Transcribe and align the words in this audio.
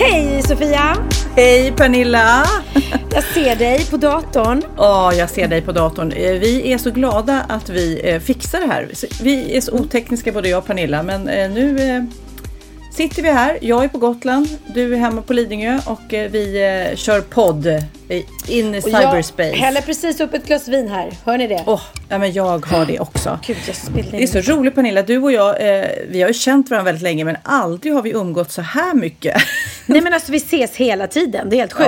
Hej 0.00 0.42
Sofia! 0.42 0.96
Hej 1.36 1.72
Pernilla! 1.76 2.44
Jag 3.14 3.24
ser 3.24 3.56
dig 3.56 3.86
på 3.90 3.96
datorn. 3.96 4.62
Ja, 4.76 5.14
jag 5.14 5.30
ser 5.30 5.48
dig 5.48 5.62
på 5.62 5.72
datorn. 5.72 6.12
Eh, 6.12 6.32
Vi 6.32 6.72
är 6.72 6.78
så 6.78 6.90
glada 6.90 7.44
att 7.48 7.68
vi 7.68 8.00
eh, 8.10 8.20
fixar 8.20 8.60
det 8.60 8.66
här. 8.66 8.88
Vi 9.22 9.56
är 9.56 9.60
så 9.60 9.72
otekniska 9.72 10.32
både 10.32 10.48
jag 10.48 10.58
och 10.58 10.66
Pernilla, 10.66 11.02
men 11.02 11.28
eh, 11.28 11.50
nu 11.50 12.06
sitter 12.90 13.22
vi 13.22 13.30
här. 13.30 13.58
Jag 13.62 13.84
är 13.84 13.88
på 13.88 13.98
Gotland, 13.98 14.48
du 14.74 14.94
är 14.94 14.98
hemma 14.98 15.22
på 15.22 15.32
Lidingö 15.32 15.80
och 15.86 16.14
eh, 16.14 16.30
vi 16.30 16.62
eh, 16.90 16.96
kör 16.96 17.20
podd 17.20 17.66
eh, 17.66 17.82
in 18.48 18.74
i 18.74 18.80
Och 18.80 18.88
jag 18.88 19.02
cyberspace. 19.02 19.56
häller 19.56 19.80
precis 19.80 20.20
upp 20.20 20.34
ett 20.34 20.46
glas 20.46 20.68
vin 20.68 20.88
här. 20.88 21.10
Hör 21.24 21.38
ni 21.38 21.46
det? 21.46 21.62
Åh, 21.66 21.80
ja, 22.08 22.18
men 22.18 22.32
jag 22.32 22.66
har 22.66 22.86
det 22.86 23.00
också. 23.00 23.38
Gud, 23.46 23.56
Det 24.10 24.22
är 24.22 24.42
så 24.42 24.52
roligt 24.52 24.74
Pernilla, 24.74 25.02
du 25.02 25.18
och 25.18 25.32
jag, 25.32 25.78
eh, 25.78 25.86
vi 26.08 26.22
har 26.22 26.28
ju 26.28 26.34
känt 26.34 26.70
varandra 26.70 26.84
väldigt 26.84 27.02
länge 27.02 27.24
men 27.24 27.36
aldrig 27.42 27.92
har 27.94 28.02
vi 28.02 28.10
umgått 28.10 28.50
så 28.50 28.62
här 28.62 28.94
mycket. 28.94 29.36
Nej 29.86 30.00
men 30.00 30.12
alltså 30.14 30.32
vi 30.32 30.38
ses 30.38 30.76
hela 30.76 31.06
tiden. 31.06 31.50
Det 31.50 31.56
är 31.56 31.60
helt 31.60 31.74
Ja. 31.78 31.86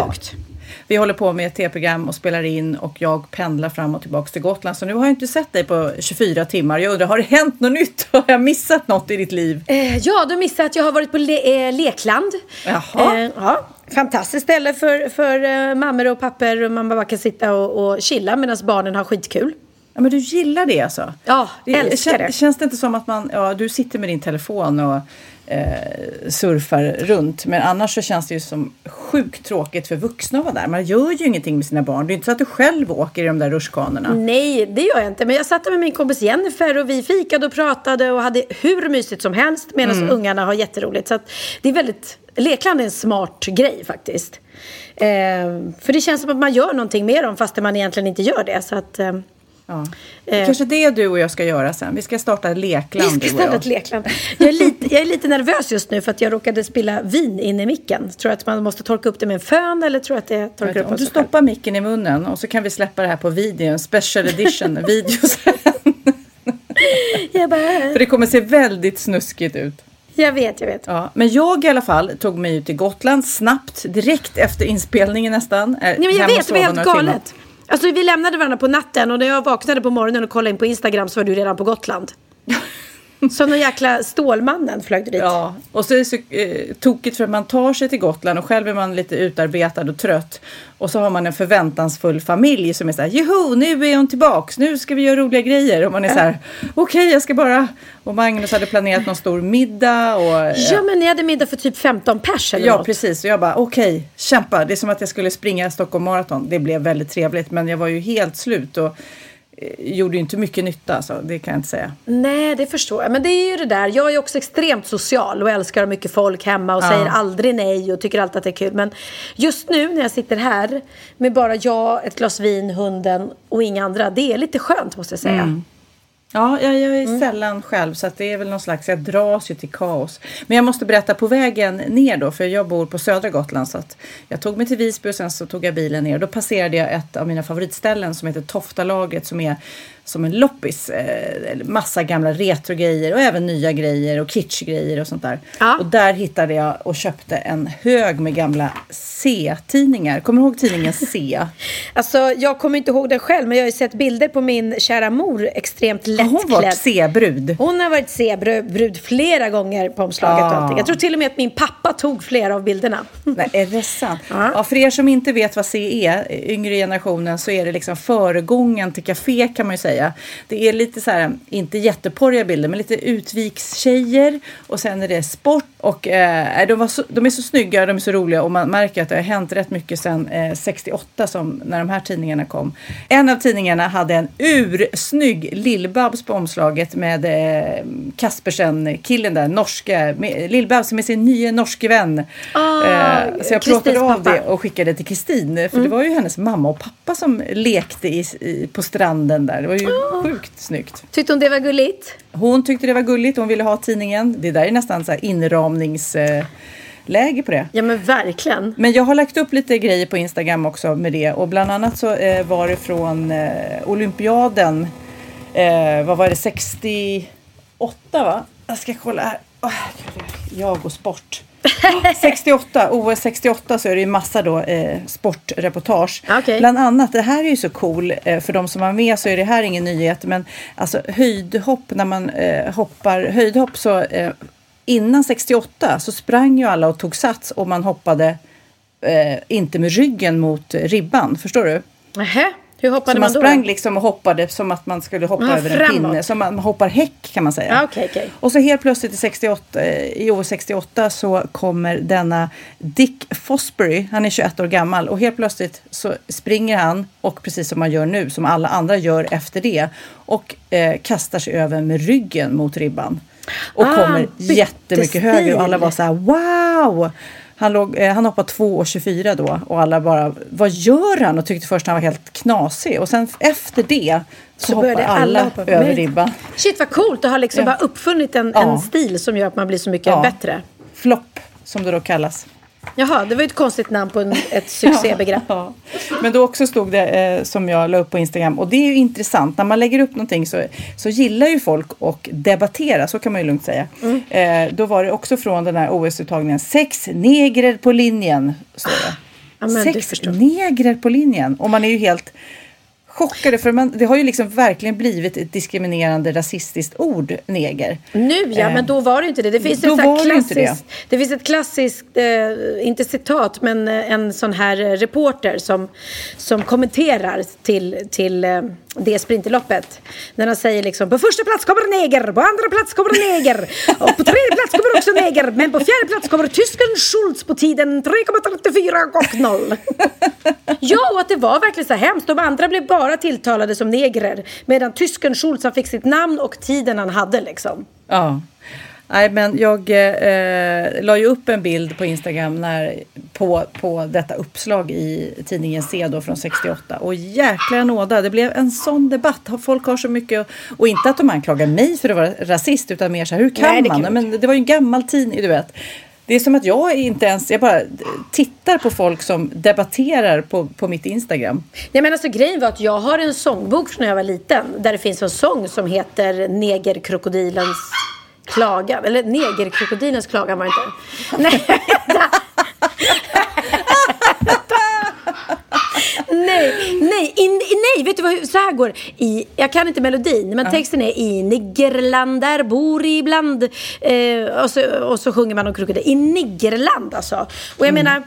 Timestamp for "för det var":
195.70-196.02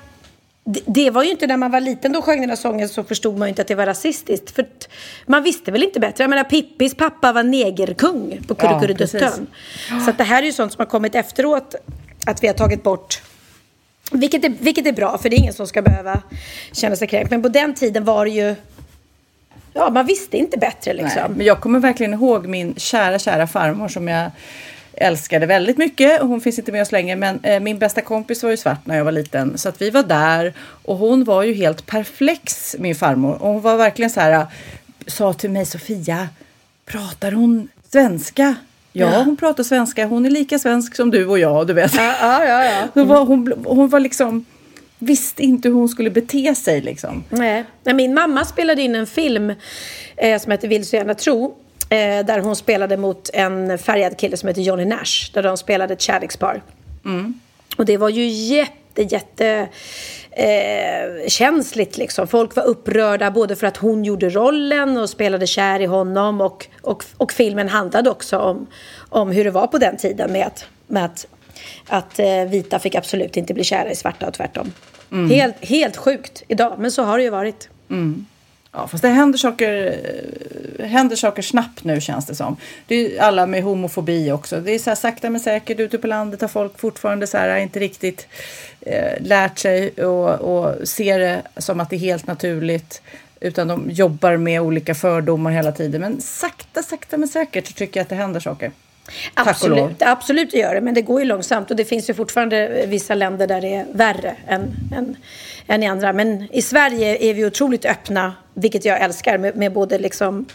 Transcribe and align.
det, 0.65 1.09
var 1.09 1.23
ju 1.23 1.31
inte 1.31 1.47
när 1.47 1.57
man 1.57 1.71
var 1.71 1.79
liten 1.79 2.11
då 2.11 2.21
sjöng 2.21 2.41
den 2.41 2.49
här 2.49 2.55
sången 2.55 2.89
så 2.89 3.03
förstod 3.03 3.37
man 3.37 3.47
ju 3.47 3.49
inte 3.49 3.61
att 3.61 3.67
det 3.67 3.75
var 3.75 3.85
rasistiskt. 3.85 4.51
För 4.51 4.65
man 5.25 5.43
visste 5.43 5.71
väl 5.71 5.83
inte 5.83 5.99
bättre. 5.99 6.23
Jag 6.23 6.29
menar 6.29 6.43
Pippis 6.43 6.95
pappa 6.95 7.33
var 7.33 7.43
negerkung 7.43 8.39
på 8.47 8.55
Kurrekurreduttön. 8.55 9.47
Ja, 9.89 9.99
så 10.05 10.11
det 10.11 10.23
här 10.23 10.41
är 10.41 10.45
ju 10.45 10.53
sånt 10.53 10.71
som 10.71 10.79
har 10.79 10.85
kommit 10.85 11.15
efteråt 11.15 11.75
att 12.25 12.43
vi 12.43 12.47
har 12.47 12.53
tagit 12.53 12.83
bort. 12.83 13.21
Vilket 14.11 14.45
är, 14.45 14.53
vilket 14.59 14.87
är 14.87 14.91
bra 14.91 15.17
för 15.17 15.29
det 15.29 15.35
är 15.35 15.37
ingen 15.37 15.53
som 15.53 15.67
ska 15.67 15.81
behöva 15.81 16.21
känna 16.71 16.95
sig 16.95 17.07
kränkt. 17.07 17.31
Men 17.31 17.41
på 17.41 17.49
den 17.49 17.73
tiden 17.73 18.03
var 18.03 18.25
det 18.25 18.31
ju 18.31 18.55
Ja, 19.75 19.89
man 19.89 20.05
visste 20.05 20.37
inte 20.37 20.57
bättre 20.57 20.93
liksom. 20.93 21.21
Nej, 21.21 21.37
men 21.37 21.45
jag 21.45 21.61
kommer 21.61 21.79
verkligen 21.79 22.13
ihåg 22.13 22.47
min 22.47 22.75
kära, 22.77 23.19
kära 23.19 23.47
farmor 23.47 23.87
som 23.87 24.07
jag 24.07 24.31
älskade 24.93 25.45
väldigt 25.45 25.77
mycket. 25.77 26.21
Hon 26.21 26.41
finns 26.41 26.59
inte 26.59 26.71
med 26.71 26.81
oss 26.81 26.91
längre, 26.91 27.15
men 27.15 27.39
eh, 27.43 27.59
min 27.59 27.79
bästa 27.79 28.01
kompis 28.01 28.43
var 28.43 28.49
ju 28.49 28.57
svart 28.57 28.85
när 28.85 28.97
jag 28.97 29.05
var 29.05 29.11
liten. 29.11 29.57
Så 29.57 29.69
att 29.69 29.81
vi 29.81 29.89
var 29.89 30.03
där 30.03 30.53
och 30.59 30.97
hon 30.97 31.23
var 31.23 31.43
ju 31.43 31.53
helt 31.53 31.85
perflex, 31.85 32.75
min 32.79 32.95
farmor. 32.95 33.41
Och 33.41 33.47
hon 33.47 33.61
var 33.61 33.77
verkligen 33.77 34.09
så 34.09 34.19
här, 34.19 34.45
sa 35.07 35.33
till 35.33 35.49
mig, 35.49 35.65
Sofia, 35.65 36.29
pratar 36.85 37.31
hon 37.31 37.67
svenska? 37.91 38.55
Ja, 38.91 39.13
ja, 39.13 39.23
hon 39.23 39.37
pratar 39.37 39.63
svenska. 39.63 40.05
Hon 40.05 40.25
är 40.25 40.29
lika 40.29 40.59
svensk 40.59 40.95
som 40.95 41.11
du 41.11 41.27
och 41.27 41.39
jag, 41.39 41.67
du 41.67 41.73
vet. 41.73 41.93
Ja, 41.95 42.15
ja, 42.21 42.45
ja. 42.45 42.65
ja. 42.65 42.87
Hon, 42.93 43.07
var, 43.07 43.25
hon, 43.25 43.53
hon 43.65 43.89
var 43.89 43.99
liksom 43.99 44.45
visste 44.99 45.43
inte 45.43 45.67
hur 45.67 45.75
hon 45.75 45.89
skulle 45.89 46.09
bete 46.09 46.55
sig. 46.55 46.81
Liksom. 46.81 47.23
Nej. 47.29 47.65
Min 47.83 48.13
mamma 48.13 48.45
spelade 48.45 48.81
in 48.81 48.95
en 48.95 49.07
film 49.07 49.53
eh, 50.17 50.41
som 50.41 50.51
heter 50.51 50.67
Vill 50.67 50.85
så 50.85 50.95
gärna 50.95 51.13
tro. 51.13 51.55
Eh, 51.93 52.25
där 52.25 52.39
hon 52.39 52.55
spelade 52.55 52.97
mot 52.97 53.29
en 53.33 53.77
färgad 53.77 54.17
kille 54.17 54.37
som 54.37 54.47
heter 54.47 54.61
Johnny 54.61 54.85
Nash. 54.85 55.31
Där 55.33 55.43
de 55.43 55.57
spelade 55.57 55.93
ett 55.93 56.01
kärlekspar. 56.01 56.61
Mm. 57.05 57.39
Och 57.77 57.85
det 57.85 57.97
var 57.97 58.09
ju 58.09 58.27
jätte, 58.27 59.01
jätte 59.01 59.67
eh, 60.31 61.27
känsligt 61.27 61.97
liksom. 61.97 62.27
Folk 62.27 62.55
var 62.55 62.63
upprörda 62.63 63.31
både 63.31 63.55
för 63.55 63.67
att 63.67 63.77
hon 63.77 64.03
gjorde 64.03 64.29
rollen 64.29 64.97
och 64.97 65.09
spelade 65.09 65.47
kär 65.47 65.79
i 65.79 65.85
honom. 65.85 66.41
Och, 66.41 66.67
och, 66.81 67.03
och 67.17 67.31
filmen 67.31 67.69
handlade 67.69 68.09
också 68.09 68.37
om, 68.37 68.67
om 69.09 69.31
hur 69.31 69.43
det 69.43 69.51
var 69.51 69.67
på 69.67 69.77
den 69.77 69.97
tiden 69.97 70.31
med 70.31 70.47
att, 70.47 70.65
med 70.87 71.05
att, 71.05 71.27
att 71.87 72.19
eh, 72.19 72.45
vita 72.49 72.79
fick 72.79 72.95
absolut 72.95 73.37
inte 73.37 73.53
bli 73.53 73.63
kära 73.63 73.91
i 73.91 73.95
svarta 73.95 74.27
och 74.27 74.33
tvärtom. 74.33 74.71
Mm. 75.11 75.29
Helt, 75.29 75.65
helt 75.65 75.97
sjukt 75.97 76.43
idag, 76.47 76.75
men 76.77 76.91
så 76.91 77.03
har 77.03 77.17
det 77.17 77.23
ju 77.23 77.29
varit. 77.29 77.69
Mm. 77.89 78.25
Ja, 78.73 78.87
fast 78.87 79.01
det 79.01 79.09
händer 79.09 79.37
saker, 79.37 79.95
händer 80.79 81.15
saker 81.15 81.41
snabbt 81.41 81.83
nu 81.83 82.01
känns 82.01 82.25
det 82.25 82.35
som. 82.35 82.57
Det 82.87 82.95
är 82.95 83.21
alla 83.21 83.45
med 83.45 83.63
homofobi 83.63 84.31
också. 84.31 84.59
Det 84.59 84.71
är 84.71 84.79
så 84.79 84.89
här 84.89 84.95
sakta 84.95 85.29
men 85.29 85.41
säkert 85.41 85.79
ute 85.79 85.97
på 85.97 86.07
landet 86.07 86.41
har 86.41 86.47
folk 86.47 86.79
fortfarande 86.79 87.27
så 87.27 87.37
här 87.37 87.57
inte 87.57 87.79
riktigt 87.79 88.27
eh, 88.81 89.21
lärt 89.21 89.59
sig 89.59 89.89
och, 89.89 90.29
och 90.29 90.87
ser 90.87 91.19
det 91.19 91.41
som 91.57 91.79
att 91.79 91.89
det 91.89 91.95
är 91.95 91.99
helt 91.99 92.27
naturligt. 92.27 93.01
Utan 93.39 93.67
de 93.67 93.91
jobbar 93.91 94.37
med 94.37 94.61
olika 94.61 94.95
fördomar 94.95 95.51
hela 95.51 95.71
tiden. 95.71 96.01
Men 96.01 96.21
sakta, 96.21 96.83
sakta 96.83 97.17
men 97.17 97.27
säkert 97.27 97.75
tycker 97.75 97.99
jag 97.99 98.03
att 98.03 98.09
det 98.09 98.15
händer 98.15 98.39
saker. 98.39 98.71
Absolut, 99.33 100.01
absolut 100.01 100.51
det 100.51 100.57
gör 100.57 100.75
det. 100.75 100.81
Men 100.81 100.93
det 100.93 101.01
går 101.01 101.19
ju 101.19 101.25
långsamt 101.25 101.71
och 101.71 101.77
det 101.77 101.85
finns 101.85 102.09
ju 102.09 102.13
fortfarande 102.13 102.85
vissa 102.87 103.15
länder 103.15 103.47
där 103.47 103.61
det 103.61 103.75
är 103.75 103.85
värre 103.93 104.35
än, 104.47 104.73
än, 104.95 105.15
än 105.67 105.83
i 105.83 105.87
andra. 105.87 106.13
Men 106.13 106.47
i 106.51 106.61
Sverige 106.61 107.17
är 107.29 107.33
vi 107.33 107.45
otroligt 107.45 107.85
öppna, 107.85 108.33
vilket 108.53 108.85
jag 108.85 109.01
älskar, 109.01 109.37
med, 109.37 109.55
med 109.55 109.73
både 109.73 109.97
liksom, 109.97 110.45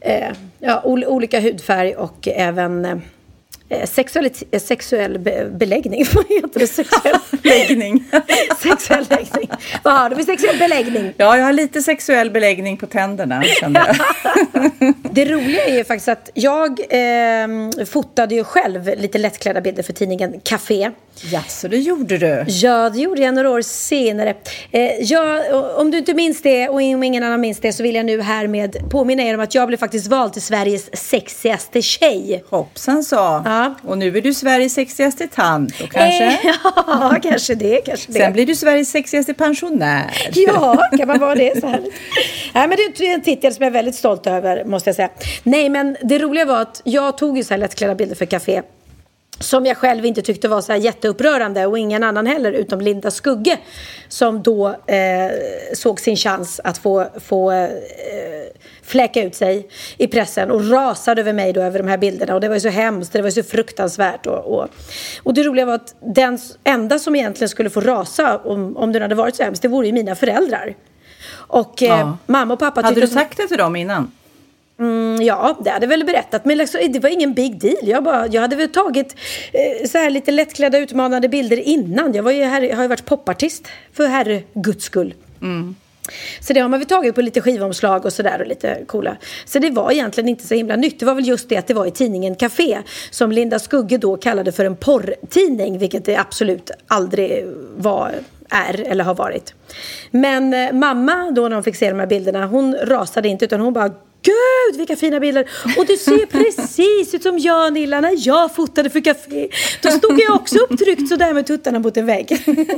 eh, 0.00 0.32
ja, 0.58 0.80
ol, 0.84 1.04
olika 1.04 1.40
hudfärg 1.40 1.94
och 1.94 2.28
även 2.28 2.84
eh, 2.84 2.98
sexuell, 3.84 4.30
eh, 4.50 4.60
sexuell 4.60 5.18
be, 5.18 5.50
beläggning. 5.50 6.04
Vad 6.14 6.28
heter 6.28 6.60
det? 6.60 6.66
Sexuell 6.66 7.18
Läggning. 7.42 8.04
sexuell 8.62 9.06
läggning. 9.10 9.50
Vad 9.82 9.94
har 9.94 10.10
du 10.10 10.16
för 10.16 10.22
sexuell 10.22 10.58
beläggning? 10.58 11.12
Ja, 11.16 11.38
jag 11.38 11.44
har 11.44 11.52
lite 11.52 11.82
sexuell 11.82 12.30
beläggning 12.30 12.76
på 12.76 12.86
tänderna, 12.86 13.44
jag. 13.60 13.96
Det 15.10 15.24
roliga 15.24 15.64
är 15.64 15.76
ju 15.76 15.84
faktiskt 15.84 16.08
att 16.08 16.30
jag 16.34 16.80
eh, 16.80 17.84
fotade 17.86 18.34
ju 18.34 18.44
själv 18.44 18.90
lite 18.96 19.18
lättklädda 19.18 19.60
bilder 19.60 19.82
för 19.82 19.92
tidningen 19.92 20.40
Café. 20.44 20.90
Ja, 21.32 21.42
så 21.48 21.68
det 21.68 21.76
gjorde 21.76 22.18
du. 22.18 22.44
Ja, 22.48 22.90
det 22.90 22.98
gjorde 22.98 23.22
jag 23.22 23.34
några 23.34 23.50
år 23.50 23.62
senare. 23.62 24.34
Eh, 24.70 24.90
ja, 25.00 25.42
om 25.76 25.90
du 25.90 25.98
inte 25.98 26.14
minns 26.14 26.42
det 26.42 26.68
och 26.68 26.74
om 26.74 27.02
ingen 27.02 27.22
annan 27.22 27.40
minns 27.40 27.60
det 27.60 27.72
så 27.72 27.82
vill 27.82 27.94
jag 27.94 28.06
nu 28.06 28.20
härmed 28.20 28.90
påminna 28.90 29.22
er 29.22 29.34
om 29.34 29.40
att 29.40 29.54
jag 29.54 29.68
blev 29.68 29.78
faktiskt 29.78 30.06
vald 30.06 30.32
till 30.32 30.42
Sveriges 30.42 30.96
sexigaste 30.96 31.82
tjej. 31.82 32.44
Hoppsan 32.48 33.04
sa. 33.04 33.42
Ja. 33.44 33.57
Och 33.82 33.98
nu 33.98 34.16
är 34.16 34.22
du 34.22 34.34
Sveriges 34.34 34.74
sexigaste 34.74 35.26
tant. 35.26 35.80
Och 35.80 35.90
kanske... 35.90 36.24
Eh, 36.24 36.38
ja, 36.86 37.16
kanske 37.22 37.54
det. 37.54 37.76
Kanske 37.76 38.12
det. 38.12 38.18
Sen 38.18 38.32
blir 38.32 38.46
du 38.46 38.54
Sveriges 38.54 38.90
sexigaste 38.90 39.34
pensionär. 39.34 40.10
Ja, 40.32 40.82
kan 40.98 41.08
man 41.08 41.18
vara 41.18 41.34
det? 41.34 41.60
Så 41.60 41.66
här. 41.66 41.80
Nej, 42.54 42.68
men 42.68 42.78
det 42.96 43.06
är 43.06 43.14
en 43.14 43.22
titel 43.22 43.54
som 43.54 43.62
jag 43.62 43.70
är 43.70 43.74
väldigt 43.74 43.94
stolt 43.94 44.26
över, 44.26 44.64
måste 44.64 44.88
jag 44.88 44.96
säga. 44.96 45.08
Nej, 45.42 45.68
men 45.68 45.96
det 46.02 46.18
roliga 46.18 46.44
var 46.44 46.60
att 46.60 46.80
jag 46.84 47.18
tog 47.18 47.36
ju 47.36 47.44
så 47.44 47.54
här 47.54 47.58
lättklädda 47.58 47.94
bilder 47.94 48.16
för 48.16 48.26
Café 48.26 48.62
som 49.40 49.66
jag 49.66 49.76
själv 49.76 50.06
inte 50.06 50.22
tyckte 50.22 50.48
var 50.48 50.60
så 50.60 50.72
här 50.72 50.78
jätteupprörande 50.78 51.66
och 51.66 51.78
ingen 51.78 52.02
annan 52.02 52.26
heller 52.26 52.52
utom 52.52 52.80
Linda 52.80 53.10
Skugge 53.10 53.58
som 54.08 54.42
då 54.42 54.68
eh, 54.68 55.30
såg 55.74 56.00
sin 56.00 56.16
chans 56.16 56.60
att 56.64 56.78
få, 56.78 57.06
få 57.20 57.50
eh, 57.52 57.68
fläka 58.82 59.22
ut 59.22 59.34
sig 59.34 59.68
i 59.96 60.06
pressen 60.06 60.50
och 60.50 60.70
rasade 60.70 61.20
över 61.20 61.32
mig 61.32 61.52
då 61.52 61.60
över 61.62 61.78
de 61.78 61.88
här 61.88 61.98
bilderna 61.98 62.34
och 62.34 62.40
det 62.40 62.48
var 62.48 62.56
ju 62.56 62.60
så 62.60 62.68
hemskt, 62.68 63.12
det 63.12 63.22
var 63.22 63.28
ju 63.28 63.42
så 63.42 63.48
fruktansvärt 63.50 64.26
och, 64.26 64.38
och, 64.38 64.68
och 65.22 65.34
det 65.34 65.42
roliga 65.42 65.66
var 65.66 65.74
att 65.74 65.94
den 66.00 66.38
enda 66.64 66.98
som 66.98 67.16
egentligen 67.16 67.48
skulle 67.48 67.70
få 67.70 67.80
rasa 67.80 68.38
om, 68.38 68.76
om 68.76 68.92
det 68.92 69.00
hade 69.00 69.14
varit 69.14 69.36
så 69.36 69.42
hemskt 69.42 69.62
det 69.62 69.68
vore 69.68 69.86
ju 69.86 69.92
mina 69.92 70.14
föräldrar. 70.14 70.74
Och 71.30 71.82
eh, 71.82 71.88
Ja. 71.88 72.18
mamma 72.26 72.54
och 72.54 72.60
pappa 72.60 72.80
Hade 72.80 73.00
du 73.00 73.06
sagt 73.06 73.36
det 73.36 73.46
till 73.46 73.58
dem 73.58 73.76
innan? 73.76 74.10
Mm, 74.80 75.22
ja, 75.22 75.58
det 75.64 75.70
hade 75.70 75.84
jag 75.84 75.88
väl 75.88 76.04
berättat. 76.04 76.44
Men 76.44 76.58
liksom, 76.58 76.80
det 76.92 76.98
var 76.98 77.10
ingen 77.10 77.34
big 77.34 77.60
deal. 77.60 77.88
Jag, 77.88 78.04
bara, 78.04 78.26
jag 78.26 78.42
hade 78.42 78.56
väl 78.56 78.68
tagit 78.68 79.16
eh, 79.52 79.88
så 79.88 79.98
här 79.98 80.10
lite 80.10 80.30
lättklädda 80.30 80.78
utmanande 80.78 81.28
bilder 81.28 81.56
innan. 81.56 82.14
Jag 82.14 82.22
var 82.22 82.32
ju 82.32 82.44
här, 82.44 82.74
har 82.74 82.82
ju 82.82 82.88
varit 82.88 83.04
popartist 83.04 83.68
för 83.92 84.06
herre 84.06 84.42
guds 84.54 84.84
skull. 84.84 85.14
Så 86.40 86.52
det 86.52 86.60
har 86.60 86.68
man 86.68 86.80
väl 86.80 86.88
tagit 86.88 87.14
på 87.14 87.20
lite 87.20 87.40
skivomslag 87.40 88.04
och 88.04 88.12
sådär 88.12 88.40
och 88.40 88.46
lite 88.46 88.84
coola. 88.86 89.16
Så 89.44 89.58
det 89.58 89.70
var 89.70 89.90
egentligen 89.92 90.28
inte 90.28 90.46
så 90.46 90.54
himla 90.54 90.76
nytt. 90.76 91.00
Det 91.00 91.06
var 91.06 91.14
väl 91.14 91.28
just 91.28 91.48
det 91.48 91.56
att 91.56 91.66
det 91.66 91.74
var 91.74 91.86
i 91.86 91.90
tidningen 91.90 92.34
Café 92.34 92.78
som 93.10 93.32
Linda 93.32 93.58
Skugge 93.58 93.98
då 93.98 94.16
kallade 94.16 94.52
för 94.52 94.64
en 94.64 94.76
porrtidning, 94.76 95.78
vilket 95.78 96.04
det 96.04 96.16
absolut 96.16 96.70
aldrig 96.86 97.46
var 97.76 98.14
är 98.50 98.80
eller 98.80 99.04
har 99.04 99.14
varit. 99.14 99.54
Men 100.10 100.54
eh, 100.54 100.72
mamma 100.72 101.30
då 101.30 101.48
när 101.48 101.56
hon 101.56 101.64
fick 101.64 101.76
se 101.76 101.90
de 101.90 101.98
här 101.98 102.06
bilderna, 102.06 102.46
hon 102.46 102.76
rasade 102.82 103.28
inte 103.28 103.44
utan 103.44 103.60
hon 103.60 103.72
bara 103.72 103.90
Gud 104.22 104.76
vilka 104.78 104.96
fina 104.96 105.20
bilder! 105.20 105.48
Och 105.76 105.86
du 105.86 105.96
ser 105.96 106.26
precis 106.30 107.14
ut 107.14 107.22
som 107.22 107.38
jag 107.38 107.72
Nilla 107.72 108.00
när 108.00 108.14
jag 108.28 108.54
fotade 108.54 108.90
för 108.90 109.00
Café. 109.00 109.48
Då 109.82 109.90
stod 109.90 110.20
jag 110.20 110.34
också 110.34 110.58
upptryckt 110.58 111.08
sådär 111.08 111.32
med 111.34 111.46
tuttarna 111.46 111.78
mot 111.78 111.96
en 111.96 112.06
vägg. 112.06 112.44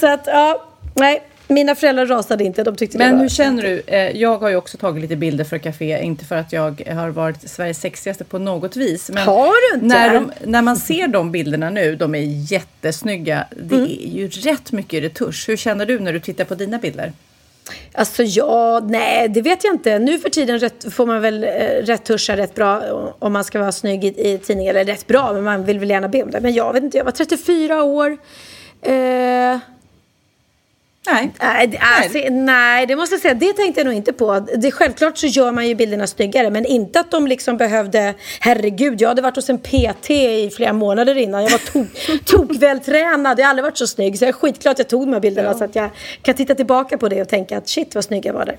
Så 0.00 0.06
att 0.06 0.26
ja, 0.26 0.64
nej. 0.94 1.22
Mina 1.48 1.74
föräldrar 1.74 2.06
rasade 2.06 2.44
inte, 2.44 2.62
de 2.64 2.76
tyckte 2.76 2.98
Men 2.98 3.18
hur 3.20 3.28
känner 3.28 3.62
du? 3.62 3.82
Eh, 3.86 4.10
Jag 4.20 4.38
har 4.38 4.48
ju 4.48 4.56
också 4.56 4.78
tagit 4.78 5.02
lite 5.02 5.16
bilder 5.16 5.44
för 5.44 5.58
Café, 5.58 6.02
inte 6.02 6.24
för 6.24 6.36
att 6.36 6.52
jag 6.52 6.82
har 6.94 7.08
varit 7.08 7.50
Sveriges 7.50 7.80
sexigaste 7.80 8.24
på 8.24 8.38
något 8.38 8.76
vis. 8.76 9.10
Men 9.14 9.22
Har 9.26 9.70
du 9.70 9.74
inte? 9.74 9.86
När, 9.86 10.14
de, 10.14 10.32
när 10.44 10.62
man 10.62 10.76
ser 10.76 11.08
de 11.08 11.32
bilderna 11.32 11.70
nu, 11.70 11.96
de 11.96 12.14
är 12.14 12.52
jättesnygga. 12.52 13.44
Det 13.50 13.74
Mm. 13.74 13.84
är 13.90 14.08
ju 14.18 14.28
rätt 14.28 14.72
mycket 14.72 15.02
retusch. 15.02 15.44
Hur 15.48 15.56
känner 15.56 15.86
du 15.86 15.98
när 16.00 16.12
du 16.12 16.20
tittar 16.20 16.44
på 16.44 16.54
dina 16.54 16.78
bilder? 16.78 17.12
Alltså 17.92 18.22
ja, 18.22 18.80
nej 18.88 19.28
det 19.28 19.42
vet 19.42 19.64
jag 19.64 19.74
inte. 19.74 19.98
Nu 19.98 20.18
för 20.18 20.28
tiden 20.28 20.58
rätt, 20.58 20.94
får 20.94 21.06
man 21.06 21.20
väl 21.20 21.44
eh, 21.44 21.48
rätt 21.82 22.04
tuscha 22.04 22.36
rätt 22.36 22.54
bra 22.54 22.82
om 23.18 23.32
man 23.32 23.44
ska 23.44 23.60
vara 23.60 23.72
snygg 23.72 24.04
i, 24.04 24.30
i 24.30 24.38
tidningen. 24.38 24.76
Eller 24.76 24.92
rätt 24.92 25.06
bra, 25.06 25.32
men 25.32 25.44
man 25.44 25.64
vill 25.64 25.78
väl 25.78 25.90
gärna 25.90 26.08
be 26.08 26.22
om 26.22 26.30
det. 26.30 26.40
Men 26.40 26.54
jag 26.54 26.72
vet 26.72 26.82
inte, 26.82 26.96
jag 26.96 27.04
var 27.04 27.12
34 27.12 27.82
år. 27.82 28.18
Eh, 28.82 29.58
Nej. 31.06 31.32
nej, 31.40 31.66
det, 31.66 31.78
alltså, 31.78 32.18
nej, 32.30 32.86
det 32.86 32.96
måste 32.96 33.14
jag 33.14 33.22
säga, 33.22 33.34
det 33.34 33.52
tänkte 33.52 33.80
jag 33.80 33.86
nog 33.86 33.94
inte 33.94 34.12
på. 34.12 34.46
Det, 34.56 34.70
självklart 34.70 35.18
så 35.18 35.26
gör 35.26 35.52
man 35.52 35.68
ju 35.68 35.74
bilderna 35.74 36.06
snyggare, 36.06 36.50
men 36.50 36.66
inte 36.66 37.00
att 37.00 37.10
de 37.10 37.26
liksom 37.26 37.56
behövde, 37.56 38.14
herregud, 38.40 39.00
jag 39.00 39.08
hade 39.08 39.22
varit 39.22 39.36
hos 39.36 39.50
en 39.50 39.58
PT 39.58 40.10
i 40.10 40.50
flera 40.56 40.72
månader 40.72 41.14
innan. 41.14 41.42
Jag 41.42 41.50
var 41.50 41.58
tok, 41.58 42.24
tokvältränad, 42.24 43.38
jag 43.38 43.44
har 43.44 43.50
aldrig 43.50 43.64
varit 43.64 43.78
så 43.78 43.86
snygg. 43.86 44.18
Så 44.18 44.24
jag 44.24 44.28
är 44.28 44.32
skitglad 44.32 44.72
att 44.72 44.78
jag 44.78 44.88
tog 44.88 45.06
de 45.06 45.12
här 45.12 45.20
bilderna 45.20 45.54
så 45.54 45.64
att 45.64 45.74
jag 45.74 45.90
kan 46.22 46.34
titta 46.34 46.54
tillbaka 46.54 46.98
på 46.98 47.08
det 47.08 47.22
och 47.22 47.28
tänka 47.28 47.58
att 47.58 47.68
shit 47.68 47.94
vad 47.94 48.04
snygg 48.04 48.26
jag 48.26 48.32
var 48.32 48.46
där. 48.46 48.58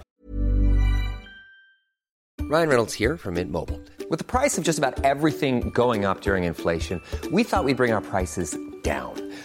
Ryan 2.50 2.70
Reynolds 2.70 3.00
here 3.00 3.18
from 3.18 3.34
Mint 3.34 3.52
Mobile. 3.52 3.80
With 4.10 4.20
the 4.20 4.40
price 4.40 4.62
of 4.62 4.68
just 4.68 4.78
about 4.78 5.04
everything 5.04 5.72
going 5.74 6.06
up 6.06 6.22
during 6.22 6.44
inflation, 6.44 7.02
we 7.32 7.44
thought 7.44 7.66
we'd 7.66 7.78
bring 7.78 7.94
our 7.94 8.02
prices 8.02 8.56
down. 8.84 9.25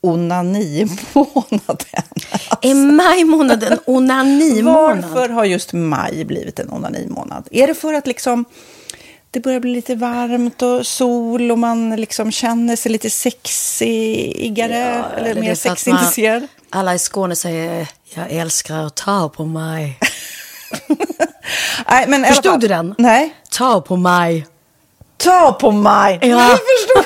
onanimånaden. 0.00 2.02
Är 2.62 2.74
maj 2.74 3.24
månad 3.24 3.62
en 3.62 3.78
onanimånad? 3.86 5.04
Varför 5.04 5.28
har 5.28 5.44
just 5.44 5.72
maj 5.72 6.24
blivit 6.24 6.58
en 6.58 6.70
onanimånad? 6.70 7.48
Är 7.50 7.66
det 7.66 7.74
för 7.74 7.94
att 7.94 8.06
liksom 8.06 8.44
det 9.30 9.40
börjar 9.40 9.60
bli 9.60 9.72
lite 9.72 9.94
varmt 9.94 10.62
och 10.62 10.86
sol 10.86 11.50
och 11.50 11.58
man 11.58 11.96
liksom 11.96 12.32
känner 12.32 12.76
sig 12.76 12.92
lite 12.92 13.10
sexigare 13.10 14.74
eller, 14.74 15.30
eller 15.30 15.40
mer 15.40 15.54
sexintresserad? 15.54 16.46
Alla 16.70 16.94
i 16.94 16.98
Skåne 16.98 17.36
säger 17.36 17.88
jag 18.14 18.30
älskar 18.30 18.86
att 18.86 18.94
ta 18.94 19.28
på 19.28 19.44
mig. 19.44 19.98
Nej, 21.90 22.04
men 22.08 22.24
Förstod 22.24 22.60
du 22.60 22.68
den? 22.68 22.94
Nej. 22.98 23.34
Ta 23.50 23.80
på 23.80 23.96
mig. 23.96 24.46
Ta 25.16 25.52
på 25.52 25.72
mig! 25.72 26.18
Ja. 26.22 26.28
Jag 26.28 26.50
förstår. 26.50 27.05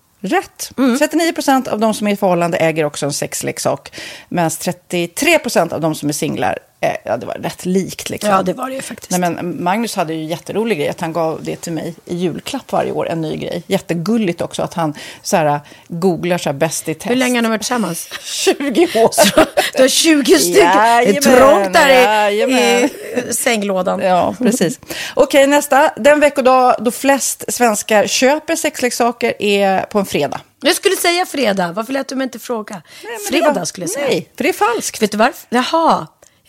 Rätt. 0.21 0.71
39 0.99 1.33
procent 1.33 1.67
av 1.67 1.79
de 1.79 1.93
som 1.93 2.07
är 2.07 2.11
i 2.11 2.15
förhållande 2.15 2.57
äger 2.57 2.85
också 2.85 3.05
en 3.05 3.13
sexleksak. 3.13 3.91
Medan 4.29 4.51
33 4.51 5.39
procent 5.39 5.73
av 5.73 5.81
de 5.81 5.95
som 5.95 6.09
är 6.09 6.13
singlar, 6.13 6.59
eh, 6.79 6.95
ja 7.05 7.17
det 7.17 7.25
var 7.25 7.33
rätt 7.33 7.65
likt. 7.65 8.09
Liksom. 8.09 8.29
Ja, 8.29 8.41
det 8.41 8.53
var 8.53 8.69
det 8.69 8.75
ju 8.75 8.81
faktiskt. 8.81 9.11
Nej, 9.11 9.19
men 9.19 9.63
Magnus 9.63 9.95
hade 9.95 10.13
ju 10.13 10.23
jätterolig 10.23 10.77
grej 10.77 10.89
att 10.89 11.01
han 11.01 11.13
gav 11.13 11.43
det 11.43 11.55
till 11.55 11.73
mig 11.73 11.95
i 12.05 12.15
julklapp 12.15 12.71
varje 12.71 12.91
år, 12.91 13.09
en 13.09 13.21
ny 13.21 13.35
grej. 13.35 13.63
Jättegulligt 13.67 14.41
också 14.41 14.61
att 14.61 14.73
han 14.73 14.93
så 15.21 15.37
här, 15.37 15.59
googlar 15.87 16.37
så 16.37 16.49
här, 16.49 16.53
bäst 16.53 16.89
i 16.89 16.93
test. 16.93 17.11
Hur 17.11 17.15
länge 17.15 17.37
har 17.37 17.41
ni 17.41 17.49
varit 17.49 17.61
tillsammans? 17.61 18.09
20 18.21 18.83
år. 18.83 19.11
Du 19.75 19.81
har 19.81 19.87
20 19.87 20.37
stycken. 20.37 20.61
Det 20.63 21.17
är 21.17 21.21
trångt 21.21 21.73
där 21.73 22.29
i, 22.31 22.41
i 22.41 22.89
sänglådan. 23.31 23.99
Ja, 23.99 24.35
precis. 24.39 24.79
Okej, 25.13 25.47
nästa. 25.47 25.91
Den 25.95 26.19
veckodag 26.19 26.75
då 26.79 26.91
flest 26.91 27.53
svenskar 27.53 28.07
köper 28.07 28.55
sexleksaker 28.55 29.33
är 29.39 29.81
på 29.81 29.99
en 29.99 30.05
fredag. 30.05 30.41
Jag 30.63 30.75
skulle 30.75 30.95
säga 30.95 31.25
fredag. 31.25 31.71
Varför 31.71 31.93
lät 31.93 32.07
du 32.07 32.15
mig 32.15 32.23
inte 32.25 32.39
fråga? 32.39 32.81
Nej, 33.03 33.17
fredag 33.29 33.53
var- 33.53 33.65
skulle 33.65 33.83
jag 33.83 33.91
säga. 33.91 34.07
Nej, 34.07 34.29
för 34.37 34.43
det 34.43 34.49
är 34.49 34.53
falskt. 34.53 35.01
Vet 35.01 35.11
du 35.11 35.17
varför? 35.17 35.47
Jaha. 35.49 36.07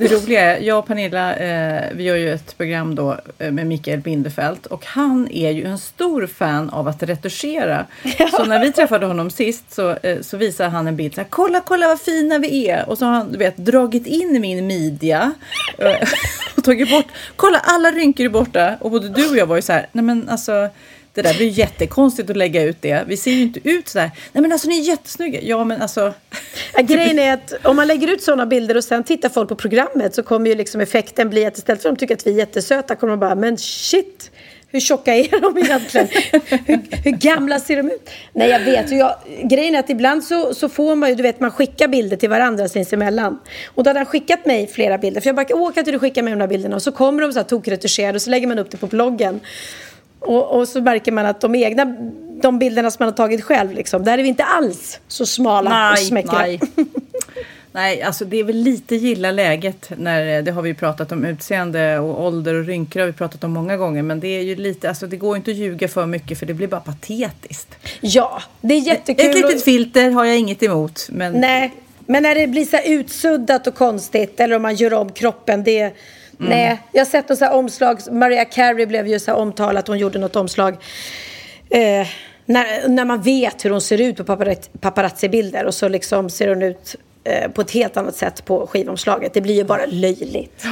Det 0.00 0.08
roliga 0.08 0.40
är, 0.40 0.60
jag 0.60 0.78
och 0.78 0.86
Pernilla, 0.86 1.36
eh, 1.36 1.84
vi 1.92 2.04
gör 2.04 2.16
ju 2.16 2.32
ett 2.32 2.56
program 2.56 2.94
då 2.94 3.18
eh, 3.38 3.52
med 3.52 3.66
Mikael 3.66 4.00
Bindefeld 4.00 4.66
och 4.66 4.86
han 4.86 5.28
är 5.30 5.50
ju 5.50 5.64
en 5.64 5.78
stor 5.78 6.26
fan 6.26 6.70
av 6.70 6.88
att 6.88 7.02
retuschera. 7.02 7.86
Så 8.36 8.44
när 8.44 8.60
vi 8.60 8.72
träffade 8.72 9.06
honom 9.06 9.30
sist 9.30 9.72
så, 9.72 9.90
eh, 9.90 10.20
så 10.20 10.36
visade 10.36 10.70
han 10.70 10.86
en 10.86 10.96
bild 10.96 11.14
så 11.14 11.20
här, 11.20 11.28
kolla, 11.30 11.60
kolla 11.60 11.88
vad 11.88 12.00
fina 12.00 12.38
vi 12.38 12.68
är. 12.68 12.88
Och 12.88 12.98
så 12.98 13.04
har 13.04 13.12
han, 13.12 13.32
du 13.32 13.38
vet, 13.38 13.56
dragit 13.56 14.06
in 14.06 14.40
min 14.40 14.66
midja 14.66 15.32
eh, 15.78 16.08
och 16.56 16.64
tagit 16.64 16.90
bort, 16.90 17.06
kolla 17.36 17.58
alla 17.64 17.90
rynkor 17.90 18.26
är 18.26 18.30
borta. 18.30 18.76
Och 18.80 18.90
både 18.90 19.08
du 19.08 19.30
och 19.30 19.36
jag 19.36 19.46
var 19.46 19.56
ju 19.56 19.62
så 19.62 19.72
här, 19.72 19.86
nej 19.92 20.04
men 20.04 20.28
alltså 20.28 20.68
det 21.14 21.22
där 21.22 21.34
blir 21.34 21.48
jättekonstigt 21.48 22.30
att 22.30 22.36
lägga 22.36 22.62
ut 22.62 22.76
det. 22.80 23.04
Vi 23.06 23.16
ser 23.16 23.30
ju 23.30 23.42
inte 23.42 23.60
ut 23.68 23.88
så 23.88 23.98
där. 23.98 24.10
Nej 24.32 24.42
men 24.42 24.52
alltså 24.52 24.68
ni 24.68 24.78
är 24.78 24.82
jättesnygga. 24.82 25.40
Ja 25.42 25.64
men 25.64 25.82
alltså. 25.82 26.14
Ja, 26.74 26.82
grejen 26.82 27.18
är 27.18 27.34
att 27.34 27.54
om 27.62 27.76
man 27.76 27.86
lägger 27.86 28.08
ut 28.08 28.22
sådana 28.22 28.46
bilder 28.46 28.76
och 28.76 28.84
sen 28.84 29.04
tittar 29.04 29.28
folk 29.28 29.48
på 29.48 29.56
programmet 29.56 30.14
så 30.14 30.22
kommer 30.22 30.50
ju 30.50 30.56
liksom 30.56 30.80
effekten 30.80 31.30
bli 31.30 31.46
att 31.46 31.58
istället 31.58 31.82
för 31.82 31.88
att 31.88 31.94
de 31.94 32.00
tycker 32.00 32.14
att 32.14 32.26
vi 32.26 32.30
är 32.30 32.36
jättesöta 32.36 32.96
kommer 32.96 33.10
de 33.10 33.20
bara 33.20 33.34
men 33.34 33.58
shit. 33.58 34.30
Hur 34.72 34.80
tjocka 34.80 35.14
är 35.14 35.40
de 35.40 35.58
egentligen? 35.58 36.08
hur, 36.66 37.04
hur, 37.04 37.10
gamla 37.10 37.60
ser 37.60 37.76
de 37.76 37.90
ut? 37.90 38.10
Nej, 38.32 38.48
jag 38.48 38.60
vet. 38.60 38.90
Jag, 38.90 39.14
grejen 39.42 39.74
är 39.74 39.78
att 39.78 39.90
ibland 39.90 40.24
så, 40.24 40.54
så 40.54 40.68
får 40.68 40.94
man 40.94 41.08
ju, 41.08 41.14
du 41.14 41.22
vet, 41.22 41.40
man 41.40 41.50
skickar 41.50 41.88
bilder 41.88 42.16
till 42.16 42.28
varandra 42.28 42.68
sinsemellan. 42.68 43.38
Och 43.66 43.84
då 43.84 43.90
hade 43.90 43.98
han 43.98 44.06
skickat 44.06 44.46
mig 44.46 44.66
flera 44.66 44.98
bilder. 44.98 45.20
För 45.20 45.28
jag 45.28 45.36
bara, 45.36 45.46
åh, 45.50 45.72
kan 45.72 45.80
inte 45.80 45.90
du 45.90 45.98
skicka 45.98 46.22
mig 46.22 46.30
de 46.30 46.40
här 46.40 46.48
bilderna? 46.48 46.76
Och 46.76 46.82
så 46.82 46.92
kommer 46.92 47.22
de 47.22 47.32
så 47.32 47.38
här 47.38 47.44
tokretuscherade 47.44 48.16
och 48.16 48.22
så 48.22 48.30
lägger 48.30 48.46
man 48.46 48.58
upp 48.58 48.70
det 48.70 48.76
på 48.76 48.86
bloggen. 48.86 49.40
Och, 50.20 50.58
och, 50.58 50.68
så 50.68 50.80
märker 50.80 51.12
man 51.12 51.26
att 51.26 51.40
de 51.40 51.54
egna 51.54 51.96
de 52.42 52.58
bilderna 52.58 52.90
som 52.90 52.96
man 53.04 53.08
har 53.08 53.16
tagit 53.16 53.44
själv, 53.44 53.72
liksom, 53.72 54.04
där 54.04 54.18
är 54.18 54.22
vi 54.22 54.28
inte 54.28 54.44
alls 54.44 55.00
så 55.08 55.26
smala 55.26 55.70
nej, 55.70 55.92
och 55.92 55.98
smäckra. 55.98 56.38
Nej. 56.38 56.60
nej, 57.72 58.02
alltså 58.02 58.24
det 58.24 58.40
är 58.40 58.44
väl 58.44 58.56
lite 58.56 58.96
gilla 58.96 59.30
läget. 59.30 59.90
När, 59.96 60.42
det 60.42 60.50
har 60.50 60.62
vi 60.62 60.74
pratat 60.74 61.12
om 61.12 61.24
utseende 61.24 61.98
och 61.98 62.24
ålder 62.24 62.54
och 62.54 62.66
rynkor 62.66 63.00
har 63.00 63.06
vi 63.06 63.12
pratat 63.12 63.44
om 63.44 63.52
många 63.52 63.76
gånger. 63.76 64.02
Men 64.02 64.20
det 64.20 64.28
är 64.28 64.42
ju 64.42 64.56
lite, 64.56 64.88
alltså 64.88 65.06
det 65.06 65.16
går 65.16 65.36
inte 65.36 65.50
att 65.50 65.56
ljuga 65.56 65.88
för 65.88 66.06
mycket 66.06 66.38
för 66.38 66.46
det 66.46 66.54
blir 66.54 66.68
bara 66.68 66.80
patetiskt. 66.80 67.76
Ja, 68.00 68.42
det 68.60 68.74
är 68.74 68.80
jättekul. 68.80 69.26
Ett, 69.26 69.36
ett 69.36 69.42
litet 69.42 69.64
filter 69.64 70.10
har 70.10 70.24
jag 70.24 70.38
inget 70.38 70.62
emot. 70.62 71.06
Men... 71.10 71.32
Nej, 71.32 71.74
men 72.06 72.22
när 72.22 72.34
det 72.34 72.46
blir 72.46 72.64
så 72.64 72.78
utsuddat 72.86 73.66
och 73.66 73.74
konstigt 73.74 74.40
eller 74.40 74.56
om 74.56 74.62
man 74.62 74.74
gör 74.74 74.92
om 74.92 75.12
kroppen, 75.12 75.64
det 75.64 75.92
Mm. 76.40 76.50
Nej, 76.50 76.80
jag 76.92 77.00
har 77.00 77.06
sett 77.06 77.28
något 77.28 77.38
så 77.38 77.48
omslag. 77.48 78.00
Maria 78.12 78.44
Carey 78.44 78.86
blev 78.86 79.08
ju 79.08 79.18
så 79.18 79.30
här 79.30 79.38
omtalat. 79.38 79.88
Hon 79.88 79.98
gjorde 79.98 80.18
något 80.18 80.36
omslag. 80.36 80.76
Eh, 81.70 82.06
när, 82.46 82.88
när 82.88 83.04
man 83.04 83.22
vet 83.22 83.64
hur 83.64 83.70
hon 83.70 83.80
ser 83.80 84.00
ut 84.00 84.16
på 84.16 84.24
paparazzi-bilder 84.80 85.64
och 85.64 85.74
så 85.74 85.88
liksom 85.88 86.30
ser 86.30 86.48
hon 86.48 86.62
ut 86.62 86.96
eh, 87.24 87.50
på 87.50 87.60
ett 87.60 87.70
helt 87.70 87.96
annat 87.96 88.16
sätt 88.16 88.44
på 88.44 88.66
skivomslaget. 88.66 89.34
Det 89.34 89.40
blir 89.40 89.54
ju 89.54 89.64
bara 89.64 89.86
löjligt. 89.86 90.64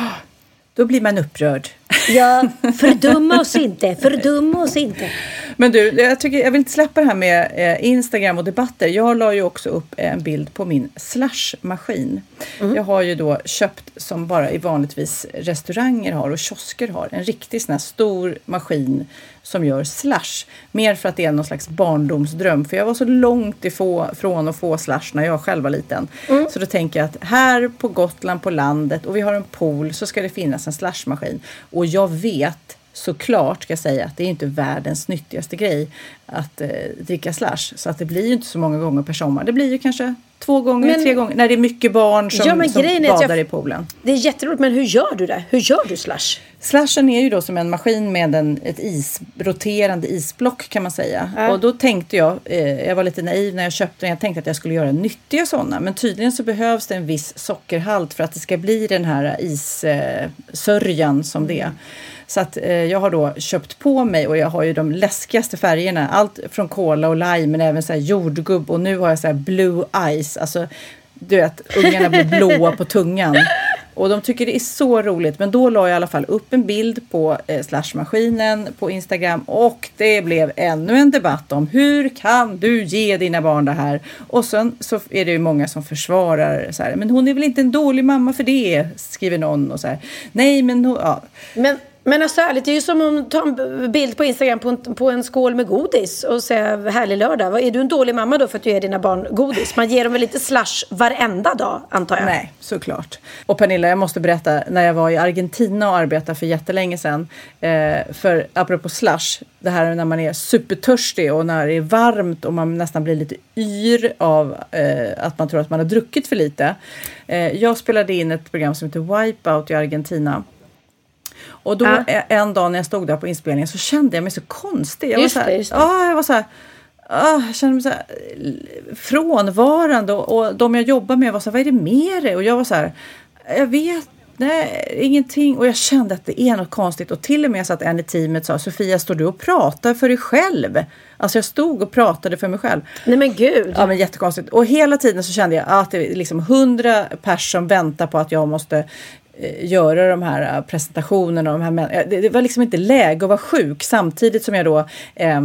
Då 0.75 0.85
blir 0.85 1.01
man 1.01 1.19
upprörd. 1.19 1.69
Ja, 2.09 2.49
fördumma 2.79 3.41
oss 3.41 3.57
inte, 3.57 3.97
fördumma 3.97 4.63
oss 4.63 4.77
inte. 4.77 5.11
Men 5.57 5.73
du, 5.73 5.91
jag, 5.91 6.21
tycker, 6.21 6.39
jag 6.39 6.51
vill 6.51 6.59
inte 6.59 6.73
släppa 6.73 7.01
det 7.01 7.07
här 7.07 7.15
med 7.15 7.51
eh, 7.55 7.85
Instagram 7.89 8.39
och 8.39 8.45
debatter. 8.45 8.87
Jag 8.87 9.17
la 9.17 9.35
ju 9.35 9.43
också 9.43 9.69
upp 9.69 9.95
en 9.97 10.23
bild 10.23 10.55
på 10.55 10.65
min 10.65 10.89
slashmaskin. 10.97 12.21
Mm. 12.61 12.75
Jag 12.75 12.83
har 12.83 13.03
ju 13.03 13.15
då 13.15 13.39
köpt, 13.45 13.91
som 13.97 14.27
bara 14.27 14.51
i 14.51 14.59
vanligtvis 14.59 15.27
restauranger 15.35 16.13
har 16.13 16.31
och 16.31 16.39
kiosker 16.39 16.89
har, 16.89 17.09
en 17.13 17.25
riktig 17.25 17.63
sån 17.63 17.73
här 17.73 17.79
stor 17.79 18.39
maskin 18.45 19.07
som 19.49 19.65
gör 19.65 19.85
slash. 19.85 20.47
Mer 20.73 20.95
för 20.95 21.09
att 21.09 21.17
det 21.17 21.25
är 21.25 21.33
någon 21.33 21.45
slags 21.45 21.69
barndomsdröm. 21.69 22.65
För 22.65 22.77
jag 22.77 22.85
var 22.85 22.95
så 22.95 23.05
långt 23.05 23.65
ifrån 23.65 24.49
att 24.49 24.57
få 24.57 24.79
slash 24.79 25.11
när 25.13 25.25
jag 25.25 25.41
själv 25.41 25.63
var 25.63 25.71
liten. 25.71 26.09
Mm. 26.29 26.47
Så 26.51 26.59
då 26.59 26.67
tänker 26.67 27.01
jag 27.01 27.09
att 27.09 27.17
här 27.21 27.69
på 27.79 27.89
Gotland 27.89 28.43
på 28.43 28.51
landet 28.51 29.07
och 29.07 29.17
vi 29.17 29.21
har 29.21 29.35
en 29.35 29.45
pool 29.45 29.95
så 29.95 30.07
ska 30.07 30.23
det 30.23 30.29
finnas 30.29 30.67
en 30.67 30.73
slashmaskin. 30.73 31.41
Och 31.79 31.87
jag 31.87 32.09
vet 32.09 32.77
såklart 32.93 33.63
ska 33.63 33.73
jag 33.73 33.79
säga 33.79 34.05
att 34.05 34.17
det 34.17 34.25
är 34.25 34.29
inte 34.29 34.47
världens 34.47 35.09
nyttigaste 35.09 35.57
grej 35.57 35.89
att 36.27 36.61
eh, 36.61 36.69
dricka 37.01 37.33
slash. 37.33 37.57
Så 37.57 37.91
att 37.91 37.99
det 37.99 38.05
blir 38.05 38.27
ju 38.27 38.33
inte 38.33 38.47
så 38.47 38.59
många 38.59 38.79
gånger 38.79 39.03
per 39.03 39.13
sommar. 39.13 39.45
Det 39.45 39.53
blir 39.53 39.71
ju 39.71 39.79
kanske 39.79 40.15
två 40.39 40.61
gånger, 40.61 40.87
men, 40.89 41.03
tre 41.03 41.15
gånger 41.15 41.35
när 41.35 41.49
det 41.49 41.55
är 41.55 41.59
mycket 41.59 41.93
barn 41.93 42.31
som, 42.31 42.47
ja, 42.47 42.69
som 42.69 42.83
badar 43.03 43.29
jag, 43.29 43.39
i 43.39 43.45
poolen. 43.45 43.87
Det 44.03 44.13
är 44.13 44.17
jätteroligt, 44.17 44.61
men 44.61 44.73
hur 44.73 44.83
gör 44.83 45.15
du 45.17 45.27
det? 45.27 45.45
Hur 45.51 45.59
gör 45.59 45.89
du 45.89 45.97
slash? 45.97 46.41
Slashen 46.61 47.09
är 47.09 47.21
ju 47.21 47.31
då 47.31 47.43
som 47.43 47.59
en 47.59 47.71
maskin 47.71 48.13
med 48.13 48.35
en, 48.35 48.61
ett 48.65 48.79
is, 48.79 49.21
roterande 49.39 50.09
isblock 50.09 50.69
kan 50.69 50.83
man 50.83 50.93
säga. 50.93 51.33
Ja. 51.37 51.51
Och 51.51 51.61
då 51.61 51.73
tänkte 51.73 52.17
jag, 52.17 52.39
eh, 52.45 52.87
jag 52.87 52.95
var 52.97 53.05
lite 53.05 53.23
naiv 53.23 53.55
när 53.55 53.63
jag 53.63 53.73
köpte 53.73 54.07
den, 54.07 54.11
jag 54.11 54.21
tänkte 54.21 54.41
att 54.41 54.47
jag 54.47 54.57
skulle 54.57 54.75
göra 54.75 54.93
nyttiga 54.93 55.47
sådana. 55.47 55.81
Men 55.81 55.95
tydligen 55.95 56.33
så 56.33 56.43
behövs 56.43 56.87
det 56.87 56.95
en 56.95 57.07
viss 57.07 57.39
sockerhalt 57.39 58.15
för 58.15 58.25
att 58.25 58.33
det 58.33 58.41
ska 58.41 58.57
bli 58.57 58.87
den 58.87 59.05
här 59.05 59.37
issörjan 59.41 61.25
som 61.25 61.47
det 61.47 61.61
är. 61.61 61.71
Så 62.27 62.41
att 62.41 62.57
eh, 62.57 62.73
jag 62.73 63.01
har 63.01 63.11
då 63.11 63.35
köpt 63.35 63.79
på 63.79 64.05
mig 64.05 64.27
och 64.27 64.37
jag 64.37 64.49
har 64.49 64.63
ju 64.63 64.73
de 64.73 64.93
läskigaste 64.93 65.57
färgerna. 65.57 66.09
Allt 66.09 66.39
från 66.51 66.69
kola 66.69 67.09
och 67.09 67.17
lime 67.17 67.47
men 67.47 67.61
även 67.61 67.83
så 67.83 67.95
jordgubb 67.95 68.71
och 68.71 68.81
nu 68.81 68.99
har 68.99 69.09
jag 69.09 69.19
så 69.19 69.27
här 69.27 69.35
blue 69.35 69.85
eyes. 70.07 70.37
Alltså 70.37 70.67
du 71.15 71.37
vet, 71.37 71.77
ungarna 71.77 72.09
blir 72.09 72.25
blåa 72.25 72.73
på 72.73 72.85
tungan. 72.85 73.37
Och 73.99 74.09
de 74.09 74.21
tycker 74.21 74.47
det 74.47 74.57
är 74.57 74.61
så 74.61 75.03
roligt. 75.03 75.39
Men 75.39 75.51
då 75.51 75.71
la 75.71 75.89
jag 75.89 75.95
i 75.95 75.97
alla 75.97 76.07
fall 76.07 76.25
upp 76.29 76.53
en 76.53 76.67
bild 76.67 77.11
på 77.11 77.39
eh, 77.47 77.63
Slashmaskinen 77.63 78.69
på 78.79 78.91
Instagram 78.91 79.41
och 79.41 79.91
det 79.97 80.23
blev 80.23 80.53
ännu 80.57 80.97
en 80.97 81.11
debatt 81.11 81.53
om 81.53 81.67
hur 81.67 82.09
kan 82.09 82.57
du 82.57 82.85
ge 82.85 83.17
dina 83.17 83.43
barn 83.43 83.65
det 83.65 83.73
här? 83.73 84.01
Och 84.29 84.45
sen 84.45 84.77
så 84.81 85.01
är 85.11 85.25
det 85.25 85.31
ju 85.31 85.39
många 85.39 85.69
som 85.69 85.83
försvarar 85.83 86.73
så 86.73 86.83
här, 86.83 86.97
men 86.97 87.11
hon 87.11 87.29
är 87.29 87.35
väl 87.35 87.45
inte 87.45 87.61
en 87.61 87.71
dålig 87.71 88.05
mamma 88.05 88.33
för 88.33 88.43
det, 88.43 88.89
skriver 88.97 89.39
någon 89.39 89.73
och 89.73 89.81
så 89.81 89.89
här. 89.89 89.99
Nej, 90.33 90.63
men 90.63 90.85
ja. 90.85 91.23
Men 91.55 91.77
men 92.09 92.23
alltså 92.23 92.41
ärligt, 92.41 92.65
det 92.65 92.71
är 92.71 92.75
ju 92.75 92.81
som 92.81 93.19
att 93.19 93.31
ta 93.31 93.43
en 93.43 93.93
bild 93.93 94.17
på 94.17 94.25
Instagram 94.25 94.59
på 94.59 94.69
en, 94.69 94.95
på 94.95 95.11
en 95.11 95.25
skål 95.25 95.55
med 95.55 95.67
godis 95.67 96.25
och 96.25 96.43
säga 96.43 96.91
härlig 96.91 97.19
lördag. 97.19 97.63
Är 97.63 97.71
du 97.71 97.81
en 97.81 97.89
dålig 97.89 98.15
mamma 98.15 98.39
då 98.39 98.49
för 98.49 98.59
att 98.59 98.65
du 98.65 98.71
ger 98.71 98.81
dina 98.81 98.99
barn 98.99 99.27
godis? 99.31 99.77
Man 99.77 99.89
ger 99.89 100.05
dem 100.05 100.13
väl 100.13 100.21
lite 100.21 100.41
slash 100.41 100.85
varenda 100.91 101.55
dag, 101.55 101.83
antar 101.91 102.17
jag? 102.17 102.27
Nej, 102.27 102.53
såklart. 102.61 103.19
Och 103.47 103.59
Pernilla, 103.59 103.89
jag 103.89 103.99
måste 103.99 104.21
berätta, 104.21 104.63
när 104.71 104.83
jag 104.85 104.95
var 104.95 105.11
i 105.11 105.17
Argentina 105.17 105.91
och 105.91 105.97
arbetade 105.97 106.39
för 106.39 106.47
jättelänge 106.47 106.99
sedan, 106.99 107.29
eh, 107.61 107.97
för 108.13 108.47
apropå 108.53 108.89
slush, 108.89 109.43
det 109.59 109.71
här 109.71 109.95
när 109.95 110.05
man 110.05 110.21
är 110.21 110.33
supertörstig 110.33 111.35
och 111.35 111.47
när 111.47 111.67
det 111.67 111.73
är 111.73 111.81
varmt 111.81 112.45
och 112.45 112.53
man 112.53 112.79
nästan 112.79 113.05
blir 113.05 113.17
lite 113.17 113.35
yr 113.57 114.13
av 114.19 114.57
eh, 114.71 115.27
att 115.27 115.39
man 115.39 115.49
tror 115.49 115.61
att 115.61 115.71
man 115.71 115.81
har 115.81 115.85
druckit 115.85 116.27
för 116.27 116.37
lite. 116.37 116.75
Eh, 117.27 117.49
jag 117.49 117.77
spelade 117.77 118.15
in 118.15 118.33
ett 118.33 118.51
program 118.51 118.75
som 118.75 118.89
heter 118.89 119.25
Wipeout 119.25 119.71
i 119.71 119.75
Argentina 119.75 120.45
och 121.47 121.79
då 121.79 121.85
ja. 121.85 122.05
en 122.29 122.55
dag 122.55 122.73
när 122.73 122.79
jag 122.79 122.87
stod 122.87 123.07
där 123.07 123.17
på 123.17 123.27
inspelningen 123.27 123.69
så 123.69 123.79
kände 123.79 124.17
jag 124.17 124.25
mig 124.25 124.31
så 124.31 124.41
konstig. 124.41 125.11
Jag 125.11 125.21
just 125.21 125.37
var 125.37 125.43
så 125.43 125.51
här, 125.51 125.59
det. 125.59 125.69
Ja, 125.71 126.07
jag 126.07 126.15
var 126.15 126.23
så 126.23 126.33
här, 126.33 126.45
ah, 127.09 127.43
jag 127.47 127.55
kände 127.55 127.75
mig 127.75 127.83
så 127.83 127.89
här, 127.89 128.05
frånvarande 128.95 130.13
och, 130.13 130.39
och 130.39 130.55
de 130.55 130.75
jag 130.75 130.85
jobbar 130.85 131.17
med 131.17 131.33
var 131.33 131.41
så 131.41 131.51
här, 131.51 131.53
vad 131.53 131.61
är 131.61 131.65
det 131.65 131.73
med 131.73 132.23
dig? 132.23 132.37
Och 132.37 132.43
jag 132.43 132.57
var 132.57 132.65
så 132.65 132.75
här, 132.75 132.93
jag 133.57 133.67
vet 133.67 134.09
Nej, 134.41 134.99
ingenting. 135.01 135.59
Och 135.59 135.67
jag 135.67 135.77
kände 135.77 136.15
att 136.15 136.27
det 136.27 136.41
är 136.41 136.57
något 136.57 136.71
konstigt. 136.71 137.11
Och 137.11 137.23
till 137.23 137.45
och 137.45 137.51
med 137.51 137.67
så 137.67 137.73
att 137.73 137.83
en 137.83 138.01
i 138.01 138.03
teamet 138.03 138.47
sa 138.47 138.59
Sofia, 138.59 138.99
står 138.99 139.15
du 139.15 139.25
och 139.25 139.39
pratar 139.39 139.95
för 139.95 140.09
dig 140.09 140.17
själv? 140.17 140.85
Alltså 141.17 141.39
jag 141.39 141.45
stod 141.45 141.83
och 141.83 141.91
pratade 141.91 142.37
för 142.37 142.49
mig 142.49 142.59
själv. 142.59 142.81
Nej 143.05 143.17
men 143.17 143.35
gud. 143.35 143.75
Ja 143.77 143.87
men 143.87 143.97
jättekonstigt. 143.97 144.49
Och 144.49 144.67
hela 144.67 144.97
tiden 144.97 145.25
så 145.25 145.33
kände 145.33 145.57
jag 145.57 145.65
att 145.69 145.91
det 145.91 146.13
är 146.13 146.15
liksom 146.15 146.41
hundra 146.41 147.05
personer 147.23 147.37
som 147.37 147.67
väntar 147.67 148.07
på 148.07 148.19
att 148.19 148.33
jag 148.33 148.49
måste 148.49 148.85
göra 149.61 150.09
de 150.09 150.23
här 150.23 150.57
eh, 150.57 150.65
presentationerna. 150.65 151.53
De 151.53 151.63
här, 151.63 152.07
det, 152.11 152.29
var 152.29 152.43
liksom 152.43 152.63
inte 152.63 152.77
läge 152.77 153.25
att 153.25 153.29
vara 153.29 153.39
sjuk 153.39 153.83
samtidigt 153.83 154.45
som 154.45 154.55
jag 154.55 154.65
då 154.65 154.79
eh, 155.15 155.41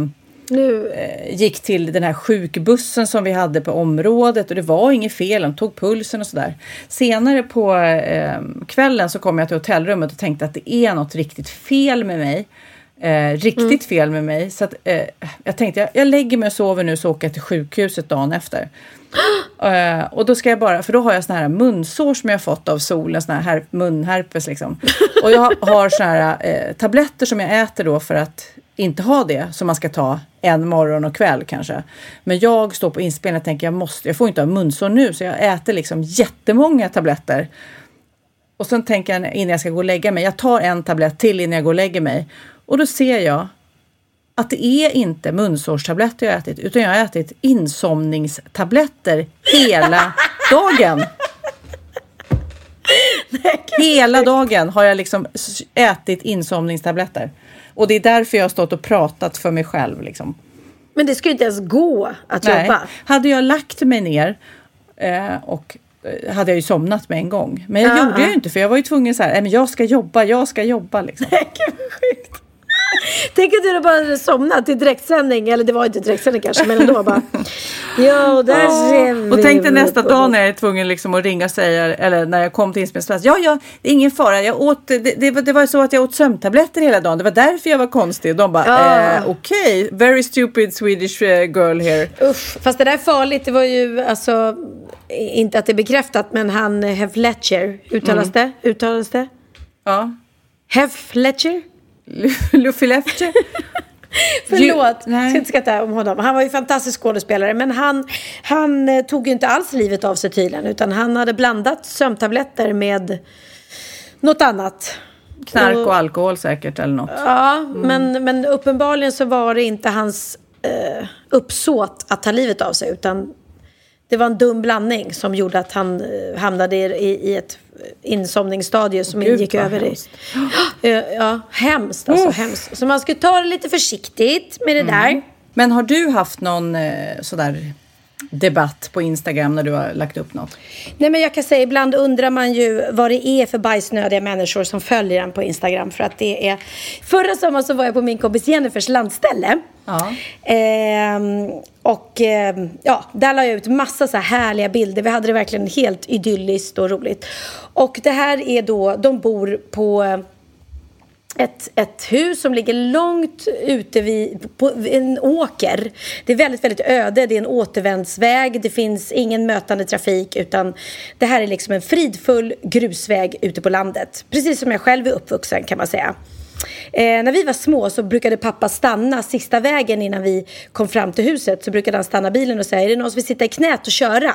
nu. 0.48 0.92
gick 1.30 1.60
till 1.60 1.92
den 1.92 2.02
här 2.02 2.12
sjukbussen 2.12 3.06
som 3.06 3.24
vi 3.24 3.32
hade 3.32 3.60
på 3.60 3.72
området 3.72 4.50
och 4.50 4.56
det 4.56 4.62
var 4.62 4.92
inget 4.92 5.12
fel, 5.12 5.42
de 5.42 5.56
tog 5.56 5.76
pulsen 5.76 6.20
och 6.20 6.26
sådär. 6.26 6.54
Senare 6.88 7.42
på 7.42 7.76
eh, 7.76 8.40
kvällen 8.66 9.10
så 9.10 9.18
kom 9.18 9.38
jag 9.38 9.48
till 9.48 9.56
hotellrummet 9.56 10.12
och 10.12 10.18
tänkte 10.18 10.44
att 10.44 10.54
det 10.54 10.74
är 10.74 10.94
något 10.94 11.14
riktigt 11.14 11.48
fel 11.48 12.04
med 12.04 12.18
mig. 12.18 12.46
Eh, 13.00 13.30
riktigt 13.30 13.60
mm. 13.60 13.78
fel 13.78 14.10
med 14.10 14.24
mig. 14.24 14.50
Så 14.50 14.64
att, 14.64 14.74
eh, 14.84 15.02
jag 15.44 15.56
tänkte 15.56 15.80
jag, 15.80 15.88
jag 15.92 16.06
lägger 16.06 16.36
mig 16.36 16.46
och 16.46 16.52
sover 16.52 16.84
nu 16.84 16.96
så 16.96 17.10
åker 17.10 17.26
jag 17.26 17.32
till 17.32 17.42
sjukhuset 17.42 18.08
dagen 18.08 18.32
efter. 18.32 18.68
Uh, 19.64 20.04
och 20.12 20.26
då 20.26 20.34
ska 20.34 20.50
jag 20.50 20.58
bara, 20.58 20.82
för 20.82 20.92
då 20.92 21.00
har 21.00 21.14
jag 21.14 21.24
såna 21.24 21.38
här 21.38 21.48
munsår 21.48 22.14
som 22.14 22.30
jag 22.30 22.42
fått 22.42 22.68
av 22.68 22.78
solen, 22.78 23.22
såna 23.22 23.40
här 23.40 23.64
munherpes 23.70 24.46
liksom. 24.46 24.80
Och 25.22 25.30
jag 25.30 25.54
har 25.60 25.88
såna 25.88 26.10
här 26.10 26.68
uh, 26.68 26.72
tabletter 26.72 27.26
som 27.26 27.40
jag 27.40 27.60
äter 27.62 27.84
då 27.84 28.00
för 28.00 28.14
att 28.14 28.48
inte 28.76 29.02
ha 29.02 29.24
det, 29.24 29.46
som 29.52 29.66
man 29.66 29.76
ska 29.76 29.88
ta 29.88 30.20
en 30.40 30.68
morgon 30.68 31.04
och 31.04 31.16
kväll 31.16 31.44
kanske. 31.44 31.82
Men 32.24 32.38
jag 32.38 32.74
står 32.74 32.90
på 32.90 33.00
inspelning 33.00 33.38
och 33.38 33.44
tänker 33.44 33.66
jag 33.66 33.74
måste, 33.74 34.08
jag 34.08 34.16
får 34.16 34.28
inte 34.28 34.40
ha 34.40 34.46
munsår 34.46 34.88
nu, 34.88 35.12
så 35.12 35.24
jag 35.24 35.44
äter 35.44 35.72
liksom 35.72 36.02
jättemånga 36.02 36.88
tabletter. 36.88 37.48
Och 38.56 38.66
sen 38.66 38.84
tänker 38.84 39.20
jag 39.20 39.34
innan 39.34 39.50
jag 39.50 39.60
ska 39.60 39.70
gå 39.70 39.76
och 39.76 39.84
lägga 39.84 40.12
mig, 40.12 40.24
jag 40.24 40.36
tar 40.36 40.60
en 40.60 40.82
tablett 40.82 41.18
till 41.18 41.40
innan 41.40 41.54
jag 41.54 41.64
går 41.64 41.70
och 41.70 41.74
lägger 41.74 42.00
mig. 42.00 42.28
Och 42.66 42.78
då 42.78 42.86
ser 42.86 43.18
jag 43.18 43.48
att 44.34 44.50
det 44.50 44.64
är 44.64 44.90
inte 44.90 45.32
munsårstabletter 45.32 46.26
jag 46.26 46.32
har 46.32 46.38
ätit, 46.38 46.58
utan 46.58 46.82
jag 46.82 46.88
har 46.88 47.04
ätit 47.04 47.32
insomningstabletter 47.40 49.26
hela 49.52 50.12
dagen. 50.50 51.04
Hela 53.78 54.22
dagen 54.22 54.68
har 54.68 54.84
jag 54.84 54.96
liksom 54.96 55.26
ätit 55.74 56.22
insomningstabletter. 56.22 57.30
Och 57.74 57.88
det 57.88 57.94
är 57.94 58.00
därför 58.00 58.36
jag 58.36 58.44
har 58.44 58.48
stått 58.48 58.72
och 58.72 58.82
pratat 58.82 59.36
för 59.36 59.50
mig 59.50 59.64
själv. 59.64 60.02
Liksom. 60.02 60.34
Men 60.94 61.06
det 61.06 61.14
skulle 61.14 61.32
inte 61.32 61.44
ens 61.44 61.60
gå 61.60 62.10
att 62.28 62.44
Nej. 62.44 62.62
jobba. 62.62 62.82
Hade 63.04 63.28
jag 63.28 63.44
lagt 63.44 63.82
mig 63.82 64.00
ner 64.00 64.38
eh, 64.96 65.44
och 65.44 65.76
eh, 66.02 66.34
hade 66.34 66.50
jag 66.50 66.56
ju 66.56 66.62
somnat 66.62 67.08
med 67.08 67.18
en 67.18 67.28
gång. 67.28 67.66
Men 67.68 67.82
jag 67.82 67.90
uh 67.90 67.96
-huh. 67.96 68.10
gjorde 68.10 68.22
ju 68.22 68.32
inte 68.32 68.50
för 68.50 68.60
jag 68.60 68.68
var 68.68 68.76
ju 68.76 68.82
tvungen 68.82 69.14
så 69.14 69.22
här, 69.22 69.42
men 69.42 69.50
jag 69.50 69.68
ska 69.68 69.84
jobba, 69.84 70.24
jag 70.24 70.48
ska 70.48 70.62
jobba 70.62 71.02
liksom. 71.02 71.26
Nej, 71.30 71.50
gud 71.54 71.74
vad 71.78 71.92
sjukt. 71.92 72.43
Tänk 73.34 73.54
att 73.54 73.62
du 73.62 73.80
bara 73.80 74.16
somnat 74.16 74.66
till 74.66 74.78
direktsändning, 74.78 75.48
eller 75.48 75.64
det 75.64 75.72
var 75.72 75.86
inte 75.86 76.00
direktsändning 76.00 76.42
kanske, 76.42 76.66
men 76.66 76.80
ändå 76.80 77.02
bara. 77.02 77.22
Jo, 77.98 78.42
där 78.42 78.66
oh. 78.66 78.90
ser 78.90 79.14
vi. 79.14 79.30
Och 79.30 79.42
tänk 79.42 79.62
dig 79.62 79.72
nästa 79.72 80.02
dag 80.02 80.30
när 80.30 80.38
jag 80.38 80.48
är 80.48 80.52
tvungen 80.52 80.88
liksom 80.88 81.14
att 81.14 81.24
ringa 81.24 81.44
och 81.44 81.50
säga, 81.50 81.94
eller 81.94 82.26
när 82.26 82.42
jag 82.42 82.52
kom 82.52 82.72
till 82.72 82.82
inspelningsplats. 82.82 83.24
Ja, 83.24 83.38
ja, 83.38 83.58
det 83.82 83.88
är 83.88 83.92
ingen 83.92 84.10
fara. 84.10 84.42
Jag 84.42 84.60
åt, 84.60 84.86
det, 84.86 84.98
det, 84.98 85.30
det, 85.30 85.52
var 85.52 85.66
så 85.66 85.80
att 85.80 85.92
jag 85.92 86.02
åt 86.02 86.14
sömntabletter 86.14 86.80
hela 86.80 87.00
dagen. 87.00 87.18
Det 87.18 87.24
var 87.24 87.30
därför 87.30 87.70
jag 87.70 87.78
var 87.78 87.86
konstig. 87.86 88.30
Och 88.30 88.36
de 88.36 88.52
bara, 88.52 88.64
oh. 88.64 89.16
eh, 89.16 89.30
okej, 89.30 89.84
okay. 89.84 89.98
very 89.98 90.22
stupid 90.22 90.74
Swedish 90.74 91.22
eh, 91.22 91.42
girl 91.42 91.80
here. 91.80 92.08
Usch, 92.30 92.62
fast 92.62 92.78
det 92.78 92.84
där 92.84 92.92
är 92.92 92.98
farligt. 92.98 93.44
Det 93.44 93.50
var 93.50 93.64
ju 93.64 94.00
alltså, 94.00 94.56
inte 95.08 95.58
att 95.58 95.66
det 95.66 95.72
är 95.72 95.74
bekräftat, 95.74 96.32
men 96.32 96.50
han 96.50 96.82
Heath 96.82 97.18
Ledger, 97.18 97.78
uttalas 97.90 98.36
mm. 98.36 98.52
det? 98.62 98.68
Uttalas 98.68 99.08
det? 99.08 99.28
Ja. 99.84 100.16
Heath 100.68 100.98
Ledger? 101.12 101.73
Luffy 102.52 102.86
Lefter. 102.86 103.32
Förlåt, 104.48 104.96
jag 105.06 105.30
ska 105.30 105.38
inte 105.38 105.48
skratta 105.48 105.82
om 105.82 105.92
honom. 105.92 106.18
Han 106.18 106.34
var 106.34 106.42
ju 106.42 106.50
fantastisk 106.50 107.00
skådespelare. 107.02 107.54
Men 107.54 107.70
han, 107.70 108.08
han 108.42 108.88
eh, 108.88 109.04
tog 109.04 109.26
ju 109.26 109.32
inte 109.32 109.46
alls 109.46 109.72
livet 109.72 110.04
av 110.04 110.14
sig 110.14 110.30
tydligen. 110.30 110.66
Utan 110.66 110.92
han 110.92 111.16
hade 111.16 111.34
blandat 111.34 111.86
sömntabletter 111.86 112.72
med 112.72 113.18
något 114.20 114.42
annat. 114.42 114.98
Knark 115.46 115.76
och, 115.76 115.86
och 115.86 115.94
alkohol 115.94 116.36
säkert 116.36 116.78
eller 116.78 116.94
något. 116.94 117.10
Ja, 117.16 117.56
mm. 117.56 117.80
men, 117.80 118.24
men 118.24 118.46
uppenbarligen 118.46 119.12
så 119.12 119.24
var 119.24 119.54
det 119.54 119.62
inte 119.62 119.88
hans 119.88 120.38
eh, 120.62 121.06
uppsåt 121.30 122.06
att 122.08 122.22
ta 122.22 122.32
livet 122.32 122.60
av 122.60 122.72
sig. 122.72 122.90
Utan 122.90 123.34
det 124.08 124.16
var 124.16 124.26
en 124.26 124.38
dum 124.38 124.62
blandning 124.62 125.14
som 125.14 125.34
gjorde 125.34 125.58
att 125.58 125.72
han 125.72 126.00
eh, 126.00 126.40
hamnade 126.40 126.76
i, 126.76 127.30
i 127.30 127.36
ett 127.36 127.58
insomningsstadie 128.02 129.04
som 129.04 129.20
Gud, 129.20 129.40
gick 129.40 129.54
över 129.54 129.80
hemskt. 129.80 130.08
i... 130.82 130.88
Ja, 131.16 131.40
hemskt 131.50 132.08
alltså. 132.08 132.28
Oh. 132.28 132.32
Hemskt. 132.32 132.76
Så 132.76 132.86
man 132.86 133.00
ska 133.00 133.14
ta 133.14 133.40
det 133.40 133.46
lite 133.46 133.68
försiktigt 133.68 134.58
med 134.66 134.76
det 134.76 134.80
mm. 134.80 134.94
där. 134.94 135.22
Men 135.54 135.72
har 135.72 135.82
du 135.82 136.08
haft 136.08 136.40
någon 136.40 136.74
eh, 136.74 137.20
sådär 137.20 137.72
debatt 138.30 138.90
på 138.92 139.02
Instagram 139.02 139.54
när 139.54 139.62
du 139.62 139.70
har 139.72 139.92
lagt 139.94 140.16
upp 140.16 140.34
något? 140.34 140.58
Nej 140.98 141.10
men 141.10 141.20
jag 141.20 141.34
kan 141.34 141.44
säga 141.44 141.62
ibland 141.62 141.94
undrar 141.94 142.30
man 142.30 142.52
ju 142.52 142.92
vad 142.92 143.10
det 143.10 143.28
är 143.28 143.46
för 143.46 143.58
bajsnödiga 143.58 144.20
människor 144.20 144.64
som 144.64 144.80
följer 144.80 145.22
en 145.22 145.32
på 145.32 145.42
Instagram 145.42 145.90
för 145.90 146.04
att 146.04 146.18
det 146.18 146.48
är 146.48 146.58
Förra 147.02 147.34
sommaren 147.34 147.64
så 147.64 147.74
var 147.74 147.84
jag 147.84 147.94
på 147.94 148.02
min 148.02 148.18
kompis 148.18 148.48
Jennifers 148.48 148.88
landställe. 148.88 149.58
Ja. 149.84 150.14
Ehm, 150.42 151.50
och 151.82 152.20
ehm, 152.20 152.70
ja, 152.82 153.04
där 153.12 153.34
la 153.34 153.44
jag 153.44 153.54
ut 153.54 153.66
massa 153.66 154.08
så 154.08 154.16
här 154.16 154.38
härliga 154.38 154.68
bilder. 154.68 155.02
Vi 155.02 155.10
hade 155.10 155.26
det 155.26 155.32
verkligen 155.32 155.66
helt 155.66 156.08
idylliskt 156.08 156.78
och 156.78 156.90
roligt. 156.90 157.26
Och 157.72 158.00
det 158.02 158.10
här 158.10 158.48
är 158.48 158.62
då, 158.62 158.96
de 158.96 159.20
bor 159.20 159.60
på 159.70 160.02
eh, 160.02 160.18
ett, 161.36 161.70
ett 161.74 162.12
hus 162.12 162.40
som 162.40 162.54
ligger 162.54 162.74
långt 162.74 163.48
ute 163.62 164.00
vid, 164.00 164.48
på 164.56 164.70
en 164.90 165.18
åker. 165.18 165.92
Det 166.24 166.32
är 166.32 166.36
väldigt, 166.36 166.64
väldigt 166.64 166.80
öde. 166.80 167.26
Det 167.26 167.34
är 167.34 167.38
en 167.38 167.46
återvändsväg. 167.46 168.62
Det 168.62 168.70
finns 168.70 169.12
ingen 169.12 169.46
mötande 169.46 169.84
trafik 169.84 170.36
utan 170.36 170.74
det 171.18 171.26
här 171.26 171.40
är 171.42 171.46
liksom 171.46 171.74
en 171.74 171.82
fridfull 171.82 172.54
grusväg 172.62 173.36
ute 173.42 173.60
på 173.60 173.68
landet. 173.68 174.24
Precis 174.30 174.60
som 174.60 174.72
jag 174.72 174.80
själv 174.80 175.06
är 175.06 175.12
uppvuxen 175.12 175.64
kan 175.64 175.78
man 175.78 175.86
säga. 175.86 176.14
Eh, 176.92 177.22
när 177.22 177.32
vi 177.32 177.42
var 177.42 177.52
små 177.52 177.90
så 177.90 178.02
brukade 178.02 178.36
pappa 178.36 178.68
stanna 178.68 179.22
sista 179.22 179.60
vägen 179.60 180.02
innan 180.02 180.22
vi 180.22 180.46
kom 180.72 180.88
fram 180.88 181.12
till 181.12 181.24
huset. 181.24 181.64
Så 181.64 181.70
brukade 181.70 181.96
han 181.96 182.04
stanna 182.04 182.30
bilen 182.30 182.58
och 182.58 182.66
säga, 182.66 182.82
är 182.82 182.88
det 182.88 182.96
någon 182.96 183.10
som 183.10 183.16
vill 183.16 183.26
sitta 183.26 183.44
i 183.44 183.48
knät 183.48 183.86
och 183.86 183.92
köra? 183.92 184.34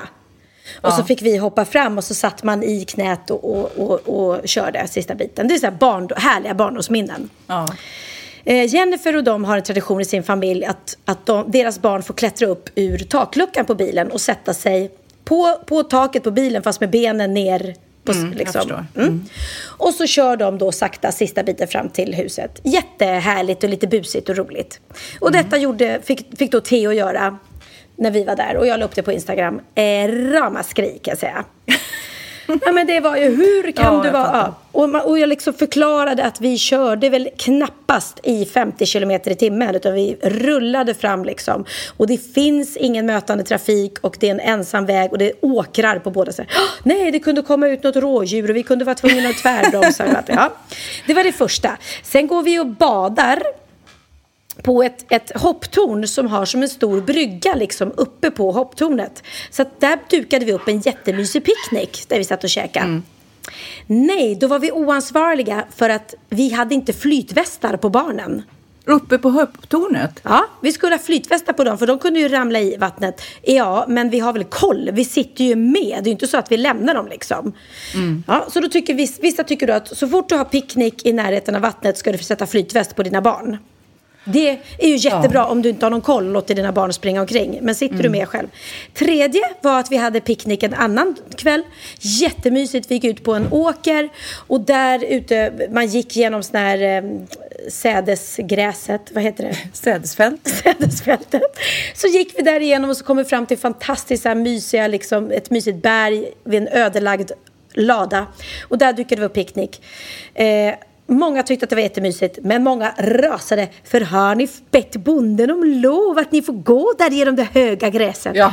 Och 0.81 0.93
så 0.93 1.03
fick 1.03 1.21
vi 1.21 1.37
hoppa 1.37 1.65
fram 1.65 1.97
och 1.97 2.03
så 2.03 2.13
satt 2.13 2.43
man 2.43 2.63
i 2.63 2.85
knät 2.85 3.29
och, 3.29 3.43
och, 3.43 3.71
och, 3.77 3.99
och 4.09 4.47
körde 4.47 4.87
sista 4.87 5.15
biten. 5.15 5.47
Det 5.47 5.53
är 5.53 5.59
så 5.59 5.65
här 5.65 5.77
barn, 5.79 6.09
härliga 6.15 6.53
barndomsminnen. 6.53 7.29
Ja. 7.47 7.67
Eh, 8.43 8.65
Jennifer 8.65 9.15
och 9.15 9.23
de 9.23 9.45
har 9.45 9.57
en 9.57 9.63
tradition 9.63 10.01
i 10.01 10.05
sin 10.05 10.23
familj 10.23 10.65
att, 10.65 10.97
att 11.05 11.25
de, 11.25 11.51
deras 11.51 11.81
barn 11.81 12.03
får 12.03 12.13
klättra 12.13 12.47
upp 12.47 12.69
ur 12.75 12.97
takluckan 12.97 13.65
på 13.65 13.75
bilen 13.75 14.11
och 14.11 14.21
sätta 14.21 14.53
sig 14.53 14.91
på, 15.23 15.59
på 15.65 15.83
taket 15.83 16.23
på 16.23 16.31
bilen 16.31 16.63
fast 16.63 16.79
med 16.79 16.89
benen 16.89 17.33
ner 17.33 17.75
På, 18.13 18.19
Mm, 18.19 18.33
liksom. 18.33 18.61
förstår. 18.61 18.85
Mm. 18.95 19.25
Och 19.77 19.93
så 19.93 20.07
kör 20.07 20.37
de 20.37 20.57
då 20.57 20.71
sakta 20.71 21.11
sista 21.11 21.43
biten 21.43 21.67
fram 21.67 21.89
till 21.89 22.13
huset. 22.15 22.61
Jättehärligt 22.63 23.63
och 23.63 23.69
lite 23.69 23.87
busigt 23.87 24.29
och 24.29 24.37
roligt. 24.37 24.79
Och 25.19 25.29
Mm. 25.29 25.43
detta 25.43 25.57
gjorde, 25.57 25.99
fick, 26.03 26.37
fick 26.37 26.51
då 26.51 26.61
Theo 26.61 26.91
göra 26.91 27.37
när 27.95 28.11
vi 28.11 28.23
var 28.23 28.35
där. 28.35 28.57
Och 28.57 28.67
jag 28.67 28.79
la 28.79 28.85
upp 28.85 28.95
det 28.95 29.03
på 29.03 29.11
Instagram. 29.11 29.61
Eh, 29.75 30.07
ramaskri 30.31 30.99
kan 31.03 31.11
jag 31.11 31.17
säga. 31.17 31.45
Ja 32.65 32.71
men 32.71 32.87
det 32.87 32.99
var 32.99 33.17
ju, 33.17 33.35
hur 33.35 33.71
kan 33.71 33.95
Ja, 33.95 34.03
du 34.03 34.09
vara... 34.09 34.23
Ja. 34.33 34.55
Och, 34.71 34.89
man, 34.89 35.01
och 35.01 35.19
jag 35.19 35.29
liksom 35.29 35.53
förklarade 35.53 36.23
att 36.25 36.41
vi 36.41 36.57
körde 36.57 37.09
väl 37.09 37.29
knappast 37.37 38.19
i 38.23 38.45
50 38.45 38.85
kilometer 38.85 39.31
i 39.31 39.35
timmen 39.35 39.75
utan 39.75 39.93
vi 39.93 40.17
rullade 40.23 40.93
fram 40.93 41.25
liksom. 41.25 41.65
Och 41.97 42.07
det 42.07 42.33
finns 42.33 42.77
ingen 42.77 43.05
mötande 43.05 43.43
trafik 43.43 43.93
och 44.01 44.17
det 44.19 44.27
är 44.27 44.31
en 44.31 44.39
ensam 44.39 44.85
väg 44.85 45.11
och 45.11 45.17
det 45.17 45.25
är 45.25 45.33
åkrar 45.41 45.99
på 45.99 46.11
båda 46.11 46.31
sidor. 46.31 46.49
"Åh, 46.55 46.61
Nej, 46.83 47.11
det 47.11 47.19
kunde 47.19 47.41
komma 47.41 47.67
ut 47.67 47.83
något 47.83 47.95
rådjur 47.95 48.49
och 48.49 48.55
vi 48.55 48.63
kunde 48.63 48.85
vara 48.85 48.95
tvungna 48.95 49.29
att 49.29 49.37
tvärbromsa. 49.37 50.05
ja. 50.27 50.53
Det 51.07 51.13
var 51.13 51.23
det 51.23 51.31
första. 51.31 51.77
Sen 52.03 52.27
går 52.27 52.43
vi 52.43 52.59
och 52.59 52.67
badar 52.67 53.41
på 54.63 54.83
ett, 54.83 55.05
ett 55.09 55.31
hopptorn 55.41 56.07
som 56.07 56.27
har 56.27 56.45
som 56.45 56.63
en 56.63 56.69
stor 56.69 57.01
brygga 57.01 57.55
liksom 57.55 57.91
uppe 57.97 58.31
på 58.31 58.51
hopptornet. 58.51 59.23
Så 59.49 59.61
att 59.61 59.79
där 59.79 59.99
dukade 60.09 60.45
vi 60.45 60.53
upp 60.53 60.67
en 60.67 60.79
jättemysig 60.79 61.43
picknick 61.45 62.05
där 62.07 62.17
vi 62.17 62.23
satt 62.23 62.43
och 62.43 62.49
käkade. 62.49 63.01
Nej, 63.87 64.35
då 64.35 64.47
var 64.47 64.59
vi 64.59 64.71
oansvariga 64.71 65.65
för 65.75 65.89
att 65.89 66.15
vi 66.29 66.49
hade 66.53 66.75
inte 66.75 66.93
flytvästar 66.93 67.77
på 67.77 67.89
barnen. 67.89 68.43
Uppe 68.85 69.17
på 69.17 69.29
hopptornet? 69.29 70.19
Ja, 70.23 70.45
vi 70.61 70.71
skulle 70.71 70.95
ha 70.95 70.99
flytvästar 70.99 71.53
på 71.53 71.63
dem 71.63 71.77
för 71.77 71.87
de 71.87 71.99
kunde 71.99 72.19
ju 72.19 72.27
ramla 72.27 72.59
i 72.59 72.77
vattnet. 72.77 73.21
Ja, 73.41 73.85
men 73.87 74.09
vi 74.09 74.19
har 74.19 74.33
väl 74.33 74.43
koll. 74.43 74.89
Vi 74.93 75.05
sitter 75.05 75.43
ju 75.43 75.55
med. 75.55 75.97
Det 75.97 75.99
är 75.99 76.05
ju 76.05 76.11
inte 76.11 76.27
så 76.27 76.37
att 76.37 76.51
vi 76.51 76.57
lämnar 76.57 76.93
dem 76.93 77.07
liksom. 77.07 77.53
Ja, 78.27 78.47
så 78.49 78.59
då 78.59 78.69
tycker 78.69 78.93
viss, 78.93 79.19
vissa 79.21 79.43
tycker 79.43 79.67
då 79.67 79.73
att 79.73 79.97
så 79.97 80.07
fort 80.07 80.29
du 80.29 80.35
har 80.35 80.45
picknick 80.45 81.05
i 81.05 81.13
närheten 81.13 81.55
av 81.55 81.61
vattnet 81.61 81.97
ska 81.97 82.11
du 82.11 82.17
sätta 82.17 82.47
flytväst 82.47 82.95
på 82.95 83.03
dina 83.03 83.21
barn. 83.21 83.57
Det 84.33 84.59
är 84.77 84.87
ju 84.87 84.95
jättebra 84.95 85.45
om 85.45 85.61
du 85.61 85.69
inte 85.69 85.85
har 85.85 85.91
någon 85.91 86.01
koll 86.01 86.27
och 86.27 86.33
låter 86.33 86.55
dina 86.55 86.71
barn 86.71 86.93
springa 86.93 87.21
omkring. 87.21 87.59
Men 87.61 87.75
sitter 87.75 88.03
du 88.03 88.09
med 88.09 88.27
själv. 88.27 88.47
Tredje 88.93 89.41
var 89.61 89.79
att 89.79 89.91
vi 89.91 89.97
hade 89.97 90.21
picknick 90.21 90.63
en 90.63 90.73
annan 90.73 91.15
kväll. 91.37 91.63
Jättemysigt. 91.99 92.91
Vi 92.91 92.95
gick 92.95 93.03
ut 93.03 93.23
på 93.23 93.33
en 93.33 93.47
åker. 93.51 94.09
Och 94.47 94.61
där 94.61 95.03
ute, 95.03 95.53
man 95.71 95.87
gick 95.87 96.15
genom 96.15 96.43
sån 96.43 96.59
här 96.59 96.81
eh, 96.81 97.03
sädesgräset. 97.69 99.01
Vad 99.11 99.23
heter 99.23 99.43
det? 99.43 99.57
Sädesfält? 99.73 100.47
Sädesfältet. 100.63 101.41
Så 101.95 102.07
gick 102.07 102.33
vi 102.37 102.43
där 102.43 102.59
igenom 102.59 102.89
och 102.89 102.97
så 102.97 103.03
kom 103.03 103.17
vi 103.17 103.25
fram 103.25 103.45
till 103.45 103.57
fantastiskt 103.57 104.23
så 104.23 104.29
här 104.29 104.35
mysiga, 104.35 104.87
liksom, 104.87 105.31
ett 105.31 105.49
mysigt 105.49 105.81
berg 105.81 106.31
vid 106.43 106.61
en 106.61 106.67
ödelagd 106.67 107.31
lada. 107.73 108.27
Och 108.61 108.77
där 108.77 108.93
dukade 108.93 109.21
vi 109.21 109.25
upp 109.25 109.33
picknick. 109.33 109.81
Eh, 110.33 110.73
många 111.09 111.43
tyckte 111.43 111.63
att 111.63 111.69
det 111.69 111.75
var 111.75 111.83
jättemysigt, 111.83 112.39
men 112.43 112.63
många 112.63 112.93
rasade. 112.97 113.67
För 113.83 114.01
har 114.01 114.35
ni 114.35 114.49
bett 114.71 114.95
bonden 114.95 115.51
om 115.51 115.63
lov 115.63 116.17
att 116.17 116.31
ni 116.31 116.41
får 116.41 116.53
gå 116.53 116.93
där 116.97 117.09
genom 117.09 117.35
det 117.35 117.43
höga 117.53 117.89
gräset? 117.89 118.35
Ja. 118.35 118.51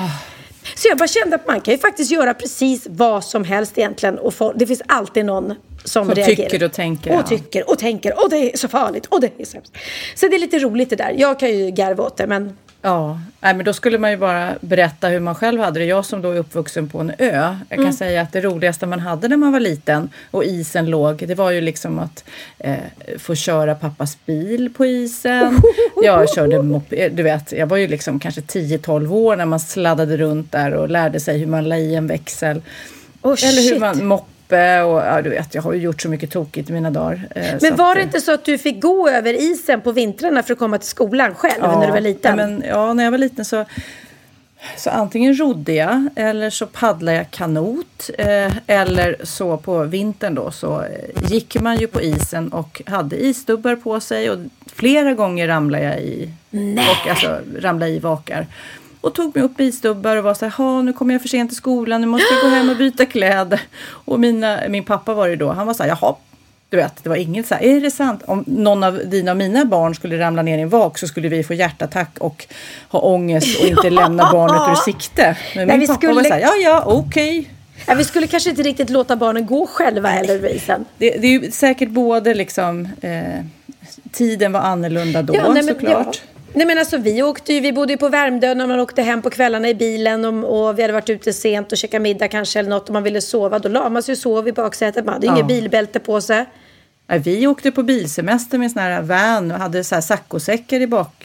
Så 0.75 0.89
jag 0.89 0.99
bara 0.99 1.09
kände 1.09 1.37
att 1.37 1.47
man 1.47 1.61
kan 1.61 1.75
ju 1.75 1.79
faktiskt 1.79 2.11
göra 2.11 2.35
precis 2.35 2.87
vad 2.91 3.25
som 3.25 3.45
helst 3.45 3.79
egentligen. 3.79 4.19
Och 4.19 4.35
få, 4.35 4.53
det 4.53 4.67
finns 4.67 4.83
alltid 4.87 5.25
någon 5.25 5.55
som, 5.85 6.07
Som 6.07 6.15
reagerar. 6.15 6.49
tycker 6.51 6.65
och 6.67 6.73
tänker, 6.73 7.11
Och 7.11 7.17
ja. 7.17 7.23
tycker 7.23 7.71
och 7.71 7.79
tänker. 7.79 8.25
Och 8.25 8.31
det 8.31 8.53
är 8.53 8.57
så 8.57 8.69
farligt. 8.69 9.07
Och 9.07 9.21
det 9.21 9.31
är 9.39 9.45
så 9.45 9.55
hemskt. 9.57 9.73
Så 10.15 10.29
det 10.29 10.37
är 10.37 10.39
lite 10.39 10.59
roligt 10.59 10.91
det 10.91 10.97
där. 10.97 11.15
Jag 11.19 11.39
kan 11.41 11.49
ju 11.59 11.71
garva 11.71 12.05
åt 12.05 12.17
det, 12.17 12.27
men 12.27 12.57
Ja, 12.87 13.21
nej, 13.41 13.55
men 13.55 13.65
då 13.65 13.73
skulle 13.73 13.99
man 13.99 14.11
ju 14.11 14.17
bara 14.17 14.55
berätta 14.61 15.09
hur 15.09 15.21
man 15.21 15.35
själv 15.35 15.61
hade 15.61 15.81
det. 15.81 15.87
Jag 15.87 16.05
som 16.05 16.23
då 16.23 16.31
är 16.31 16.37
uppvuxen 16.37 16.89
på 16.89 16.99
en 17.01 17.11
ö. 17.19 17.57
Jag 17.69 17.77
kan 17.77 17.79
Mm. 17.79 17.93
säga 17.93 18.23
att 18.23 18.33
det 18.33 18.41
roligaste 18.41 18.87
man 18.87 19.01
hade 19.01 19.29
när 19.29 19.37
man 19.37 19.53
var 19.53 19.61
liten 19.61 20.09
och 20.31 20.45
isen 20.45 20.87
låg, 20.91 21.25
det 21.29 21.35
var 21.35 21.51
ju 21.51 21.61
liksom 21.61 21.99
att 21.99 22.25
eh, 22.59 22.75
få 23.19 23.35
köra 23.35 23.75
pappas 23.75 24.19
bil 24.27 24.71
på 24.77 24.87
isen. 24.87 25.61
Jag 26.03 26.35
körde 26.35 26.63
mop- 26.63 26.91
du 27.13 27.23
vet, 27.23 27.53
jag 27.53 27.67
var 27.67 27.77
ju 27.77 27.89
liksom 27.89 28.21
kanske 28.21 28.41
10-12 28.41 29.13
år 29.15 29.37
när 29.37 29.47
man 29.47 29.61
sladdade 29.61 30.17
runt 30.17 30.53
där 30.53 30.75
och 30.75 30.89
lärde 30.89 31.21
sig 31.21 31.39
hur 31.39 31.47
man 31.47 31.69
la 31.69 31.77
i 31.77 31.95
en 31.95 32.07
växel. 32.07 32.63
Oh, 33.23 33.45
Eller 33.45 33.63
hur 33.63 33.69
shit. 33.71 33.81
man 33.81 34.07
moppe 34.47 34.83
och 34.83 34.99
ja, 34.99 35.23
du 35.23 35.31
vet, 35.31 35.55
jag 35.55 35.63
har 35.63 35.73
ju 35.73 35.81
gjort 35.81 36.03
så 36.03 36.09
mycket 36.09 36.31
tokigt 36.31 36.71
i 36.71 36.73
mina 36.73 36.91
dagar. 36.91 37.29
eh, 37.35 37.55
Men 37.61 37.73
att, 37.73 37.79
var 37.79 37.95
det 37.95 38.01
eh, 38.01 38.07
inte 38.07 38.21
så 38.21 38.33
att 38.33 38.45
du 38.45 38.59
fick 38.59 38.81
gå 38.83 39.09
över 39.09 39.35
isen 39.35 39.81
på 39.81 39.93
vintrarna 39.93 40.43
för 40.43 40.53
att 40.53 40.59
komma 40.59 40.79
till 40.79 40.89
skolan 40.89 41.35
själv 41.35 41.63
när 41.63 41.87
du 41.87 41.93
var 41.93 42.01
liten? 42.01 42.39
Ja, 42.39 42.47
men, 42.47 42.65
ja, 42.69 42.93
när 42.95 43.05
jag 43.05 43.11
var 43.11 43.19
liten 43.19 43.45
så, 43.45 43.65
så 44.77 44.91
antingen 44.91 45.35
rodde 45.39 45.73
jag 45.73 46.09
eller 46.17 46.51
så 46.51 46.67
paddlade 46.67 47.17
jag 47.17 47.31
kanot. 47.31 48.11
Eh, 48.19 48.53
eller 48.67 49.17
så 49.23 49.57
på 49.57 49.85
vintern 49.85 50.35
då 50.35 50.51
så 50.51 50.83
eh, 50.83 51.31
gick 51.33 51.61
man 51.61 51.77
ju 51.77 51.87
på 51.87 52.03
isen 52.03 52.53
och 52.53 52.83
hade 52.87 53.17
isdubbar 53.17 53.77
på 53.77 54.01
sig 54.01 54.31
och 54.31 54.39
flera 54.75 55.15
gånger 55.15 55.49
ramlade 55.49 55.85
jag 55.85 56.01
i, 56.01 56.31
och, 56.77 57.11
alltså, 57.11 57.39
ramlade 57.59 57.93
i 57.93 57.99
vakar. 57.99 58.47
Och 59.07 59.15
tog 59.15 59.35
mig 59.37 59.45
upp 59.45 59.61
i 59.61 59.65
isdubbar 59.65 60.17
och 60.17 60.25
var 60.25 60.35
så 60.35 60.45
här, 60.45 60.53
"Ha, 60.53 60.83
nu 60.83 60.93
kommer 60.93 61.15
jag 61.15 61.23
för 61.23 61.29
sent 61.29 61.51
till 61.51 61.57
skolan, 61.57 62.01
nu 62.01 62.07
måste 62.07 62.35
jag 62.35 62.43
gå 62.43 62.49
hem 62.57 62.71
och 62.71 62.77
byta 62.77 63.07
kläder. 63.15 63.61
Och 63.89 64.21
mina, 64.21 64.61
min 64.69 64.85
pappa 64.85 65.15
var 65.15 65.29
det 65.29 65.37
då, 65.37 65.53
han 65.53 65.67
var 65.67 65.75
så 65.75 65.83
här, 65.83 65.91
jaha, 65.91 66.15
du 66.69 66.77
vet, 66.77 66.93
det 67.03 67.09
var 67.09 67.17
inget 67.17 67.47
så 67.47 67.55
här, 67.55 67.63
är 67.65 67.81
det 67.81 67.91
sant? 67.91 68.23
Om 68.27 68.45
någon 68.47 68.85
av 68.85 69.01
dina 69.07 69.31
och 69.31 69.37
mina 69.37 69.65
barn 69.65 69.95
skulle 69.95 70.19
ramla 70.19 70.43
ner 70.43 70.59
i 70.59 70.61
en 70.61 70.69
vak 70.69 70.99
så 70.99 71.07
skulle 71.07 71.29
vi 71.29 71.45
få 71.45 71.55
hjärtattack 71.55 72.19
och 72.19 72.47
ha 72.89 73.01
ångest 73.01 73.61
och 73.61 73.67
inte 73.69 73.91
lämna 74.01 74.33
barnet 74.33 74.71
ur 74.79 74.83
sikte. 74.93 75.37
Men 75.57 75.69
Nej, 75.69 75.79
min 75.79 75.87
pappa 75.89 76.07
var 76.07 76.13
skulle- 76.15 76.29
så 76.29 76.35
här, 76.35 76.41
ja 76.41 76.55
ja, 76.65 76.83
okej. 76.87 77.51
Ja, 77.87 77.95
vi 77.95 78.05
skulle 78.05 78.27
kanske 78.27 78.51
inte 78.51 78.63
riktigt 78.63 78.91
låta 78.91 79.17
barnen 79.17 79.47
gå 79.47 79.67
själva 79.67 80.09
heller 80.09 80.35
över 80.35 80.49
isen. 80.49 80.85
Det, 80.99 81.11
det 81.11 81.27
är 81.27 81.31
ju 81.31 81.51
säkert 81.51 81.89
både 81.91 82.35
liksom, 82.35 82.89
eh, 83.01 83.45
tiden 84.13 84.53
var 84.53 84.61
annorlunda 84.61 85.23
då 85.23 85.33
nej, 85.33 85.43
men, 85.53 85.65
såklart. 85.65 86.23
Ja. 86.23 86.36
Nej 86.57 86.67
men 86.67 86.79
alltså 86.79 86.97
vi 86.97 87.23
åkte 87.23 87.53
ju, 87.53 87.61
vi 87.61 87.73
bodde 87.73 87.93
ju 87.93 87.97
på 87.97 88.09
Värmdö 88.09 88.55
när 88.55 88.67
man 88.67 88.81
åkte 88.81 89.03
hem 89.03 89.23
på 89.23 89.31
kvällarna 89.31 89.69
i 89.69 89.75
bilen 89.75 90.25
och, 90.25 90.69
och 90.69 90.79
vi 90.79 90.83
hade 90.83 90.93
varit 90.95 91.11
ute 91.11 91.33
sent 91.33 91.73
och 91.73 91.79
käkat 91.79 92.03
middag 92.03 92.29
kanske 92.29 92.59
eller 92.59 92.71
något 92.71 92.89
och 92.89 92.93
man 92.93 93.03
ville 93.03 93.21
sova. 93.21 93.59
Då 93.59 93.69
la 93.69 93.89
man 93.89 94.03
sig 94.03 94.13
och 94.13 94.19
sov 94.19 94.49
i 94.49 94.53
baksätet. 94.53 95.05
Man 95.05 95.15
hade 95.15 95.27
Ja. 95.27 95.33
inget 95.35 95.47
bilbälte 95.47 96.01
på 96.01 96.21
sig. 96.21 96.45
Nej, 97.09 97.19
vi 97.19 97.47
åkte 97.47 97.71
på 97.71 97.83
bilsemester 97.83 98.59
med 98.59 98.71
sån 98.73 98.83
här 98.83 99.03
van 99.03 99.51
och 99.53 99.59
hade 99.59 99.85
så 99.85 99.95
här 99.95 100.03
saccosäckar 100.03 100.81
i 100.81 100.87
bak. 100.87 101.25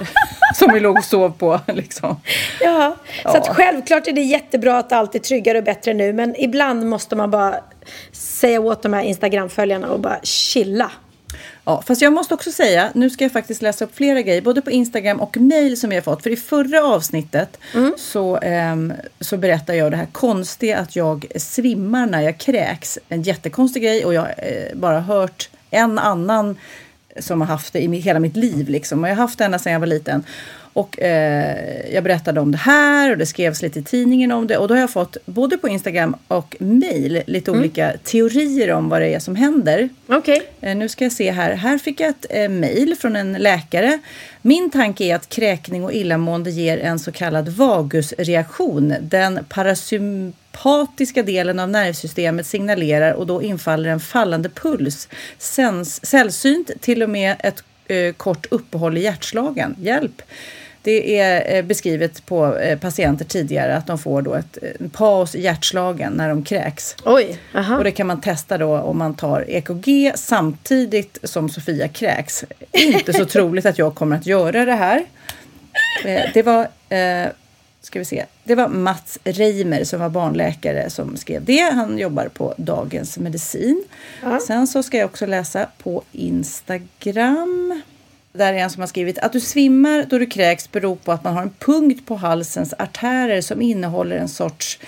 som 0.54 0.72
vi 0.74 0.80
låg 0.80 0.98
och 0.98 1.04
sov 1.04 1.30
på 1.38 1.60
liksom. 1.66 2.20
Ja, 2.60 2.96
så 3.22 3.40
Ja. 3.46 3.54
självklart 3.54 4.08
är 4.08 4.12
det 4.12 4.20
jättebra 4.22 4.78
att 4.78 4.92
allt 4.92 5.14
är 5.14 5.18
tryggare 5.18 5.58
och 5.58 5.64
bättre 5.64 5.94
nu. 5.94 6.12
Men 6.12 6.40
ibland 6.40 6.86
måste 6.86 7.16
man 7.16 7.30
bara 7.30 7.54
säga 8.12 8.60
åt 8.60 8.82
de 8.82 8.92
här 8.92 9.02
Instagram-följarna 9.02 9.88
och 9.90 10.00
bara 10.00 10.18
chilla. 10.22 10.90
Ja, 11.64 11.82
fast 11.86 12.02
jag 12.02 12.12
måste 12.12 12.34
också 12.34 12.52
säga, 12.52 12.90
nu 12.94 13.10
ska 13.10 13.24
jag 13.24 13.32
faktiskt 13.32 13.62
läsa 13.62 13.84
upp 13.84 13.96
flera 13.96 14.22
grejer, 14.22 14.42
både 14.42 14.62
på 14.62 14.70
Instagram 14.70 15.20
och 15.20 15.36
mail 15.36 15.80
som 15.80 15.90
har 15.90 16.00
fått. 16.00 16.22
För 16.22 16.30
i 16.30 16.36
förra 16.36 16.84
avsnittet 16.84 17.58
så, 17.98 18.36
ehm, 18.36 18.92
så 19.20 19.36
berättar 19.36 19.74
jag 19.74 19.90
det 19.90 19.96
här 19.96 20.06
konstiga 20.12 20.78
att 20.78 20.96
jag 20.96 21.26
svimmar 21.36 22.06
när 22.06 22.20
jag 22.20 22.38
kräks. 22.38 22.98
En 23.08 23.22
jättekonstig 23.22 23.82
grej 23.82 24.04
och 24.04 24.14
jag 24.14 24.20
har 24.20 24.34
eh, 24.38 24.74
bara 24.74 25.00
hört 25.00 25.50
en 25.70 25.98
annan 25.98 26.56
som 27.18 27.40
har 27.40 27.48
haft 27.48 27.72
det 27.72 27.80
i 27.80 27.96
hela 27.96 28.20
mitt 28.20 28.36
liv. 28.36 28.68
Liksom. 28.68 29.02
Och 29.02 29.10
jag 29.10 29.14
har 29.14 29.22
haft 29.22 29.38
det 29.38 29.44
ända 29.44 29.58
sedan 29.58 29.72
jag 29.72 29.80
var 29.80 29.86
liten. 29.86 30.24
Och 30.72 31.00
eh, 31.02 31.94
jag 31.94 32.04
berättade 32.04 32.40
om 32.40 32.52
det 32.52 32.58
här 32.58 33.10
och 33.10 33.18
det 33.18 33.26
skrevs 33.26 33.62
lite 33.62 33.78
i 33.78 33.82
tidningen 33.82 34.32
om 34.32 34.46
det. 34.46 34.56
Och 34.56 34.68
då 34.68 34.74
har 34.74 34.80
jag 34.80 34.90
fått 34.90 35.16
både 35.24 35.58
på 35.58 35.68
Instagram 35.68 36.16
och 36.28 36.56
mail 36.60 37.22
lite 37.26 37.50
olika 37.50 37.92
teorier 38.04 38.72
om 38.72 38.88
vad 38.88 39.00
det 39.00 39.14
är 39.14 39.18
som 39.18 39.36
händer. 39.36 39.88
Okej. 40.06 40.42
Eh, 40.60 40.74
Nu 40.76 40.88
ska 40.88 41.04
jag 41.04 41.12
se 41.12 41.30
här. 41.30 41.52
Här 41.54 41.78
fick 41.78 42.00
jag 42.00 42.08
ett 42.08 42.26
eh, 42.30 42.48
mejl 42.48 42.96
från 43.00 43.16
en 43.16 43.32
läkare. 43.32 43.98
Min 44.42 44.70
tanke 44.70 45.04
är 45.04 45.14
att 45.14 45.28
kräkning 45.28 45.84
och 45.84 45.92
illamående 45.92 46.50
ger 46.50 46.78
en 46.78 46.98
så 46.98 47.12
kallad 47.12 47.48
vagusreaktion. 47.48 48.94
Den 49.00 49.44
parasympatiska 49.48 51.22
delen 51.22 51.58
av 51.58 51.68
nervsystemet 51.68 52.46
signalerar 52.46 53.12
och 53.12 53.26
då 53.26 53.42
infaller 53.42 53.90
en 53.90 54.00
fallande 54.00 54.48
puls. 54.48 55.08
Sens, 55.38 56.06
sällsynt 56.06 56.70
till 56.80 57.02
och 57.02 57.10
med 57.10 57.36
ett 57.38 57.64
eh, 57.86 58.12
kort 58.12 58.46
uppehåll 58.50 58.98
i 58.98 59.00
hjärtslagen. 59.02 59.76
Hjälp! 59.80 60.22
Det 60.82 61.18
är 61.18 61.56
eh, 61.56 61.62
beskrivet 61.62 62.26
på 62.26 62.56
eh, 62.58 62.78
patienter 62.78 63.24
tidigare 63.24 63.76
att 63.76 63.86
de 63.86 63.98
får 63.98 64.22
då 64.22 64.34
ett, 64.34 64.58
paus 64.92 65.34
i 65.34 65.40
hjärtslagen 65.40 66.12
när 66.12 66.28
de 66.28 66.44
kräks. 66.44 66.96
Oj, 67.04 67.38
aha. 67.54 67.78
Och 67.78 67.84
det 67.84 67.90
kan 67.90 68.06
man 68.06 68.20
testa 68.20 68.58
då 68.58 68.78
om 68.78 68.98
man 68.98 69.14
tar 69.14 69.44
EKG 69.48 70.12
samtidigt 70.14 71.18
som 71.22 71.48
Sofia 71.48 71.88
kräks. 71.88 72.44
Inte 72.72 73.12
så 73.12 73.24
troligt 73.24 73.66
att 73.66 73.78
jag 73.78 73.94
kommer 73.94 74.16
att 74.16 74.26
göra 74.26 74.64
det 74.64 74.74
här. 74.74 75.04
Eh, 76.04 76.22
Det 76.34 76.42
var, 76.42 76.68
ska 77.80 77.98
vi 77.98 78.04
se, 78.04 78.24
det 78.44 78.54
var 78.54 78.68
Mats 78.68 79.18
Reimer 79.24 79.84
som 79.84 80.00
var 80.00 80.08
barnläkare 80.08 80.90
som 80.90 81.16
skrev 81.16 81.44
det. 81.44 81.60
Han 81.74 81.98
jobbar 81.98 82.28
på 82.28 82.54
Dagens 82.56 83.18
Medicin. 83.18 83.84
Sen 84.46 84.66
så 84.66 84.82
ska 84.82 84.96
jag 84.96 85.06
också 85.06 85.26
läsa 85.26 85.66
på 85.82 86.02
Instagram. 86.12 87.82
Där 88.32 88.52
är 88.52 88.58
en 88.58 88.70
som 88.70 88.80
har 88.80 88.86
skrivit 88.86 89.18
att 89.18 89.32
du 89.32 89.40
svimmar 89.40 90.06
då 90.10 90.18
du 90.18 90.26
kräks 90.26 90.72
beror 90.72 90.96
på 90.96 91.12
att 91.12 91.24
man 91.24 91.34
har 91.34 91.42
en 91.42 91.54
punkt 91.58 92.06
på 92.06 92.16
halsens 92.16 92.74
artärer 92.78 93.40
som 93.40 93.62
innehåller 93.62 94.16
en 94.16 94.28
sorts 94.28 94.78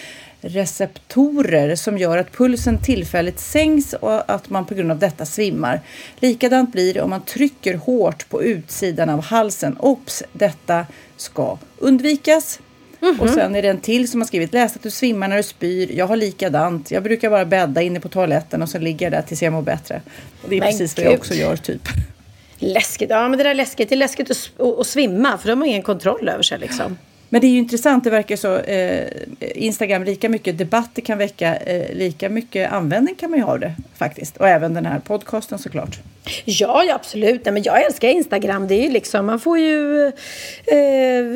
receptorer 0.40 1.76
som 1.76 1.98
gör 1.98 2.18
att 2.18 2.32
pulsen 2.32 2.82
tillfälligt 2.82 3.40
sänks 3.40 3.92
och 3.92 4.30
att 4.30 4.50
man 4.50 4.66
på 4.66 4.74
grund 4.74 4.90
av 4.90 4.98
detta 4.98 5.26
svimmar. 5.26 5.80
Likadant 6.20 6.72
blir 6.72 6.94
det 6.94 7.02
om 7.02 7.10
man 7.10 7.22
trycker 7.22 7.74
hårt 7.74 8.28
på 8.28 8.42
utsidan 8.42 9.10
av 9.10 9.20
halsen. 9.20 9.76
Ops, 9.78 10.22
detta 10.32 10.86
ska 11.16 11.58
undvikas. 11.78 12.60
Och 13.20 13.30
sen 13.30 13.54
är 13.54 13.62
det 13.62 13.68
en 13.68 13.80
till 13.80 14.10
som 14.10 14.20
har 14.20 14.26
skrivit 14.26 14.52
läs 14.52 14.76
att 14.76 14.82
du 14.82 14.90
svimmar 14.90 15.28
när 15.28 15.36
du 15.36 15.42
spyr. 15.42 15.92
Jag 15.92 16.06
har 16.06 16.16
likadant. 16.16 16.90
Jag 16.90 17.02
brukar 17.02 17.30
bara 17.30 17.44
bädda 17.44 17.82
inne 17.82 18.00
på 18.00 18.08
toaletten 18.08 18.62
och 18.62 18.68
så 18.68 18.78
ligger 18.78 19.06
jag 19.06 19.12
där 19.12 19.22
tills 19.22 19.42
jag 19.42 19.52
mår 19.52 19.62
bättre. 19.62 20.02
Och 20.42 20.48
det 20.48 20.56
är 20.56 20.60
Men 20.60 20.68
precis 20.70 20.96
vad 20.96 21.06
jag 21.06 21.14
också 21.14 21.34
gör 21.34 21.56
typ. 21.56 21.88
Läskigt. 22.64 23.10
Ja, 23.10 23.28
men 23.28 23.38
det 23.38 23.44
där 23.44 23.50
är 23.50 23.54
läskigt. 23.54 23.88
Det 23.88 23.94
är 23.94 23.96
läskigt 23.96 24.30
att, 24.30 24.60
att 24.80 24.86
svimma 24.86 25.38
för 25.38 25.48
de 25.48 25.60
har 25.60 25.68
ingen 25.68 25.82
kontroll 25.82 26.28
över 26.28 26.42
sig 26.42 26.58
liksom. 26.58 26.96
Men 27.28 27.40
det 27.40 27.46
är 27.46 27.48
ju 27.48 27.58
intressant, 27.58 28.04
det 28.04 28.10
verkar 28.10 28.36
så. 28.36 28.56
Eh, 28.58 29.08
Instagram, 29.54 30.04
lika 30.04 30.28
mycket 30.28 30.58
debatt 30.58 30.90
det 30.94 31.00
kan 31.00 31.18
väcka, 31.18 31.56
eh, 31.56 31.94
lika 31.94 32.28
mycket 32.28 32.72
användning 32.72 33.14
kan 33.14 33.30
man 33.30 33.38
ju 33.38 33.44
ha 33.44 33.58
det 33.58 33.74
faktiskt. 33.94 34.36
Och 34.36 34.48
även 34.48 34.74
den 34.74 34.86
här 34.86 34.98
podcasten 34.98 35.58
såklart. 35.58 35.98
Ja, 36.44 36.84
ja 36.84 36.94
absolut. 36.94 37.44
Nej, 37.44 37.52
men 37.52 37.62
jag 37.62 37.84
älskar 37.84 38.08
Instagram. 38.08 38.68
Det 38.68 38.74
är 38.74 38.82
ju 38.82 38.90
liksom, 38.90 39.26
man 39.26 39.40
får 39.40 39.58
ju, 39.58 40.06
eh, 40.66 40.78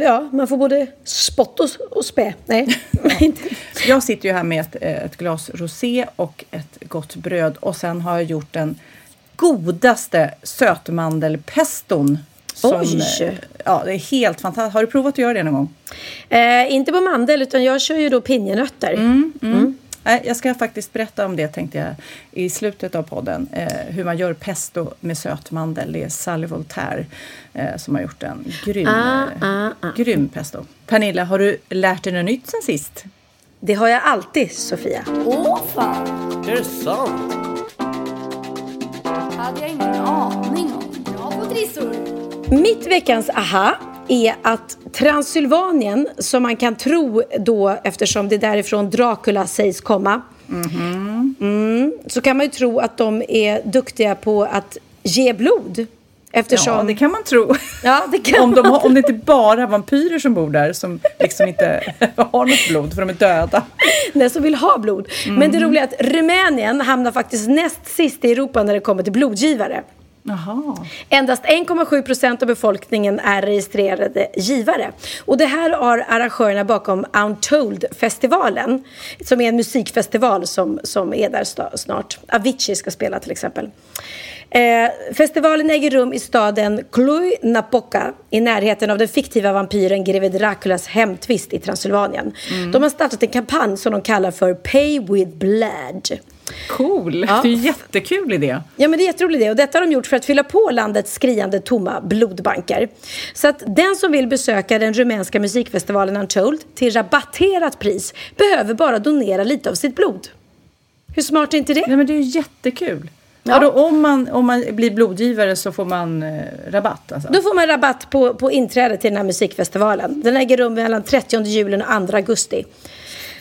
ja, 0.02 0.28
man 0.32 0.48
får 0.48 0.56
både 0.56 0.86
spott 1.04 1.60
och, 1.60 1.96
och 1.96 2.04
spä. 2.04 2.34
Nej, 2.46 2.76
inte. 3.20 3.42
Jag 3.88 4.02
sitter 4.02 4.28
ju 4.28 4.34
här 4.34 4.44
med 4.44 4.60
ett, 4.60 4.76
eh, 4.80 5.04
ett 5.04 5.16
glas 5.16 5.50
rosé 5.54 6.06
och 6.16 6.44
ett 6.50 6.78
gott 6.80 7.16
bröd 7.16 7.56
och 7.60 7.76
sen 7.76 8.00
har 8.00 8.12
jag 8.12 8.24
gjort 8.24 8.52
den 8.52 8.78
godaste 9.38 10.34
sötmandelpeston. 10.42 12.18
Som, 12.54 12.80
Oj. 12.80 13.38
Ja, 13.64 13.82
det 13.84 13.92
är 13.92 13.98
helt 13.98 14.40
fantastiskt. 14.40 14.74
Har 14.74 14.80
du 14.80 14.86
provat 14.86 15.14
att 15.14 15.18
göra 15.18 15.32
det 15.32 15.42
någon 15.42 15.54
gång? 15.54 15.74
Eh, 16.28 16.72
inte 16.72 16.92
på 16.92 17.00
mandel, 17.00 17.42
utan 17.42 17.64
jag 17.64 17.80
kör 17.80 17.96
ju 17.96 18.08
då 18.08 18.20
pinjenötter. 18.20 18.96
Nej, 20.02 20.22
jag 20.24 20.36
ska 20.36 20.54
faktiskt 20.54 20.92
berätta 20.92 21.26
om 21.26 21.36
det 21.36 21.48
tänkte 21.48 21.78
jag 21.78 21.94
i 22.32 22.50
slutet 22.50 22.94
av 22.94 23.02
podden. 23.02 23.48
Eh, 23.52 23.66
hur 23.88 24.04
man 24.04 24.18
gör 24.18 24.32
pesto 24.32 24.90
med 25.00 25.18
sötmandel. 25.18 25.92
Det 25.92 26.02
är 26.02 26.08
Sally 26.08 26.46
Voltaire 26.46 27.06
eh, 27.54 27.76
som 27.76 27.94
har 27.94 28.02
gjort 28.02 28.22
en 28.22 28.52
grym, 28.64 28.88
Ah, 28.88 29.22
eh, 29.22 29.48
ah, 29.48 29.70
ah. 29.80 29.92
grym 29.96 30.28
pesto. 30.28 30.64
Pernilla, 30.86 31.24
har 31.24 31.38
du 31.38 31.58
lärt 31.68 32.04
dig 32.04 32.12
något 32.12 32.24
nytt 32.24 32.46
sen 32.46 32.62
sist? 32.62 33.04
Det 33.60 33.74
har 33.74 33.88
jag 33.88 34.02
alltid, 34.04 34.52
Sofia. 34.52 35.04
Åh 35.24 35.60
fan! 35.74 36.06
Är 36.48 36.56
det 36.56 36.64
sant? 36.64 37.47
Hade 39.48 39.60
jag 39.60 39.70
ingen 39.70 39.94
aning 39.94 40.72
om. 40.72 41.14
Bra 41.14 41.30
på 41.30 41.54
trissor! 41.54 41.94
Mitt 42.62 42.86
veckans 42.86 43.30
aha 43.30 43.76
är 44.08 44.34
att 44.42 44.78
Transylvanien, 44.92 46.08
som 46.18 46.42
man 46.42 46.56
kan 46.56 46.76
tro 46.76 47.22
då 47.38 47.78
eftersom 47.84 48.28
det 48.28 48.34
är 48.34 48.38
därifrån 48.38 48.90
Dracula 48.90 49.46
sägs 49.46 49.80
komma, 49.80 50.22
mm, 51.40 51.92
så 52.06 52.20
kan 52.20 52.36
man 52.36 52.46
ju 52.46 52.52
tro 52.52 52.78
att 52.78 52.96
de 52.96 53.22
är 53.28 53.62
duktiga 53.64 54.14
på 54.14 54.44
att 54.44 54.76
ge 55.02 55.32
blod. 55.32 55.86
Eftersom... 56.32 56.76
Ja, 56.76 56.82
det 56.82 56.94
kan 56.94 57.10
man 57.10 57.24
tro. 57.24 57.54
Ja, 57.82 58.06
det 58.12 58.38
om, 58.40 58.54
de 58.54 58.66
har, 58.66 58.86
om 58.86 58.94
det 58.94 58.98
inte 59.00 59.12
bara 59.12 59.62
är 59.62 59.66
vampyrer 59.66 60.18
som 60.18 60.34
bor 60.34 60.50
där 60.50 60.72
som 60.72 61.00
liksom 61.20 61.48
inte 61.48 61.94
har 62.16 62.46
något 62.46 62.68
blod 62.68 62.94
för 62.94 63.00
de 63.00 63.10
är 63.10 63.14
döda. 63.14 63.62
Den 64.12 64.30
som 64.30 64.42
vill 64.42 64.54
ha 64.54 64.78
blod. 64.78 65.08
Men 65.28 65.52
det 65.52 65.60
roliga 65.60 65.82
är 65.82 65.86
att 65.86 66.12
Rumänien 66.12 66.80
hamnar 66.80 67.12
faktiskt 67.12 67.48
näst 67.48 67.86
sist 67.86 68.24
i 68.24 68.32
Europa 68.32 68.62
när 68.62 68.74
det 68.74 68.80
kommer 68.80 69.02
till 69.02 69.12
blodgivare. 69.12 69.82
Jaha. 70.22 70.76
Endast 71.08 71.44
1,7 71.44 72.02
procent 72.02 72.42
av 72.42 72.48
befolkningen 72.48 73.20
är 73.20 73.42
registrerade 73.42 74.28
givare. 74.36 74.92
Och 75.24 75.38
det 75.38 75.46
här 75.46 75.70
har 75.70 76.04
arrangörerna 76.08 76.64
bakom 76.64 77.06
Untold-festivalen, 77.12 78.84
som 79.24 79.40
är 79.40 79.48
en 79.48 79.56
musikfestival 79.56 80.46
som, 80.46 80.80
som 80.82 81.14
är 81.14 81.30
där 81.30 81.76
snart. 81.76 82.18
Avicii 82.28 82.76
ska 82.76 82.90
spela 82.90 83.18
till 83.18 83.30
exempel. 83.30 83.70
Eh, 84.50 84.90
festivalen 85.14 85.70
äger 85.70 85.90
rum 85.90 86.12
i 86.12 86.18
staden 86.18 86.84
Cluj-Napoca 86.92 88.12
i 88.30 88.40
närheten 88.40 88.90
av 88.90 88.98
den 88.98 89.08
fiktiva 89.08 89.52
vampyren 89.52 90.04
greve 90.04 90.28
Draculas 90.28 90.86
hemtvist 90.86 91.52
i 91.52 91.58
Transylvanien. 91.58 92.32
De 92.72 92.82
har 92.82 92.90
startat 92.90 93.22
en 93.22 93.28
kampanj 93.28 93.76
som 93.76 93.92
de 93.92 94.02
kallar 94.02 94.30
för 94.30 94.54
Pay 94.54 95.00
with 95.00 95.30
Blood. 95.36 96.18
Cool, 96.68 97.24
Ja. 97.28 97.40
det 97.42 97.48
är 97.48 97.52
en 97.52 97.62
jättekul 97.62 98.32
idé. 98.32 98.58
Ja, 98.76 98.88
men 98.88 98.98
det 98.98 99.04
är 99.04 99.06
jätteroligt 99.06 99.40
det. 99.40 99.50
Och 99.50 99.56
detta 99.56 99.78
har 99.78 99.86
de 99.86 99.92
gjort 99.92 100.06
för 100.06 100.16
att 100.16 100.24
fylla 100.24 100.44
på 100.44 100.70
landets 100.72 101.12
skriande 101.12 101.60
tomma 101.60 102.00
blodbanker. 102.00 102.88
Så 103.34 103.48
att 103.48 103.62
den 103.76 103.96
som 103.96 104.12
vill 104.12 104.26
besöka 104.26 104.78
den 104.78 104.94
rumänska 104.94 105.40
musikfestivalen 105.40 106.16
Untold 106.16 106.60
till 106.74 106.92
rabatterat 106.92 107.78
pris 107.78 108.14
behöver 108.36 108.74
bara 108.74 108.98
donera 108.98 109.44
lite 109.44 109.70
av 109.70 109.74
sitt 109.74 109.96
blod. 109.96 110.28
Hur 111.14 111.22
smart 111.22 111.54
är 111.54 111.58
inte 111.58 111.74
det? 111.74 111.84
Nej, 111.86 111.96
men 111.96 112.06
det 112.06 112.12
är 112.12 112.22
ju 112.22 112.22
jättekul. 112.22 113.10
Ja. 113.48 113.54
Ja. 113.54 113.60
Då, 113.60 113.70
om, 113.70 114.00
man, 114.00 114.28
om 114.28 114.46
man 114.46 114.64
blir 114.72 114.90
blodgivare 114.90 115.56
så 115.56 115.72
får 115.72 115.84
man 115.84 116.22
eh, 116.22 116.42
rabatt? 116.70 117.12
Alltså. 117.12 117.28
Då 117.32 117.42
får 117.42 117.54
man 117.54 117.66
rabatt 117.66 118.10
på, 118.10 118.34
på 118.34 118.50
inträde 118.52 118.96
till 118.96 119.10
den 119.10 119.16
här 119.16 119.24
musikfestivalen. 119.24 120.22
Den 120.22 120.36
äger 120.36 120.56
rum 120.56 120.74
mellan 120.74 121.02
30 121.02 121.42
juli 121.44 121.76
och 121.76 122.08
2 122.08 122.16
augusti. 122.16 122.64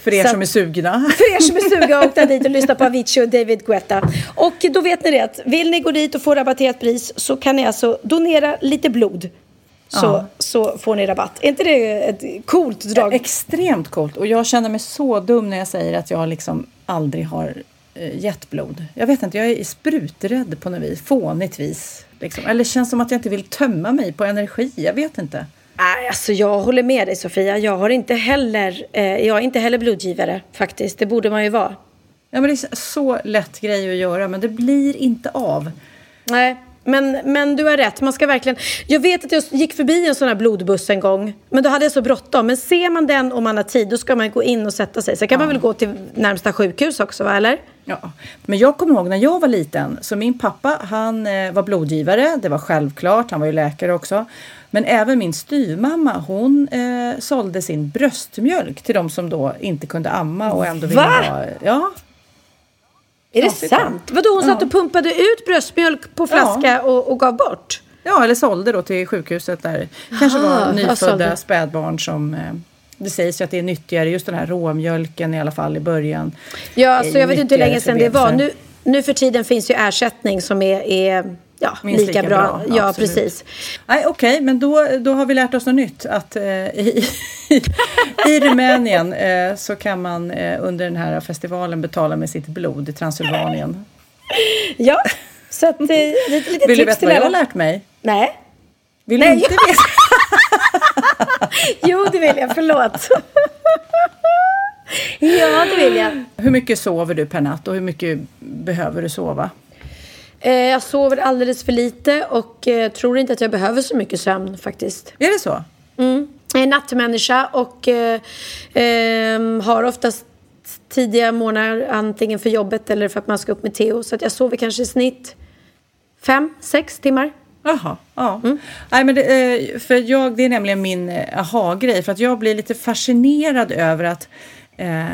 För 0.03 0.14
er 0.14 0.24
Så- 0.24 0.30
som 0.30 0.41
är 0.41 0.45
sugna. 0.45 1.12
För 1.18 1.36
er 1.36 1.39
som 1.39 1.55
är 1.55 1.62
sugna 1.82 1.97
att 1.99 2.05
åka 2.12 2.26
dit 2.26 2.45
och 2.45 2.51
lyssna 2.51 2.76
på 2.76 2.84
Avicii 2.86 3.24
och 3.24 3.30
David 3.30 3.66
Guetta. 3.66 4.01
Och 4.36 4.66
då 4.72 4.82
vet 4.82 5.03
ni 5.03 5.12
det 5.12 5.30
vill 5.45 5.72
ni 5.72 5.80
gå 5.80 5.91
dit 5.91 6.16
och 6.16 6.22
få 6.22 6.36
rabatterat 6.36 6.80
pris 6.80 7.14
så 7.20 7.36
kan 7.38 7.55
ni 7.55 7.66
alltså 7.66 7.97
donera 8.03 8.58
lite 8.62 8.89
blod. 8.89 9.30
Så, 9.89 10.05
Ja. 10.05 10.26
så 10.39 10.78
får 10.78 10.95
ni 10.95 11.05
rabatt. 11.05 11.38
Är 11.41 11.47
inte 11.47 11.64
det 11.64 12.03
ett 12.03 12.45
coolt 12.45 12.84
drag? 12.84 13.14
Extremt 13.14 13.88
coolt. 13.89 14.18
Och 14.18 14.28
jag 14.28 14.45
känner 14.45 14.70
mig 14.70 14.80
så 14.80 15.20
dum 15.20 15.49
när 15.49 15.58
jag 15.58 15.68
säger 15.68 15.99
att 15.99 16.12
jag 16.12 16.30
liksom 16.30 16.66
aldrig 16.86 17.26
har 17.28 17.53
eh, 17.99 18.19
gett 18.19 18.49
blod. 18.49 18.85
Jag 18.93 19.07
vet 19.07 19.23
inte, 19.23 19.37
jag 19.37 19.47
är 19.47 19.63
spruträdd 19.63 20.59
på 20.59 20.69
något 20.69 20.81
vis. 20.81 21.01
Fånigt 21.01 21.59
vis. 21.59 22.05
Liksom. 22.19 22.45
Eller 22.45 22.63
känns 22.63 22.89
som 22.89 23.01
att 23.01 23.11
jag 23.11 23.17
inte 23.17 23.29
vill 23.29 23.43
tömma 23.43 23.91
mig 23.91 24.13
på 24.13 24.25
energi. 24.25 24.71
Jag 24.75 24.93
vet 24.93 25.17
inte. 25.17 25.45
Nej, 25.77 26.07
alltså 26.07 26.33
jag 26.33 26.59
håller 26.59 26.83
med 26.83 27.07
dig 27.07 27.15
Sofia. 27.15 27.57
Jag 27.57 27.77
har 27.77 27.89
inte 27.89 28.13
heller, 28.13 28.85
eh, 28.91 29.03
jag 29.03 29.37
är 29.37 29.41
inte 29.41 29.59
heller 29.59 29.77
blodgivare 29.77 30.41
faktiskt. 30.51 30.99
Det 30.99 31.05
borde 31.05 31.29
man 31.29 31.43
ju 31.43 31.49
vara. 31.49 31.75
Ja, 32.31 32.41
men 32.41 32.43
det 32.43 32.63
är 32.63 32.75
så 32.75 33.19
lätt 33.23 33.59
grej 33.61 33.91
att 33.91 33.97
göra, 33.97 34.27
men 34.27 34.41
det 34.41 34.49
blir 34.49 34.97
inte 34.97 35.29
av. 35.29 35.71
Nej, 36.25 36.55
men, 36.83 37.19
men 37.23 37.55
du 37.55 37.63
har 37.63 37.77
rätt. 37.77 38.01
Man 38.01 38.13
ska 38.13 38.27
verkligen... 38.27 38.57
Jag 38.87 38.99
vet 38.99 39.25
att 39.25 39.31
jag 39.31 39.43
gick 39.51 39.73
förbi 39.73 40.07
en 40.07 40.15
sån 40.15 40.27
här 40.27 40.35
blodbuss 40.35 40.89
en 40.89 40.99
gång. 40.99 41.33
Men 41.49 41.63
då 41.63 41.69
hade 41.69 41.85
jag 41.85 41.91
så 41.91 42.01
bråttom. 42.01 42.47
Men 42.47 42.57
ser 42.57 42.89
man 42.89 43.07
den 43.07 43.31
om 43.31 43.43
man 43.43 43.57
har 43.57 43.63
tid, 43.63 43.89
då 43.89 43.97
ska 43.97 44.15
man 44.15 44.31
gå 44.31 44.43
in 44.43 44.65
och 44.65 44.73
sätta 44.73 45.01
sig. 45.01 45.17
Sen 45.17 45.27
kan 45.27 45.39
man 45.39 45.47
väl 45.47 45.59
gå 45.59 45.73
till 45.73 45.93
närmsta 46.13 46.53
sjukhus 46.53 46.99
också, 46.99 47.23
va? 47.23 47.37
Eller? 47.37 47.57
Ja, 47.89 48.11
men 48.45 48.59
jag 48.59 48.77
kommer 48.77 48.93
ihåg 48.93 49.07
när 49.09 49.17
jag 49.17 49.39
var 49.39 49.47
liten, 49.47 49.99
så 50.01 50.15
min 50.15 50.39
pappa 50.39 50.77
han 50.81 51.27
eh, 51.27 51.51
var 51.51 51.63
blodgivare, 51.63 52.39
det 52.41 52.49
var 52.49 52.57
självklart, 52.57 53.31
han 53.31 53.39
var 53.39 53.47
ju 53.47 53.53
läkare 53.53 53.93
också. 53.93 54.25
Men 54.69 54.85
även 54.85 55.19
min 55.19 55.33
styvmamma, 55.33 56.23
hon 56.27 56.67
eh, 56.67 57.19
sålde 57.19 57.61
sin 57.61 57.89
bröstmjölk 57.89 58.81
till 58.81 58.95
de 58.95 59.09
som 59.09 59.29
då 59.29 59.53
inte 59.59 59.88
kunde 59.88 60.09
amma 60.09 60.51
och 60.51 60.65
ändå 60.65 60.88
ville 60.88 61.01
ha... 61.01 61.45
Ja, 61.63 61.91
Är 63.31 63.41
det 63.41 63.47
Konstigt, 63.47 63.69
sant? 63.69 64.11
Vadå, 64.11 64.29
hon 64.29 64.43
satt 64.43 64.63
och 64.63 64.71
pumpade 64.71 65.09
ut 65.09 65.45
bröstmjölk 65.45 66.15
på 66.15 66.27
flaska 66.27 66.81
och, 66.81 67.11
och 67.11 67.19
gav 67.19 67.38
bort? 67.38 67.81
ja, 68.07 68.23
eller 68.23 68.35
sålde 68.35 68.71
då 68.71 68.81
till 68.81 69.07
sjukhuset 69.07 69.63
där. 69.63 69.88
Kanske 70.19 70.39
Aha, 70.39 70.49
var 70.49 70.59
jag 70.59 70.75
nyfödda 70.75 71.35
spädbarn 71.35 71.99
som... 71.99 72.35
Det 72.97 73.09
sägs 73.09 73.41
ju 73.41 73.45
att 73.45 73.51
det 73.51 73.59
är 73.59 73.63
nyttigare, 73.63 74.09
just 74.09 74.25
den 74.25 74.35
här 74.35 74.45
råmjölken 74.45 75.33
i 75.33 75.39
alla 75.39 75.51
fall 75.51 75.77
i 75.77 75.79
början. 75.79 76.31
Ja, 76.75 76.89
är 76.89 76.97
alltså 76.97 77.19
jag 77.19 77.27
vet 77.27 77.39
inte 77.39 77.55
hur 77.55 77.59
länge 77.59 77.81
sedan 77.81 77.97
det 77.97 78.09
var. 78.09 78.31
Nu, 78.31 78.51
nu 78.83 79.03
för 79.03 79.13
tiden 79.13 79.45
finns 79.45 79.71
ju 79.71 79.75
ersättning 79.75 80.41
som 80.41 80.61
är, 80.61 80.81
är 80.81 81.35
ja, 81.59 81.77
Minst 81.83 82.07
lika, 82.07 82.21
lika 82.21 82.29
bra. 82.35 82.37
bra, 82.37 82.77
Ja, 82.77 82.87
absolut. 82.87 83.15
precis. 83.15 83.43
Okej, 84.05 84.41
men 84.41 84.59
då, 84.59 84.87
då 84.99 85.13
har 85.13 85.25
vi 85.25 85.33
lärt 85.33 85.53
oss 85.53 85.65
något 85.65 85.75
nytt. 85.75 86.05
Att 86.05 86.35
eh, 86.35 86.43
i, 86.43 87.05
i 88.27 88.39
Rumänien 88.39 89.13
eh, 89.13 89.55
så 89.55 89.75
kan 89.75 90.01
man 90.01 90.31
eh, 90.31 90.57
under 90.61 90.85
den 90.85 90.95
här 90.95 91.19
festivalen 91.19 91.81
betala 91.81 92.15
med 92.15 92.29
sitt 92.29 92.47
blod 92.47 92.89
i 92.89 92.93
Transylvanien. 92.93 93.85
Ja, 94.77 95.01
så 95.49 95.67
att, 95.69 95.79
eh, 95.81 95.87
lite, 96.29 96.51
lite 96.51 96.67
Vill 96.67 96.77
du 96.77 96.85
tips 96.85 96.87
veta 96.87 96.95
till 96.99 97.07
vad 97.07 97.17
jag 97.17 97.21
har 97.21 97.29
lärt 97.29 97.53
mig? 97.53 97.81
Nej. 98.01 98.39
Vill 99.05 99.19
Nej, 99.19 99.29
du 99.29 99.33
inte 99.35 99.49
veta? 99.49 99.81
Jo, 101.83 102.05
det 102.11 102.19
vill 102.19 102.38
jag. 102.38 102.55
Förlåt. 102.55 103.09
ja, 105.19 105.65
det 105.65 105.75
vill 105.75 105.95
jag. 105.95 106.23
Hur 106.38 106.51
mycket 106.51 106.79
sover 106.79 107.13
du 107.13 107.25
per 107.25 107.41
natt 107.41 107.67
och 107.67 107.73
hur 107.73 107.81
mycket 107.81 108.19
behöver 108.39 109.01
du 109.01 109.09
sova? 109.09 109.49
Eh, 110.39 110.51
jag 110.51 110.83
sover 110.83 111.17
alldeles 111.17 111.63
för 111.63 111.71
lite 111.71 112.25
och 112.29 112.67
eh, 112.67 112.91
tror 112.91 113.17
inte 113.17 113.33
att 113.33 113.41
jag 113.41 113.51
behöver 113.51 113.81
så 113.81 113.95
mycket 113.97 114.21
sömn 114.21 114.57
faktiskt. 114.57 115.13
Är 115.19 115.33
det 115.33 115.39
så? 115.39 115.63
Mm. 115.97 116.27
Jag 116.53 116.63
är 116.63 116.67
nattmänniska 116.67 117.49
och 117.53 117.88
eh, 117.88 118.21
ehm, 118.73 119.61
har 119.61 119.83
oftast 119.83 120.25
tidiga 120.89 121.31
morgnar 121.31 121.88
antingen 121.91 122.39
för 122.39 122.49
jobbet 122.49 122.89
eller 122.89 123.07
för 123.07 123.19
att 123.19 123.27
man 123.27 123.38
ska 123.38 123.51
upp 123.51 123.63
med 123.63 123.73
Theo. 123.73 124.03
Så 124.03 124.15
att 124.15 124.21
jag 124.21 124.31
sover 124.31 124.57
kanske 124.57 124.83
i 124.83 124.85
snitt 124.85 125.35
fem, 126.21 126.53
sex 126.59 126.99
timmar. 126.99 127.31
Jaha, 127.68 127.97
ja. 128.15 128.41
Mm. 128.43 128.57
Nej, 128.89 129.03
men 129.03 129.15
det, 129.15 129.22
eh, 129.24 129.80
för 129.80 130.09
jag, 130.09 130.38
det 130.38 130.43
är 130.43 130.49
nämligen 130.49 130.82
min 130.82 131.09
eh, 131.09 131.39
aha-grej. 131.39 132.03
För 132.03 132.11
att 132.11 132.20
jag 132.20 132.39
blir 132.39 132.55
lite 132.55 132.74
fascinerad 132.74 133.72
över 133.72 134.03
att 134.03 134.28
eh, 134.78 135.05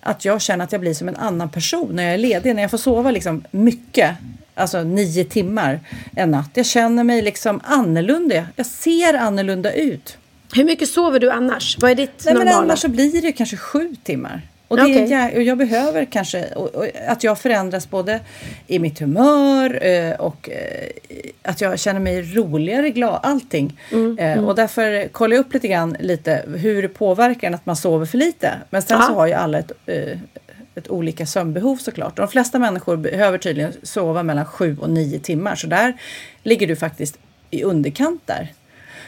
att 0.00 0.24
jag 0.24 0.40
känner 0.40 0.64
att 0.64 0.72
jag 0.72 0.80
blir 0.80 0.94
som 0.94 1.08
en 1.08 1.16
annan 1.16 1.48
person 1.48 1.88
när 1.92 2.02
jag 2.02 2.14
är 2.14 2.18
ledig. 2.18 2.54
När 2.54 2.62
jag 2.62 2.70
får 2.70 2.78
sova 2.78 3.10
liksom 3.10 3.44
mycket, 3.50 4.14
alltså 4.54 4.82
nio 4.82 5.24
timmar 5.24 5.80
en 6.16 6.30
natt. 6.30 6.50
Jag 6.54 6.66
känner 6.66 7.04
mig 7.04 7.22
liksom 7.22 7.60
annorlunda. 7.64 8.46
Jag 8.56 8.66
ser 8.66 9.14
annorlunda 9.14 9.72
ut. 9.72 10.16
Hur 10.54 10.64
mycket 10.64 10.88
sover 10.88 11.20
du 11.20 11.30
annars? 11.30 11.76
Vad 11.80 11.90
är 11.90 11.94
ditt 11.94 12.22
Nej, 12.24 12.34
men 12.34 12.46
normala? 12.46 12.64
annars 12.64 12.78
så 12.78 12.88
blir 12.88 13.22
det 13.22 13.32
kanske 13.32 13.56
sju 13.56 13.96
timmar. 14.02 14.42
Och, 14.68 14.76
det 14.76 14.82
jä- 14.82 15.36
och 15.36 15.42
jag 15.42 15.58
behöver 15.58 16.04
kanske 16.04 16.44
och, 16.54 16.74
och, 16.74 16.86
att 17.08 17.24
jag 17.24 17.38
förändras 17.38 17.90
både 17.90 18.20
i 18.66 18.78
mitt 18.78 18.98
humör 18.98 19.84
eh, 19.86 20.12
och 20.12 20.50
eh, 20.50 20.88
att 21.42 21.60
jag 21.60 21.78
känner 21.78 22.00
mig 22.00 22.22
roligare, 22.34 22.90
glad, 22.90 23.20
allting. 23.22 23.80
Mm, 23.92 24.18
Eh, 24.18 24.44
och 24.48 24.54
därför 24.54 25.08
kollar 25.08 25.36
jag 25.36 25.40
upp 25.46 25.54
lite 25.54 25.68
grann 25.68 25.96
lite 26.00 26.44
hur 26.56 26.82
det 26.82 26.88
påverkar 26.88 27.48
en 27.48 27.54
att 27.54 27.66
man 27.66 27.76
sover 27.76 28.06
för 28.06 28.18
lite. 28.18 28.52
Men 28.70 28.82
sen 28.82 28.98
så 29.02 29.06
Ja. 29.12 29.14
har 29.14 29.26
ju 29.26 29.32
alla 29.32 29.58
ett, 29.58 29.72
eh, 29.86 30.18
ett 30.74 30.88
olika 30.90 31.26
sömnbehov 31.26 31.76
såklart. 31.76 32.16
De 32.16 32.28
flesta 32.28 32.58
människor 32.58 32.96
behöver 32.96 33.38
tydligen 33.38 33.72
sova 33.82 34.22
mellan 34.22 34.44
sju 34.46 34.76
och 34.80 34.90
nio 34.90 35.18
timmar. 35.18 35.54
Så 35.54 35.66
där 35.66 35.92
ligger 36.42 36.66
du 36.66 36.76
faktiskt 36.76 37.18
i 37.50 37.62
underkant 37.64 38.22
där. 38.26 38.52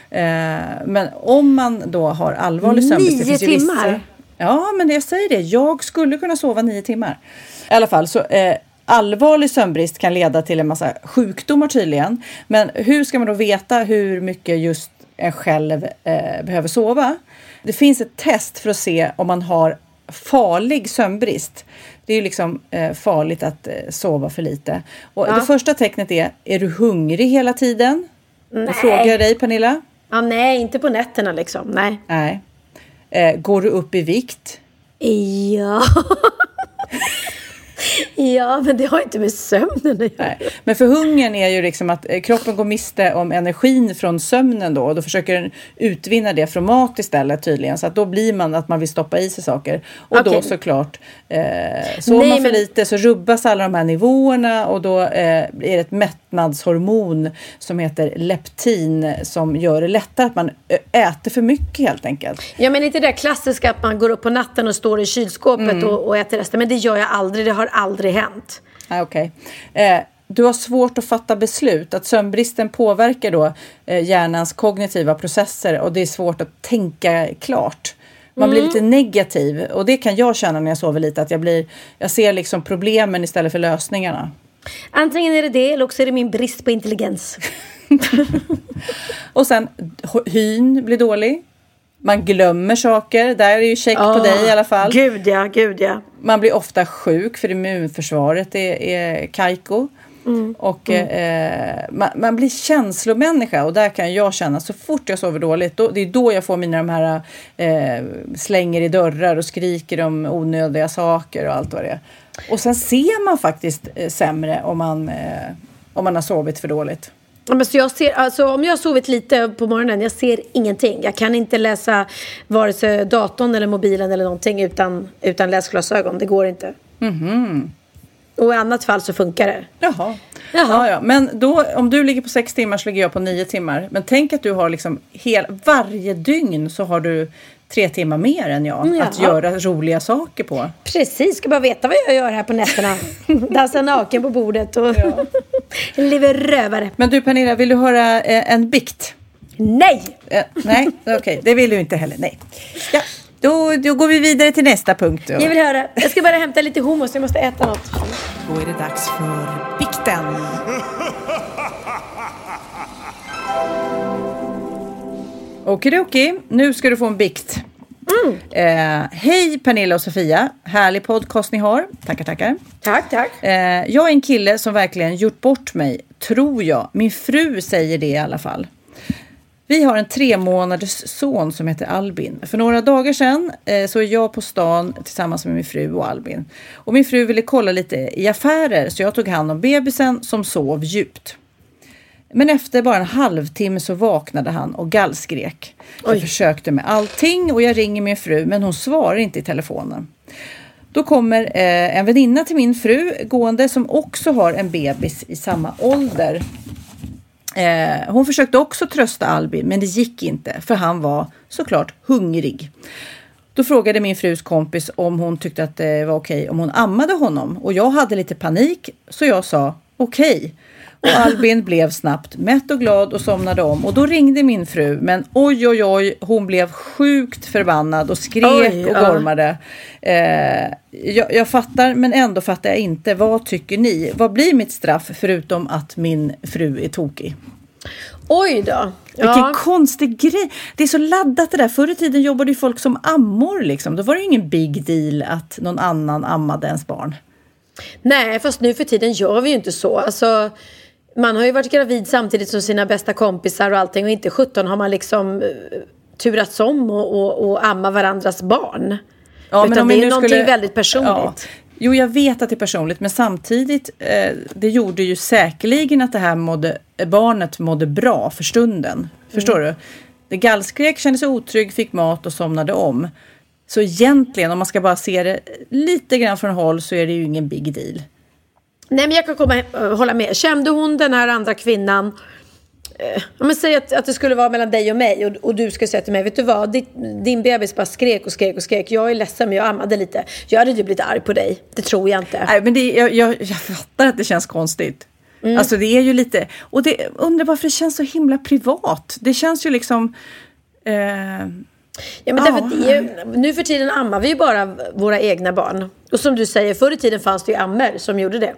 Eh, 0.09 0.85
men 0.85 1.07
om 1.13 1.53
man 1.55 1.83
då 1.87 2.07
har 2.07 2.33
allvarlig 2.33 2.83
sömnbrist. 2.83 3.25
Nio 3.27 3.37
timmar? 3.37 3.99
Ja, 4.37 4.71
men 4.77 4.89
jag 4.89 5.03
säger 5.03 5.29
det. 5.29 5.41
Jag 5.41 5.83
skulle 5.83 6.17
kunna 6.17 6.35
sova 6.35 6.61
nio 6.61 6.81
timmar. 6.81 7.19
I 7.71 7.73
alla 7.73 7.87
fall, 7.87 8.07
så 8.07 8.19
eh, 8.19 8.57
allvarlig 8.85 9.51
sömnbrist 9.51 9.97
kan 9.97 10.13
leda 10.13 10.41
till 10.41 10.59
en 10.59 10.67
massa 10.67 10.93
sjukdomar 11.03 11.67
tydligen. 11.67 12.23
Men 12.47 12.71
hur 12.73 13.03
ska 13.03 13.19
man 13.19 13.27
då 13.27 13.33
veta 13.33 13.77
hur 13.77 14.21
mycket 14.21 14.59
just 14.59 14.91
en 15.17 15.31
själv 15.31 15.87
eh, 16.03 16.43
behöver 16.43 16.67
sova? 16.67 17.15
Det 17.63 17.73
finns 17.73 18.01
ett 18.01 18.15
test 18.15 18.59
för 18.59 18.69
att 18.69 18.77
se 18.77 19.11
om 19.15 19.27
man 19.27 19.41
har 19.41 19.77
farlig 20.07 20.89
sömnbrist. 20.89 21.65
Det 22.05 22.13
är 22.13 22.17
ju 22.17 22.23
liksom 22.23 22.61
eh, 22.71 22.93
farligt 22.93 23.43
att 23.43 23.67
eh, 23.67 23.73
sova 23.89 24.29
för 24.29 24.41
lite. 24.41 24.83
Och 25.13 25.27
Det 25.27 25.41
första 25.41 25.73
tecknet 25.73 26.11
är, 26.11 26.31
är 26.45 26.59
du 26.59 26.69
hungrig 26.69 27.27
hela 27.29 27.53
tiden? 27.53 28.07
Då 28.49 28.73
frågar 28.73 29.05
jag 29.05 29.19
dig 29.19 29.35
Pernilla. 29.35 29.81
Ja, 30.09 30.21
nej, 30.21 30.57
inte 30.57 30.79
på 30.79 30.89
nätterna 30.89 31.31
liksom. 31.31 31.67
Nej. 31.67 32.01
Nej. 32.07 32.41
Eh, 33.17 33.35
går 33.35 33.61
du 33.61 33.69
upp 33.69 33.95
i 33.95 34.01
vikt? 34.01 34.59
Ja. 34.99 35.83
ja, 38.15 38.61
men 38.61 38.77
det 38.77 38.85
har 38.85 39.01
inte 39.01 39.19
med 39.19 39.33
sömnen 39.33 40.01
att 40.01 40.19
göra. 40.19 40.35
Men 40.63 40.75
för 40.75 40.85
hungern 40.85 41.35
är 41.35 41.47
ju 41.47 41.61
liksom 41.61 41.89
att 41.89 42.05
eh, 42.09 42.21
kroppen 42.21 42.55
går 42.55 42.65
miste 42.65 43.13
om 43.13 43.31
energin 43.31 43.95
från 43.95 44.19
sömnen 44.19 44.73
då 44.73 44.83
och 44.83 44.95
då 44.95 45.01
försöker 45.01 45.41
den 45.41 45.51
utvinna 45.75 46.33
det 46.33 46.47
från 46.47 46.65
mat 46.65 46.99
istället 46.99 47.43
tydligen. 47.43 47.77
Så 47.77 47.87
att 47.87 47.95
då 47.95 48.05
blir 48.05 48.33
man 48.33 48.55
att 48.55 48.67
man 48.67 48.79
vill 48.79 48.89
stoppa 48.89 49.19
i 49.19 49.29
sig 49.29 49.43
saker. 49.43 49.81
Och 49.97 50.23
då 50.23 50.31
Okej. 50.31 50.43
såklart, 50.43 50.99
eh, 51.29 51.99
sover 51.99 52.19
Nej, 52.19 52.29
man 52.29 52.37
för 52.37 52.43
men- 52.43 52.51
lite 52.53 52.85
så 52.85 52.97
rubbas 52.97 53.45
alla 53.45 53.63
de 53.63 53.73
här 53.73 53.83
nivåerna 53.83 54.67
och 54.67 54.81
då 54.81 55.01
eh, 55.01 55.07
är 55.43 55.49
det 55.53 55.79
ett 55.79 55.91
mättnadshormon 55.91 57.29
som 57.59 57.79
heter 57.79 58.13
leptin 58.15 59.13
som 59.23 59.55
gör 59.55 59.81
det 59.81 59.87
lättare 59.87 60.27
att 60.27 60.35
man 60.35 60.49
ö- 60.69 60.77
äter 60.91 61.31
för 61.31 61.41
mycket 61.41 61.79
helt 61.87 62.05
enkelt. 62.05 62.41
Ja, 62.57 62.69
men 62.69 62.83
inte 62.83 62.99
det 62.99 63.07
där 63.07 63.11
klassiska 63.11 63.69
att 63.71 63.83
man 63.83 63.99
går 63.99 64.09
upp 64.09 64.21
på 64.21 64.29
natten 64.29 64.67
och 64.67 64.75
står 64.75 64.99
i 64.99 65.05
kylskåpet 65.05 65.71
Mm. 65.71 65.83
och, 65.89 66.07
och 66.07 66.17
äter 66.17 66.37
resten. 66.37 66.59
Men 66.59 66.69
det 66.69 66.75
gör 66.75 66.95
jag 66.97 67.07
aldrig. 67.11 67.45
Det 67.45 67.51
har 67.51 67.69
aldrig 67.71 68.13
hänt. 68.13 68.61
Ah, 68.87 69.01
Okej. 69.01 69.31
Eh, 69.73 69.99
du 70.27 70.43
har 70.43 70.53
svårt 70.53 70.97
att 70.97 71.05
fatta 71.05 71.35
beslut. 71.35 71.93
Att 71.93 72.05
sömnbristen 72.05 72.69
påverkar 72.69 73.31
då 73.31 73.53
eh, 73.85 74.03
hjärnans 74.03 74.53
kognitiva 74.53 75.15
processer 75.15 75.79
och 75.79 75.93
det 75.93 75.99
är 76.01 76.05
svårt 76.05 76.41
att 76.41 76.61
tänka 76.61 77.27
klart. 77.39 77.95
Man 78.37 78.49
blir 78.49 78.61
lite 78.61 78.81
negativ 78.81 79.61
och 79.61 79.85
det 79.85 79.97
kan 79.97 80.15
jag 80.15 80.35
känna 80.35 80.59
när 80.59 80.71
jag 80.71 80.77
sover 80.77 80.99
lite. 80.99 81.21
Att 81.21 81.31
jag, 81.31 81.39
blir, 81.39 81.65
jag 81.97 82.11
ser 82.11 82.33
liksom 82.33 82.61
problemen 82.61 83.23
istället 83.23 83.51
för 83.51 83.59
lösningarna. 83.59 84.31
Antingen 84.91 85.33
är 85.33 85.41
det 85.41 85.49
det 85.49 85.73
eller 85.73 85.85
också 85.85 86.01
är 86.01 86.05
det 86.05 86.11
min 86.11 86.31
brist 86.31 86.65
på 86.65 86.71
intelligens. 86.71 87.37
Och 89.33 89.47
sen 89.47 89.67
hyn 90.25 90.85
blir 90.85 90.97
dålig. 90.97 91.43
Man 91.97 92.25
glömmer 92.25 92.75
saker. 92.75 93.35
Där 93.35 93.57
är 93.57 93.61
ju 93.61 93.75
check 93.75 93.97
på 93.97 94.19
dig 94.23 94.45
i 94.45 94.49
alla 94.49 94.63
fall. 94.63 94.91
Gud 94.91 95.27
ja, 95.27 95.43
gud 95.43 95.81
ja. 95.81 96.01
Man 96.21 96.39
blir 96.39 96.53
ofta 96.53 96.85
sjuk 96.85 97.37
för 97.37 97.51
immunförsvaret 97.51 98.55
är, 98.55 98.81
är 98.81 99.27
kajko. 99.27 99.87
Och 100.57 100.89
Eh, 101.07 101.85
man, 101.91 102.09
man 102.15 102.35
blir 102.35 102.49
känslomänniska 102.49 103.65
och 103.65 103.73
där 103.73 103.89
kan 103.89 104.13
jag 104.13 104.33
känna 104.33 104.59
så 104.59 104.73
fort 104.73 105.09
jag 105.09 105.19
sover 105.19 105.39
dåligt, 105.39 105.77
då, 105.77 105.87
det 105.87 106.01
är 106.01 106.05
då 106.05 106.33
jag 106.33 106.43
får 106.43 106.57
mina 106.57 106.77
de 106.77 106.89
här 106.89 107.21
eh, 107.57 108.03
slänger 108.35 108.81
i 108.81 108.89
dörrar 108.89 109.35
och 109.35 109.45
skriker 109.45 110.01
om 110.01 110.25
onödiga 110.25 110.89
saker 110.89 111.47
och 111.47 111.53
allt 111.53 111.73
vad 111.73 111.83
det 111.83 111.89
är. 111.89 111.99
Och 112.51 112.59
sen 112.59 112.75
ser 112.75 113.25
man 113.25 113.37
faktiskt 113.37 113.87
eh, 113.95 114.09
sämre 114.09 114.61
om 114.63 114.77
man, 114.77 115.09
eh, 115.09 115.15
om 115.93 116.03
man 116.03 116.15
har 116.15 116.21
sovit 116.21 116.59
för 116.59 116.67
dåligt. 116.67 117.11
Men 117.49 117.65
så 117.65 117.77
jag 117.77 117.91
ser, 117.91 118.11
alltså, 118.11 118.45
om 118.47 118.63
jag 118.63 118.71
har 118.71 118.77
sovit 118.77 119.07
lite 119.07 119.49
på 119.57 119.67
morgonen, 119.67 120.01
jag 120.01 120.11
ser 120.11 120.39
ingenting. 120.53 120.99
Jag 121.03 121.15
kan 121.15 121.35
inte 121.35 121.57
läsa 121.57 122.05
vare 122.47 122.73
sig 122.73 123.05
datorn 123.05 123.55
eller 123.55 123.67
mobilen 123.67 124.11
eller 124.11 124.23
någonting 124.23 124.61
utan, 124.61 125.09
utan 125.21 125.51
läsglasögon. 125.51 126.17
Det 126.17 126.25
går 126.25 126.45
inte. 126.45 126.73
Och 128.37 128.53
i 128.53 128.57
annat 128.57 128.83
fall 128.83 129.01
så 129.01 129.13
funkar 129.13 129.47
det. 129.47 129.65
Jaha. 129.79 129.93
Jaha. 130.53 130.67
Ja, 130.69 130.89
ja. 130.89 131.01
Men 131.01 131.29
då, 131.33 131.63
om 131.75 131.89
du 131.89 132.03
ligger 132.03 132.21
på 132.21 132.29
sex 132.29 132.53
timmar 132.53 132.77
så 132.77 132.89
ligger 132.89 133.01
jag 133.01 133.13
på 133.13 133.19
nio 133.19 133.45
timmar. 133.45 133.87
Men 133.91 134.03
tänk 134.03 134.33
att 134.33 134.43
du 134.43 134.51
har 134.51 134.69
liksom 134.69 134.99
hel, 135.11 135.45
varje 135.65 136.13
dygn 136.13 136.69
så 136.69 136.83
har 136.83 136.99
du 136.99 137.31
tre 137.69 137.89
timmar 137.89 138.17
mer 138.17 138.49
än 138.49 138.65
jag 138.65 138.85
Mm, 138.87 139.01
att 139.01 139.19
jaha. 139.19 139.29
göra 139.33 139.59
roliga 139.59 139.99
saker 139.99 140.43
på. 140.43 140.69
Precis, 140.83 141.37
ska 141.37 141.49
bara 141.49 141.59
veta 141.59 141.87
vad 141.87 141.97
jag 142.07 142.15
gör 142.15 142.31
här 142.31 142.43
på 142.43 142.53
nätterna. 142.53 142.95
Dansa 143.53 143.81
naken 143.81 144.21
på 144.21 144.29
bordet 144.29 144.77
och 144.77 144.95
lever 145.95 146.33
rövare. 146.33 146.89
Men 146.95 147.09
du 147.09 147.21
Pernilla, 147.21 147.55
vill 147.55 147.69
du 147.69 147.75
höra 147.75 148.21
eh, 148.21 148.51
en 148.53 148.69
bikt? 148.69 149.13
Nej! 149.57 150.03
Eh, 150.27 150.43
nej, 150.65 150.87
okej, 151.05 151.39
det 151.43 151.53
vill 151.53 151.69
du 151.69 151.79
inte 151.79 151.95
heller. 151.95 152.15
Nej. 152.19 152.39
Ja, 152.93 153.01
då, 153.41 153.75
då 153.83 153.93
går 153.93 154.07
vi 154.07 154.19
vidare 154.19 154.51
till 154.51 154.63
nästa 154.63 154.95
punkt. 154.95 155.23
Då. 155.27 155.33
Jag 155.33 155.49
vill 155.49 155.57
höra. 155.57 155.87
Jag 155.95 156.11
ska 156.11 156.21
bara 156.21 156.37
hämta 156.37 156.61
lite 156.61 156.81
hummus, 156.81 157.13
jag 157.13 157.21
måste 157.21 157.39
äta 157.39 157.65
något. 157.65 157.91
Då 158.49 158.61
är 158.61 158.65
det 158.65 158.73
dags 158.79 159.09
för 159.09 159.77
bikten. 159.79 160.25
Okidoki, 165.65 166.39
nu 166.47 166.73
ska 166.73 166.89
du 166.89 166.97
få 166.97 167.05
en 167.05 167.17
bikt. 167.17 167.59
Eh, 168.51 169.03
hej 169.11 169.59
Pernilla 169.59 169.95
och 169.95 170.01
Sofia, 170.01 170.49
härlig 170.63 171.03
podcast 171.03 171.51
ni 171.51 171.57
har. 171.57 171.87
Tackar, 172.05 172.25
tackar. 172.25 172.55
Tack, 172.81 173.09
tack. 173.09 173.43
Eh, 173.43 173.85
jag 173.87 174.07
är 174.07 174.11
en 174.11 174.21
kille 174.21 174.57
som 174.57 174.73
verkligen 174.73 175.15
gjort 175.15 175.41
bort 175.41 175.73
mig, 175.73 176.01
tror 176.19 176.63
jag. 176.63 176.89
Min 176.91 177.11
fru 177.11 177.61
säger 177.61 177.97
det 177.97 178.07
i 178.07 178.17
alla 178.17 178.37
fall. 178.37 178.67
Vi 179.69 179.83
har 179.83 179.97
en 179.97 180.05
tre 180.05 180.37
månaders 180.37 181.09
son 181.09 181.51
som 181.51 181.67
heter 181.67 181.85
Albin. 181.85 182.39
För 182.43 182.57
några 182.57 182.81
dagar 182.81 183.13
sedan 183.13 183.51
eh, 183.65 183.87
så 183.87 183.99
är 183.99 184.03
jag 184.03 184.33
på 184.33 184.41
stan 184.41 184.93
tillsammans 185.03 185.45
med 185.45 185.55
min 185.55 185.65
fru 185.65 185.93
och 185.93 186.09
Albin. 186.09 186.45
Och 186.73 186.93
min 186.93 187.05
fru 187.05 187.25
ville 187.25 187.41
kolla 187.41 187.71
lite 187.71 188.09
i 188.13 188.27
affärer 188.27 188.89
så 188.89 189.01
jag 189.01 189.15
tog 189.15 189.27
hand 189.27 189.51
om 189.51 189.61
bebisen 189.61 190.23
som 190.23 190.43
sov 190.43 190.83
djupt. 190.83 191.37
Men 192.33 192.49
efter 192.49 192.81
bara 192.81 192.97
en 192.97 193.05
halvtimme 193.05 193.79
så 193.79 193.93
vaknade 193.93 194.51
han 194.51 194.75
och 194.75 194.89
gallskrek. 194.89 195.75
Jag 196.05 196.21
försökte 196.21 196.71
med 196.71 196.85
allting 196.87 197.53
och 197.53 197.61
jag 197.61 197.77
ringer 197.77 198.01
min 198.01 198.17
fru 198.17 198.45
men 198.45 198.63
hon 198.63 198.73
svarar 198.73 199.15
inte 199.15 199.39
i 199.39 199.41
telefonen. 199.41 200.07
Då 200.91 201.03
kommer 201.03 201.41
eh, 201.41 201.97
en 201.97 202.05
väninna 202.05 202.43
till 202.43 202.55
min 202.55 202.75
fru 202.75 203.11
gående 203.23 203.69
som 203.69 203.89
också 203.89 204.31
har 204.31 204.53
en 204.53 204.69
bebis 204.69 205.23
i 205.27 205.35
samma 205.35 205.73
ålder. 205.79 206.41
Eh, 207.57 208.13
hon 208.13 208.25
försökte 208.25 208.57
också 208.57 208.87
trösta 208.87 209.25
Albin 209.25 209.67
men 209.67 209.79
det 209.79 209.85
gick 209.85 210.23
inte 210.23 210.61
för 210.61 210.75
han 210.75 211.01
var 211.01 211.25
såklart 211.49 211.93
hungrig. 212.05 212.71
Då 213.53 213.63
frågade 213.63 213.99
min 213.99 214.15
frus 214.15 214.41
kompis 214.41 214.91
om 214.95 215.19
hon 215.19 215.37
tyckte 215.37 215.63
att 215.63 215.77
det 215.77 216.05
var 216.05 216.15
okej 216.15 216.49
om 216.49 216.59
hon 216.59 216.71
ammade 216.71 217.13
honom 217.13 217.57
och 217.57 217.73
jag 217.73 217.89
hade 217.89 218.15
lite 218.15 218.35
panik 218.35 218.89
så 219.07 219.25
jag 219.25 219.45
sa 219.45 219.75
okej. 219.97 220.53
Och 221.15 221.25
Albin 221.25 221.63
blev 221.63 221.89
snabbt 221.89 222.37
mätt 222.37 222.71
och 222.71 222.79
glad 222.79 223.13
och 223.13 223.21
somnade 223.21 223.61
om 223.61 223.85
och 223.85 223.93
då 223.93 224.05
ringde 224.05 224.43
min 224.43 224.65
fru 224.65 224.97
men 225.01 225.23
oj 225.33 225.67
oj 225.67 225.83
oj 225.83 226.17
hon 226.21 226.47
blev 226.47 226.71
sjukt 226.71 227.45
förbannad 227.45 228.11
och 228.11 228.17
skrek 228.17 228.45
Oj, 228.45 228.85
och 228.85 228.91
ja. 228.97 229.11
gormade. 229.11 229.57
Eh, 230.01 230.73
jag, 230.91 231.33
jag 231.33 231.47
fattar 231.47 231.93
men 231.95 232.13
ändå 232.13 232.41
fattar 232.41 232.69
jag 232.69 232.79
inte. 232.79 233.15
Vad 233.15 233.45
tycker 233.45 233.77
ni? 233.77 234.11
Vad 234.15 234.31
blir 234.31 234.53
mitt 234.53 234.71
straff 234.71 235.09
förutom 235.19 235.67
att 235.67 235.97
min 235.97 236.33
fru 236.43 236.83
är 236.83 236.89
tokig? 236.89 237.35
Oj 238.27 238.61
då. 238.65 238.91
Vilken 239.15 239.37
Ja. 239.37 239.51
konstig 239.55 240.19
grej. 240.19 240.51
Det 240.75 240.83
är 240.83 240.87
så 240.87 240.97
laddat 240.97 241.51
det 241.51 241.57
där. 241.57 241.67
Förr 241.67 241.89
i 241.89 241.95
tiden 241.95 242.21
jobbade 242.21 242.51
ju 242.51 242.55
folk 242.55 242.79
som 242.79 242.99
ammor 243.03 243.61
liksom. 243.61 243.95
Då 243.95 244.03
var 244.03 244.15
det 244.15 244.21
ju 244.21 244.25
ingen 244.27 244.49
big 244.49 244.83
deal 244.83 245.23
att 245.23 245.59
någon 245.61 245.79
annan 245.79 246.25
ammade 246.25 246.67
ens 246.67 246.87
barn. 246.87 247.15
Nej, 248.01 248.39
fast 248.39 248.61
nu 248.61 248.73
för 248.73 248.83
tiden 248.83 249.13
gör 249.13 249.41
vi 249.41 249.49
ju 249.49 249.55
inte 249.55 249.71
så. 249.71 249.97
Alltså, 249.99 250.49
man 251.17 251.35
har 251.35 251.45
ju 251.45 251.51
varit 251.51 251.71
gravid 251.71 252.07
samtidigt 252.07 252.49
som 252.49 252.61
sina 252.61 252.85
bästa 252.85 253.13
kompisar 253.13 253.71
och 253.71 253.77
allting 253.77 254.05
och 254.05 254.11
inte 254.11 254.29
17 254.29 254.67
har 254.67 254.75
man 254.75 254.91
liksom 254.91 255.41
uh, 255.41 255.49
turats 256.17 256.59
om 256.59 256.89
och, 256.89 257.19
och, 257.19 257.49
och 257.49 257.65
amma 257.65 257.91
varandras 257.91 258.41
barn. 258.41 258.97
Ja, 259.49 259.63
men 259.63 259.71
Utan 259.71 259.81
om 259.81 259.87
det 259.87 259.93
är 259.93 259.97
nu 260.01 260.09
någonting 260.09 260.29
skulle- 260.29 260.45
väldigt 260.45 260.73
personligt. 260.73 261.09
Ja. 261.09 261.33
Jo, 261.79 261.93
jag 261.95 262.07
vet 262.07 262.41
att 262.41 262.49
det 262.49 262.55
är 262.55 262.57
personligt, 262.57 262.99
men 262.99 263.09
samtidigt, 263.09 263.89
eh, 263.99 264.31
det 264.53 264.69
gjorde 264.69 265.03
ju 265.03 265.15
säkerligen 265.15 266.01
att 266.01 266.11
det 266.11 266.19
här 266.19 266.35
mådde, 266.35 266.77
barnet 267.07 267.59
mådde 267.59 267.85
bra 267.87 268.29
för 268.29 268.43
stunden. 268.43 269.09
Förstår 269.29 269.59
du? 269.59 269.75
Det 270.29 270.37
gallskrek, 270.37 270.97
kände 270.97 271.19
sig 271.19 271.27
otrygg, 271.27 271.73
fick 271.73 271.93
mat 271.93 272.25
och 272.25 272.33
somnade 272.33 272.73
om. 272.73 273.07
Så 273.67 273.81
egentligen, 273.81 274.51
om 274.51 274.59
man 274.59 274.65
ska 274.65 274.81
bara 274.81 274.95
se 274.95 275.23
det 275.23 275.39
lite 275.69 276.17
grann 276.17 276.37
från 276.37 276.51
håll, 276.51 276.81
så 276.81 276.95
är 276.95 277.07
det 277.07 277.13
ju 277.13 277.23
ingen 277.23 277.47
big 277.47 277.73
deal. 277.73 278.01
Nej 278.89 279.07
men 279.07 279.15
jag 279.15 279.25
kan 279.25 279.35
komma, 279.35 279.57
äh, 279.57 279.95
hålla 279.95 280.13
med. 280.13 280.35
Kände 280.35 280.69
hon 280.69 280.97
den 280.97 281.13
här 281.13 281.27
andra 281.27 281.53
kvinnan 281.53 282.19
eh, 282.99 283.49
säger 283.49 283.77
att, 283.77 283.93
att 283.93 284.05
det 284.05 284.13
skulle 284.13 284.35
vara 284.35 284.49
mellan 284.49 284.71
dig 284.71 284.91
och 284.91 284.97
mig 284.97 285.25
och, 285.25 285.35
och 285.35 285.55
du 285.55 285.71
skulle 285.71 285.87
säga 285.87 286.01
till 286.01 286.13
mig, 286.13 286.23
vet 286.23 286.35
du 286.35 286.43
vad, 286.43 286.71
din, 286.71 287.23
din 287.23 287.41
bebis 287.41 287.75
bara 287.75 287.85
skrek 287.85 288.25
och 288.25 288.31
skrek 288.31 288.55
och 288.55 288.63
skrek. 288.63 288.91
Jag 288.91 289.11
är 289.11 289.15
ledsen 289.15 289.49
men 289.49 289.57
jag 289.57 289.67
ammade 289.67 289.97
lite. 289.97 290.23
Jag 290.47 290.59
hade 290.59 290.71
ju 290.71 290.83
blivit 290.83 290.99
arg 290.99 291.19
på 291.19 291.33
dig. 291.33 291.63
Det 291.75 291.81
tror 291.81 292.09
jag 292.09 292.21
inte. 292.21 292.45
Nej, 292.47 292.61
men 292.61 292.73
det, 292.73 292.91
jag, 292.91 293.13
jag, 293.13 293.35
jag 293.41 293.57
fattar 293.61 294.07
att 294.07 294.17
det 294.17 294.23
känns 294.23 294.45
konstigt. 294.45 295.07
Mm. 295.43 295.57
Alltså 295.57 295.77
det 295.77 295.85
är 295.85 296.01
ju 296.01 296.13
lite, 296.13 296.47
och 296.59 296.83
det, 296.83 297.07
undrar 297.15 297.45
varför 297.45 297.63
det 297.63 297.71
känns 297.71 297.95
så 297.95 298.03
himla 298.03 298.37
privat. 298.37 299.17
Det 299.21 299.33
känns 299.33 299.65
ju 299.65 299.69
liksom... 299.69 300.13
Eh, 300.85 301.47
Ja, 302.23 302.33
men 302.33 302.43
därför 302.43 302.77
det 302.77 302.91
är, 302.91 303.25
nu 303.25 303.53
för 303.53 303.63
tiden 303.63 303.89
ammar 303.89 304.19
vi 304.19 304.27
ju 304.27 304.35
bara 304.35 304.75
våra 304.93 305.19
egna 305.19 305.53
barn. 305.53 305.89
Och 306.11 306.19
som 306.19 306.35
du 306.35 306.45
säger, 306.45 306.73
förr 306.73 306.91
i 306.91 306.97
tiden 306.97 307.19
fanns 307.19 307.43
det 307.43 307.51
ju 307.51 307.57
ammer 307.57 307.97
som 307.97 308.19
gjorde 308.19 308.39
det. 308.39 308.53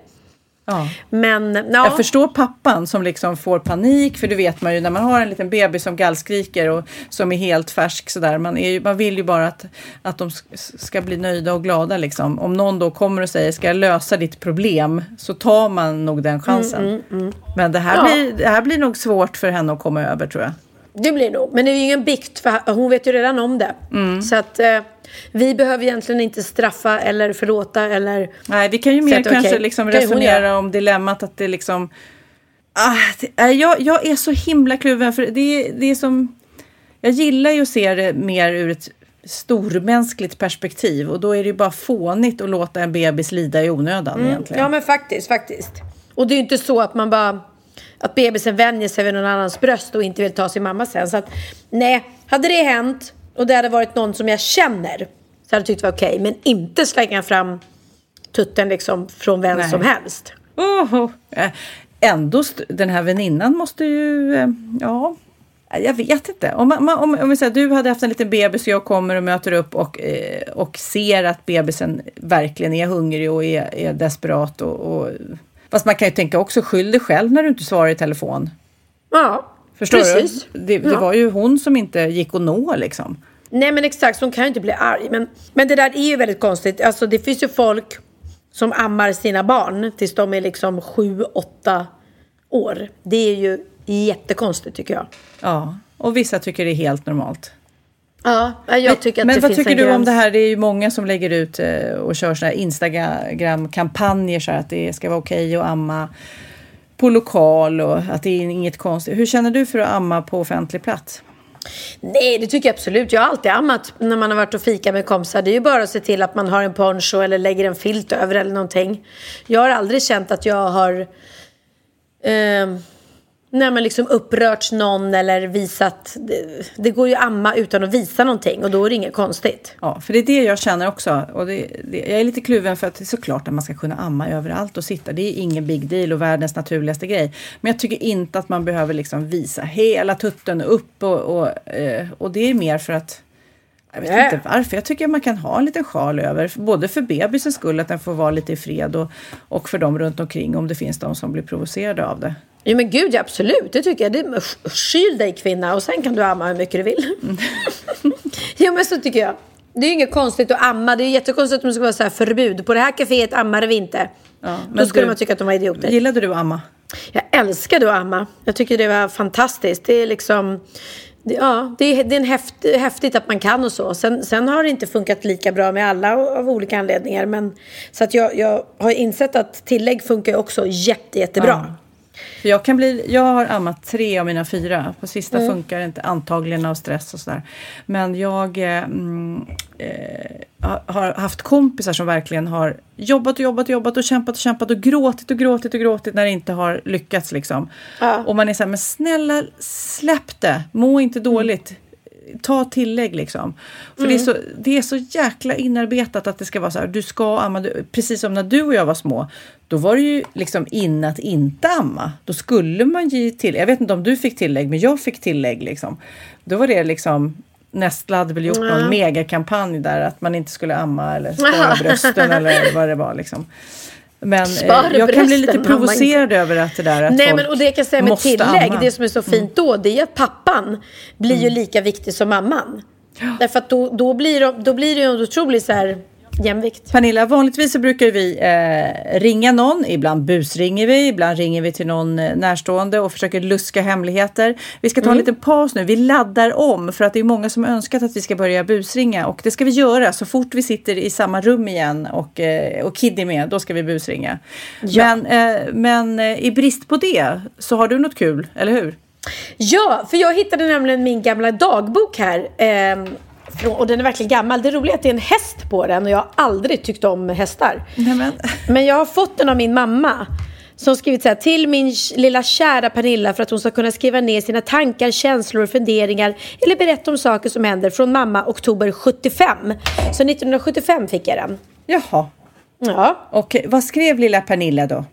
Ja. 0.69 0.87
Men 1.09 1.55
ja, 1.55 1.63
Jag 1.85 1.97
förstår 1.97 2.27
pappan 2.27 2.87
som 2.87 3.03
liksom 3.03 3.37
får 3.37 3.59
panik, 3.59 4.17
för 4.17 4.27
det 4.27 4.35
vet 4.35 4.61
man 4.61 4.75
ju 4.75 4.81
när 4.81 4.89
man 4.89 5.03
har 5.03 5.21
en 5.21 5.29
liten 5.29 5.49
bebis 5.49 5.83
som 5.83 5.95
gallskriker 5.95 6.69
och 6.69 6.83
som 7.09 7.31
är 7.31 7.37
helt 7.37 7.71
färsk 7.71 8.09
sådär. 8.09 8.37
Man, 8.37 8.57
är 8.57 8.79
man 8.79 8.97
vill 8.97 9.17
ju 9.17 9.23
bara 9.23 9.47
att, 9.47 9.65
att 10.01 10.17
de 10.17 10.31
ska 10.77 11.01
bli 11.01 11.17
nöjda 11.17 11.53
och 11.53 11.63
glada 11.63 11.97
liksom. 11.97 12.39
Om 12.39 12.53
någon 12.53 12.79
då 12.79 12.91
kommer 12.91 13.21
och 13.21 13.29
säger 13.29 13.51
ska 13.51 13.67
jag 13.67 13.75
lösa 13.75 14.17
ditt 14.17 14.39
problem 14.39 15.03
så 15.17 15.33
tar 15.33 15.69
man 15.69 16.05
nog 16.05 16.23
den 16.23 16.41
chansen. 16.41 17.03
Men 17.57 17.71
det 17.71 17.79
här, 17.79 17.95
Ja. 17.97 18.03
blir, 18.03 18.33
det 18.33 18.47
här 18.47 18.61
blir 18.61 18.77
nog 18.77 18.97
svårt 18.97 19.37
för 19.37 19.49
henne 19.51 19.73
att 19.73 19.79
komma 19.79 20.01
över 20.03 20.27
tror 20.27 20.43
jag. 20.43 20.51
det 21.03 21.11
blir 21.11 21.31
nog. 21.31 21.49
Men 21.53 21.65
det 21.65 21.71
är 21.71 21.75
ju 21.75 21.81
ingen 21.83 22.03
bikt 22.03 22.39
för 22.39 22.73
hon 22.73 22.89
vet 22.89 23.07
ju 23.07 23.11
redan 23.11 23.39
om 23.39 23.57
det. 23.57 23.75
Mm. 23.91 24.21
Så 24.21 24.35
att 24.35 24.59
eh, 24.59 24.79
vi 25.31 25.55
behöver 25.55 25.83
egentligen 25.83 26.21
inte 26.21 26.43
straffa 26.43 26.99
eller 26.99 27.33
förlåta 27.33 27.83
eller... 27.83 28.29
Nej, 28.45 28.69
vi 28.69 28.77
kan 28.77 28.95
ju 28.95 29.01
mer 29.01 29.19
att, 29.19 29.27
kanske 29.27 29.49
okej, 29.49 29.59
liksom 29.59 29.91
resonera 29.91 30.57
om 30.57 30.71
dilemmat 30.71 31.23
att 31.23 31.37
det 31.37 31.47
liksom... 31.47 31.89
Ah, 32.73 32.95
det, 33.35 33.51
jag, 33.51 33.81
jag 33.81 34.05
är 34.05 34.15
så 34.15 34.31
himla 34.31 34.77
kluven 34.77 35.13
för 35.13 35.25
det, 35.25 35.41
är- 35.41 35.73
det 35.73 35.85
är 35.85 35.95
som... 35.95 36.35
Jag 37.01 37.11
gillar 37.11 37.51
ju 37.51 37.61
att 37.61 37.67
se 37.67 37.95
det 37.95 38.13
mer 38.13 38.53
ur 38.53 38.69
ett 38.69 38.89
stormänskligt 39.23 40.37
perspektiv 40.37 41.09
och 41.09 41.19
då 41.19 41.35
är 41.35 41.43
det 41.43 41.47
ju 41.47 41.53
bara 41.53 41.71
fånigt 41.71 42.41
att 42.41 42.49
låta 42.49 42.81
en 42.81 42.91
bebis 42.91 43.31
lida 43.31 43.63
i 43.63 43.69
onödan 43.69 44.25
egentligen. 44.25 44.63
Ja 44.63 44.69
men 44.69 44.81
faktiskt, 44.81 45.27
faktiskt. 45.27 45.71
Och 46.15 46.27
det 46.27 46.33
är 46.33 46.35
ju 46.35 46.41
inte 46.43 46.57
så 46.57 46.81
att 46.81 46.93
man 46.93 47.09
bara... 47.09 47.41
Att 48.01 48.15
bebisen 48.15 48.55
vänjer 48.55 48.89
sig 48.89 49.03
vid 49.03 49.13
någon 49.13 49.25
annans 49.25 49.59
bröst 49.59 49.95
och 49.95 50.03
inte 50.03 50.21
vill 50.21 50.31
ta 50.31 50.49
sin 50.49 50.63
mamma 50.63 50.85
sen. 50.85 51.07
Så 51.07 51.17
att 51.17 51.29
nej, 51.69 52.05
hade 52.27 52.47
det 52.47 52.63
hänt 52.63 53.13
och 53.35 53.47
det 53.47 53.53
hade 53.53 53.69
varit 53.69 53.95
någon 53.95 54.13
som 54.13 54.27
jag 54.27 54.39
känner 54.39 54.97
så 54.97 55.55
hade 55.55 55.61
jag 55.61 55.65
tyckt 55.65 55.81
det 55.81 55.87
var 55.87 55.93
okej. 55.93 56.19
Men 56.19 56.35
inte 56.43 56.85
slänga 56.85 57.23
fram 57.23 57.59
tutten 58.31 58.69
liksom 58.69 59.07
från 59.07 59.41
vem 59.41 59.57
Nej. 59.57 59.69
som 59.69 59.81
helst. 59.81 60.33
Eh, 61.31 61.49
Ändå, 62.01 62.43
den 62.69 62.89
här 62.89 63.01
väninnan 63.01 63.57
måste 63.57 63.85
ju... 63.85 64.35
eh, 64.35 64.47
Ja, 64.79 65.15
jag 65.79 65.93
vet 65.93 66.29
inte. 66.29 66.53
Om, 66.53 66.67
man, 66.67 66.89
om, 66.99 67.17
om 67.21 67.29
vi 67.29 67.37
säger 67.37 67.51
du 67.51 67.71
hade 67.71 67.89
haft 67.89 68.03
en 68.03 68.09
liten 68.09 68.29
bebis 68.29 68.61
och 68.61 68.67
jag 68.67 68.85
kommer 68.85 69.15
och 69.15 69.23
möter 69.23 69.51
upp 69.51 69.75
och, 69.75 69.99
eh, 70.01 70.41
och 70.53 70.77
ser 70.77 71.23
att 71.23 71.45
bebisen 71.45 72.01
verkligen 72.15 72.73
är 72.73 72.87
hungrig 72.87 73.31
och 73.31 73.43
är, 73.43 73.75
är 73.75 73.93
desperat. 73.93 74.61
Och, 74.61 74.75
och, 74.79 75.09
fast 75.71 75.85
man 75.85 75.95
kan 75.95 76.07
ju 76.07 76.11
tänka 76.11 76.39
också, 76.39 76.61
skyll 76.61 76.91
dig 76.91 76.99
själv 76.99 77.31
när 77.31 77.43
du 77.43 77.49
inte 77.49 77.63
svarar 77.63 77.89
i 77.89 77.95
telefon. 77.95 78.49
Ja, 79.09 79.51
Förstår 79.79 79.97
precis. 79.97 80.47
du? 80.53 80.59
Det, 80.59 80.77
det 80.77 80.89
Ja. 80.89 80.99
var 80.99 81.13
ju 81.13 81.29
hon 81.29 81.59
som 81.59 81.77
inte 81.77 81.99
gick 81.99 82.35
att 82.35 82.41
nå 82.41 82.75
liksom. 82.75 83.17
Nej 83.49 83.71
men 83.71 83.83
exakt, 83.85 84.19
så 84.19 84.25
hon 84.25 84.31
kan 84.31 84.43
ju 84.43 84.47
inte 84.47 84.59
bli 84.59 84.71
arg. 84.71 85.07
Men, 85.11 85.27
men 85.53 85.67
det 85.67 85.75
där 85.75 85.91
är 85.95 86.09
ju 86.09 86.15
väldigt 86.15 86.39
konstigt. 86.39 86.81
Alltså 86.81 87.07
det 87.07 87.19
finns 87.19 87.43
ju 87.43 87.47
folk 87.47 87.85
som 88.51 88.71
ammar 88.73 89.11
sina 89.13 89.43
barn 89.43 89.91
tills 89.97 90.15
de 90.15 90.33
är 90.33 90.41
liksom 90.41 90.81
sju, 90.81 91.21
åtta 91.23 91.87
år. 92.49 92.89
Det 93.03 93.17
är 93.17 93.35
ju 93.35 93.59
jättekonstigt 93.85 94.75
tycker 94.75 94.93
jag. 94.93 95.05
Ja, 95.41 95.77
och 95.97 96.17
vissa 96.17 96.39
tycker 96.39 96.65
det 96.65 96.71
är 96.71 96.75
helt 96.75 97.05
normalt. 97.05 97.51
Ja, 98.23 98.53
jag 98.67 98.99
tycker 99.01 99.21
att 99.21 99.25
Men 99.27 99.35
det 99.35 99.41
vad 99.41 99.49
finns 99.49 99.57
tycker 99.57 99.71
en 99.71 99.77
du 99.77 99.83
gräns. 99.83 99.95
om 99.95 100.05
det 100.05 100.11
här? 100.11 100.31
Det 100.31 100.39
är 100.39 100.49
ju 100.49 100.57
många 100.57 100.91
som 100.91 101.05
lägger 101.05 101.29
ut 101.29 101.59
eh, 101.59 101.91
och 101.91 102.15
kör 102.15 102.35
såna 102.35 102.49
här 102.51 102.57
Instagram-kampanjer 102.57 104.39
så 104.39 104.51
här 104.51 104.59
att 104.59 104.69
det 104.69 104.93
ska 104.93 105.09
vara 105.09 105.19
okej 105.19 105.55
att 105.55 105.65
amma 105.65 106.09
på 106.99 107.09
lokal 107.09 107.81
och 107.81 107.97
att 107.97 108.23
det 108.23 108.29
är 108.29 108.41
inget 108.41 108.77
konstigt. 108.77 109.17
Hur 109.17 109.25
känner 109.25 109.51
du 109.51 109.65
för 109.65 109.79
att 109.79 109.89
amma 109.89 110.21
på 110.21 110.39
offentlig 110.39 110.83
plats? 110.83 111.23
Nej, 111.99 112.37
det 112.37 112.47
tycker 112.47 112.69
jag 112.69 112.73
absolut. 112.73 113.11
Jag 113.11 113.21
har 113.21 113.29
alltid 113.29 113.51
ammat 113.51 113.93
när 113.97 114.17
man 114.17 114.31
har 114.31 114.37
varit 114.37 114.53
och 114.53 114.61
fika 114.61 114.91
med 114.91 115.05
kompisar. 115.05 115.41
Det 115.41 115.51
är 115.51 115.53
ju 115.53 115.59
bara 115.59 115.83
att 115.83 115.89
se 115.89 115.99
till 115.99 116.21
att 116.21 116.35
man 116.35 116.47
har 116.47 116.63
en 116.63 116.73
poncho 116.73 117.17
eller 117.19 117.37
lägger 117.37 117.65
en 117.65 117.75
filt 117.75 118.11
över 118.11 118.35
eller 118.35 118.53
någonting. 118.53 119.05
Jag 119.47 119.61
har 119.61 119.69
aldrig 119.69 120.03
känt 120.03 120.31
att 120.31 120.45
jag 120.45 120.69
har 120.69 121.07
eh, 122.23 122.67
nej, 123.49 123.71
men 123.71 123.83
liksom 123.83 124.07
upprört 124.07 124.71
någon 124.71 125.13
eller 125.13 125.47
visat. 125.47 126.17
Det, 126.77 126.91
går 126.91 127.07
ju 127.07 127.15
att 127.15 127.23
amma 127.23 127.55
utan 127.55 127.83
att 127.83 127.93
visa 127.93 128.23
någonting 128.23 128.63
och 128.63 128.71
då 128.71 128.85
är 128.85 128.89
det 128.89 128.95
inget 128.95 129.13
konstigt. 129.13 129.75
Ja, 129.81 130.01
för 130.01 130.13
det 130.13 130.19
är 130.19 130.23
det 130.23 130.43
jag 130.43 130.59
känner 130.59 130.87
också. 130.87 131.25
Och 131.33 131.45
det, 131.45 131.67
det, 131.83 131.97
jag 131.97 132.19
är 132.19 132.23
lite 132.23 132.41
kluven 132.41 132.77
för 132.77 132.87
att 132.87 132.95
det 132.95 133.03
är 133.03 133.05
såklart 133.05 133.47
att 133.47 133.53
man 133.53 133.63
ska 133.63 133.73
kunna 133.73 133.95
amma 133.95 134.29
överallt 134.29 134.77
och 134.77 134.83
sitta. 134.83 135.13
Det 135.13 135.21
är 135.21 135.33
ingen 135.33 135.67
big 135.67 135.87
deal 135.87 136.13
och 136.13 136.21
världens 136.21 136.55
naturligaste 136.55 137.07
grej. 137.07 137.33
Men 137.61 137.71
jag 137.71 137.79
tycker 137.79 138.03
inte 138.03 138.39
att 138.39 138.49
man 138.49 138.65
behöver 138.65 138.93
liksom 138.93 139.27
visa 139.27 139.61
hela 139.61 140.15
tutten 140.15 140.61
upp 140.61 141.03
och, 141.03 141.19
och, 141.19 141.67
eh, 141.67 142.07
och 142.17 142.31
det 142.31 142.49
är 142.49 142.53
mer 142.53 142.77
för 142.77 142.93
att 142.93 143.21
jag 143.93 144.01
vet 144.01 144.09
Nej. 144.09 144.25
inte 144.25 144.49
varför. 144.49 144.77
Jag 144.77 144.85
tycker 144.85 145.05
att 145.05 145.11
man 145.11 145.21
kan 145.21 145.37
ha 145.37 145.59
en 145.59 145.65
liten 145.65 145.83
sjal 145.83 146.19
över. 146.19 146.51
Både 146.55 146.87
för 146.87 147.01
bebisens 147.01 147.55
skull, 147.55 147.79
att 147.79 147.87
den 147.87 147.99
får 147.99 148.13
vara 148.13 148.31
lite 148.31 148.53
i 148.53 148.55
fred 148.55 148.95
och, 148.95 149.11
och 149.47 149.69
för 149.69 149.77
dem 149.77 149.99
runt 149.99 150.19
omkring 150.19 150.57
om 150.57 150.67
det 150.67 150.75
finns 150.75 150.99
de 150.99 151.15
som 151.15 151.31
blir 151.31 151.43
provocerade 151.43 152.05
av 152.05 152.19
det. 152.19 152.35
Jo 152.63 152.77
men 152.77 152.89
gud, 152.89 153.13
ja, 153.13 153.19
absolut. 153.19 153.73
Det 153.73 153.83
tycker 153.83 154.03
jag. 154.05 154.11
Det, 154.11 154.41
skyl 154.69 155.17
dig 155.17 155.33
kvinna 155.33 155.73
och 155.75 155.83
sen 155.83 156.01
kan 156.01 156.15
du 156.15 156.23
amma 156.23 156.47
hur 156.47 156.55
mycket 156.55 156.71
du 156.79 156.83
vill. 156.83 157.15
jo 158.57 158.73
men 158.73 158.85
så 158.85 158.97
tycker 158.97 159.19
jag. 159.19 159.35
Det 159.73 159.79
är 159.79 159.87
ju 159.87 159.93
inget 159.93 160.11
konstigt 160.11 160.51
att 160.51 160.61
amma. 160.61 160.95
Det 160.95 161.03
är 161.03 161.09
jättekonstigt 161.09 161.63
om 161.63 161.67
det 161.67 161.73
ska 161.73 161.81
vara 161.81 161.93
så 161.93 162.03
här 162.03 162.09
förbud. 162.09 162.65
På 162.65 162.73
det 162.73 162.79
här 162.79 162.91
kaféet 162.91 163.33
ammar 163.33 163.61
vi 163.61 163.75
inte. 163.75 164.09
Ja, 164.41 164.57
Då 164.73 164.85
skulle 164.85 165.03
du- 165.03 165.07
man 165.07 165.15
tycka 165.15 165.33
att 165.33 165.39
de 165.39 165.45
var 165.45 165.53
idioter. 165.53 165.87
Gillade 165.89 166.21
du 166.21 166.31
att 166.31 166.37
amma? 166.37 166.61
Jag 167.11 167.23
älskade 167.31 167.91
att 167.93 168.01
amma. 168.01 168.27
Jag 168.45 168.55
tycker 168.55 168.77
det 168.77 168.87
var 168.87 169.07
fantastiskt. 169.07 169.83
Det 169.85 169.93
är 169.93 170.07
liksom... 170.07 170.59
det- 171.23 171.33
Ja, 171.33 171.75
det 171.79 171.85
är, 171.85 172.03
det 172.03 172.15
är 172.15 172.19
en 172.19 172.23
häft, 172.25 172.53
häftigt 172.77 173.15
att 173.15 173.27
man 173.27 173.39
kan 173.39 173.63
och 173.63 173.71
så. 173.71 173.93
Sen, 173.93 174.23
sen 174.25 174.47
har 174.47 174.63
det 174.63 174.69
inte 174.69 174.87
funkat 174.87 175.25
lika 175.25 175.51
bra 175.51 175.71
med 175.71 175.89
alla 175.89 176.17
av 176.17 176.49
olika 176.49 176.79
anledningar. 176.79 177.25
Men, 177.25 177.55
så 177.91 178.03
att 178.03 178.13
jag, 178.13 178.35
jag 178.37 178.65
har 178.77 178.91
insett 178.91 179.35
att 179.35 179.65
tillägg 179.65 180.03
funkar 180.03 180.31
ju 180.31 180.37
också 180.37 180.65
jätte, 180.67 181.19
jättebra. 181.19 181.65
Ja. 181.67 181.75
För 182.41 182.49
jag, 182.49 182.65
kan 182.65 182.77
bli, 182.77 183.05
jag 183.09 183.21
har 183.21 183.45
ammat 183.45 183.83
tre 183.85 184.19
av 184.19 184.25
mina 184.25 184.45
fyra. 184.45 184.95
På 184.99 185.07
sista 185.07 185.37
Mm. 185.37 185.49
funkar 185.49 185.79
det 185.79 185.85
inte, 185.85 186.01
antagligen 186.01 186.65
av 186.65 186.75
stress 186.75 187.13
och 187.13 187.19
sådär. 187.19 187.41
Men 187.85 188.15
jag 188.15 188.57
eh, 188.57 188.83
mm, 188.83 189.45
eh, 189.77 190.37
har 190.85 191.13
haft 191.13 191.41
kompisar 191.41 191.93
som 191.93 192.05
verkligen 192.05 192.47
har 192.47 192.77
jobbat 192.95 193.33
och 193.33 193.39
jobbat 193.39 193.63
och 193.65 193.69
jobbat 193.69 193.97
och 193.97 194.03
kämpat 194.03 194.35
och 194.35 194.39
kämpat 194.39 194.71
och 194.71 194.77
gråtit 194.81 195.31
och 195.31 195.37
gråtit 195.37 195.73
och 195.73 195.79
gråtit 195.79 196.13
när 196.13 196.23
det 196.25 196.31
inte 196.31 196.53
har 196.53 196.81
lyckats. 196.85 197.31
Liksom. 197.31 197.69
Ja. 197.99 198.23
Och 198.27 198.35
man 198.35 198.49
är 198.49 198.53
så 198.53 198.63
här, 198.63 198.69
men 198.69 198.77
snälla 198.77 199.43
släpp 199.59 200.41
det, 200.41 200.63
må 200.71 200.99
inte 200.99 201.19
dåligt. 201.19 201.73
Ta 202.41 202.65
tillägg 202.65 203.15
liksom. 203.15 203.53
För 203.97 204.07
det, 204.07 204.13
är 204.13 204.19
så, 204.19 204.35
det 204.57 204.77
är 204.77 204.81
så 204.81 204.95
jäkla 204.95 205.55
inarbetat 205.55 206.27
att 206.27 206.37
det 206.37 206.45
ska 206.45 206.59
vara 206.59 206.71
så 206.71 206.79
här. 206.79 206.87
Du 206.87 207.01
ska 207.01 207.39
amma, 207.39 207.59
du- 207.59 207.85
precis 207.91 208.21
som 208.21 208.33
när 208.33 208.43
du 208.43 208.61
och 208.61 208.73
jag 208.73 208.85
var 208.85 208.93
små. 208.93 209.27
Då 209.69 209.77
var 209.77 209.95
det 209.95 210.01
ju 210.01 210.23
liksom 210.33 210.67
in 210.71 211.03
att 211.03 211.19
inte 211.19 211.67
amma. 211.67 212.11
Då 212.25 212.33
skulle 212.33 212.85
man 212.85 213.09
ge 213.09 213.31
till. 213.31 213.55
Jag 213.55 213.65
vet 213.65 213.81
inte 213.81 213.93
om 213.93 214.03
du 214.03 214.17
fick 214.17 214.37
tillägg, 214.37 214.69
men 214.69 214.79
jag 214.79 214.99
fick 214.99 215.21
tillägg 215.21 215.63
liksom. 215.63 215.97
Då 216.43 216.57
var 216.57 216.67
det 216.67 216.83
liksom 216.83 217.37
Nestle 217.71 218.15
hade 218.15 218.33
väl 218.33 218.45
gjort 218.45 218.59
någon 218.59 218.89
megakampanj 218.89 219.79
där 219.79 220.01
att 220.01 220.21
man 220.21 220.35
inte 220.35 220.51
skulle 220.51 220.75
amma 220.75 221.15
eller 221.15 221.33
spara 221.33 221.75
brösten 221.75 222.31
eller 222.31 222.73
vad 222.73 222.89
det 222.89 222.95
var 222.95 223.13
liksom. 223.15 223.45
Men 224.19 224.39
eh, 224.39 224.45
Spara 224.45 224.97
jag 224.97 225.13
kan 225.13 225.25
bli 225.25 225.37
lite 225.37 225.59
provocerad 225.59 226.31
över 226.31 226.55
att 226.55 226.75
det 226.77 226.83
där 226.83 227.03
att 227.03 227.13
Nej 227.13 227.27
folk 227.29 227.41
men 227.41 227.51
och 227.51 227.57
det 227.57 227.71
kan 227.71 227.85
säga 227.85 228.03
med 228.03 228.17
tillägg, 228.17 228.41
amma. 228.41 228.65
Mm. 228.65 228.79
det 228.79 228.91
som 228.91 229.03
är 229.03 229.07
så 229.07 229.21
fint 229.21 229.55
då, 229.55 229.77
det 229.77 229.99
är 229.99 230.03
att 230.03 230.15
pappan 230.15 230.81
blir 231.17 231.35
ju 231.35 231.49
lika 231.49 231.81
viktig 231.81 232.13
som 232.13 232.29
mamman. 232.29 232.81
Därför 233.39 233.59
att 233.59 233.69
då, 233.69 233.89
då, 233.89 234.13
blir 234.13 234.63
då 234.63 234.73
blir 234.73 234.95
det 234.95 235.01
ju 235.01 235.07
en 235.07 235.21
otrolig 235.21 235.61
så 235.61 235.73
här 235.73 235.97
jämvikt. 236.45 236.91
Pernilla, 236.91 237.25
vanligtvis 237.25 237.71
så 237.71 237.79
brukar 237.79 238.11
vi 238.11 238.37
eh, 238.39 239.19
ringa 239.19 239.51
någon. 239.51 239.85
Ibland 239.87 240.23
busringer 240.23 240.87
vi, 240.87 241.07
ibland 241.07 241.37
ringer 241.37 241.61
vi 241.61 241.71
till 241.71 241.87
någon 241.87 242.19
eh, 242.19 242.35
närstående 242.35 242.99
och 242.99 243.11
försöker 243.11 243.41
luska 243.41 243.81
hemligheter. 243.81 244.55
Vi 244.81 244.89
ska 244.89 245.01
ta 245.01 245.11
en 245.11 245.17
liten 245.17 245.35
paus 245.35 245.75
nu. 245.75 245.83
Vi 245.83 245.95
laddar 245.95 246.57
om 246.57 246.93
för 246.93 247.05
att 247.05 247.13
det 247.13 247.19
är 247.19 247.23
många 247.23 247.49
som 247.49 247.65
önskat 247.65 248.03
att 248.03 248.15
vi 248.15 248.21
ska 248.21 248.35
börja 248.35 248.63
busringa 248.63 249.27
och 249.27 249.41
det 249.43 249.51
ska 249.51 249.65
vi 249.65 249.71
göra 249.71 250.13
så 250.13 250.25
fort 250.25 250.53
vi 250.53 250.63
sitter 250.63 250.97
i 250.97 251.09
samma 251.09 251.41
rum 251.41 251.67
igen 251.67 252.07
och, 252.11 252.39
eh, 252.39 252.85
och 252.85 252.97
är 252.97 253.25
med. 253.25 253.49
Då 253.49 253.59
ska 253.59 253.73
vi 253.73 253.83
busringa. 253.83 254.39
Men, 254.95 255.25
eh, 255.25 255.61
men 255.73 256.19
eh, 256.19 256.39
i 256.45 256.51
brist 256.51 256.87
på 256.87 256.97
det 256.97 257.41
så 257.57 257.75
har 257.75 257.87
du 257.87 257.99
något 257.99 258.15
kul, 258.15 258.47
eller 258.55 258.71
hur? 258.71 258.97
Ja, 259.57 260.07
för 260.09 260.17
jag 260.17 260.35
hittade 260.35 260.67
nämligen 260.67 261.03
min 261.03 261.21
gamla 261.21 261.51
dagbok 261.51 262.17
här. 262.17 262.47
från- 262.57 263.09
och 263.67 263.87
den 263.87 263.99
är 263.99 264.03
verkligen 264.03 264.27
gammal. 264.29 264.61
Det 264.61 264.71
roliga 264.71 264.93
är 264.93 264.97
att 264.97 265.03
det 265.03 265.09
är 265.09 265.13
en 265.13 265.19
häst 265.19 265.69
på 265.69 265.87
den 265.87 266.03
och 266.03 266.09
jag 266.09 266.17
har 266.17 266.27
aldrig 266.35 266.83
tyckt 266.83 267.03
om 267.03 267.29
hästar. 267.29 267.83
Nämen. 267.95 268.33
Men 268.69 268.85
jag 268.85 268.95
har 268.95 269.05
fått 269.05 269.37
den 269.37 269.49
av 269.49 269.57
min 269.57 269.73
mamma. 269.73 270.27
Som 270.75 270.95
skrivit 270.95 271.21
så 271.21 271.27
här, 271.27 271.35
till 271.35 271.67
min 271.67 271.93
lilla 272.15 272.43
kära 272.43 272.89
Pernilla 272.89 273.33
för 273.33 273.43
att 273.43 273.49
hon 273.49 273.59
ska 273.59 273.71
kunna 273.71 273.91
skriva 273.91 274.21
ner 274.21 274.41
sina 274.41 274.61
tankar, 274.61 275.11
känslor 275.11 275.63
och 275.63 275.69
funderingar 275.69 276.33
eller 276.61 276.75
berätta 276.75 277.11
om 277.11 277.17
saker 277.17 277.49
som 277.49 277.63
händer 277.63 277.89
från 277.89 278.11
mamma 278.11 278.45
oktober 278.47 278.91
75. 278.91 279.57
Så 280.13 280.23
1975 280.23 281.07
fick 281.07 281.27
jag 281.27 281.37
den. 281.37 281.57
Jaha. 281.85 282.27
Ja, 282.79 283.27
Och 283.31 283.55
vad 283.67 283.83
skrev 283.83 284.19
lilla 284.19 284.41
Pernilla 284.41 284.87
då? 284.87 285.05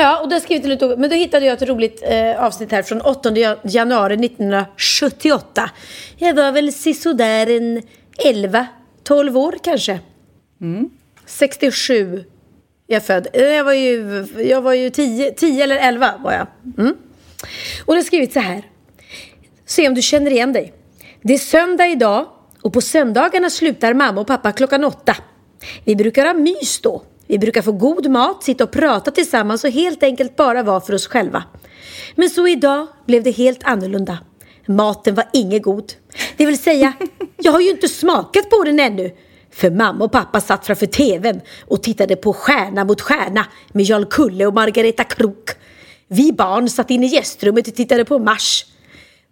Ja 0.00 0.20
och 0.20 0.28
då 0.28 0.36
har 0.36 0.42
jag 0.48 0.64
lite, 0.66 0.96
men 0.96 1.10
då 1.10 1.16
hittade 1.16 1.46
jag 1.46 1.62
ett 1.62 1.68
roligt 1.68 2.02
eh, 2.06 2.44
avsnitt 2.44 2.72
här 2.72 2.82
från 2.82 3.00
8 3.00 3.30
jan- 3.36 3.56
januari 3.64 4.14
1978. 4.26 5.70
Jag 6.18 6.34
var 6.34 6.52
väl 6.52 6.72
sisådär 6.72 7.56
en 7.56 7.82
11, 8.24 8.66
12 9.04 9.38
år 9.38 9.54
kanske. 9.62 10.00
67 11.26 12.24
jag 12.86 13.02
född. 13.04 13.26
Eh, 13.32 13.42
Jag 13.42 13.64
var 13.64 13.72
ju, 13.72 14.26
jag 14.36 14.62
var 14.62 14.72
ju 14.74 14.90
10, 14.90 15.30
10 15.30 15.64
eller 15.64 15.76
11 15.76 16.14
var 16.24 16.32
jag. 16.32 16.46
Mm. 16.78 16.94
Och 17.84 17.94
det 17.94 17.98
har 17.98 18.04
skrivit 18.04 18.32
så 18.32 18.40
här. 18.40 18.62
Se 19.66 19.88
om 19.88 19.94
du 19.94 20.02
känner 20.02 20.30
igen 20.30 20.52
dig. 20.52 20.72
Det 21.22 21.34
är 21.34 21.38
söndag 21.38 21.86
idag 21.86 22.26
och 22.62 22.72
på 22.72 22.80
söndagarna 22.80 23.50
slutar 23.50 23.94
mamma 23.94 24.20
och 24.20 24.26
pappa 24.26 24.52
klockan 24.52 24.84
åtta. 24.84 25.16
Vi 25.84 25.96
brukar 25.96 26.26
ha 26.26 26.34
mys 26.34 26.80
då. 26.80 27.02
Vi 27.34 27.38
brukar 27.38 27.62
få 27.62 27.72
god 27.72 28.10
mat, 28.10 28.42
sitta 28.42 28.64
och 28.64 28.70
prata 28.70 29.10
tillsammans 29.10 29.64
och 29.64 29.70
helt 29.70 30.02
enkelt 30.02 30.36
bara 30.36 30.62
vara 30.62 30.80
för 30.80 30.94
oss 30.94 31.06
själva. 31.06 31.44
Men 32.14 32.30
så 32.30 32.48
idag 32.48 32.86
blev 33.06 33.22
det 33.22 33.30
helt 33.30 33.64
annorlunda. 33.64 34.18
Maten 34.66 35.14
var 35.14 35.28
inget 35.32 35.62
god. 35.62 35.92
Det 36.36 36.46
vill 36.46 36.58
säga, 36.58 36.92
jag 37.36 37.52
har 37.52 37.60
ju 37.60 37.70
inte 37.70 37.88
smakat 37.88 38.50
på 38.50 38.64
den 38.64 38.80
ännu. 38.80 39.10
För 39.50 39.70
mamma 39.70 40.04
och 40.04 40.12
pappa 40.12 40.40
satt 40.40 40.66
framför 40.66 40.86
tvn 40.86 41.40
och 41.66 41.82
tittade 41.82 42.16
på 42.16 42.32
Stjärna 42.32 42.84
mot 42.84 43.00
stjärna 43.00 43.46
med 43.72 43.84
Jarl 43.84 44.04
Kulle 44.04 44.46
och 44.46 44.54
Margareta 44.54 45.04
Krok. 45.04 45.50
Vi 46.08 46.32
barn 46.32 46.68
satt 46.68 46.90
inne 46.90 47.06
i 47.06 47.08
gästrummet 47.08 47.68
och 47.68 47.74
tittade 47.74 48.04
på 48.04 48.18
Mars. 48.18 48.64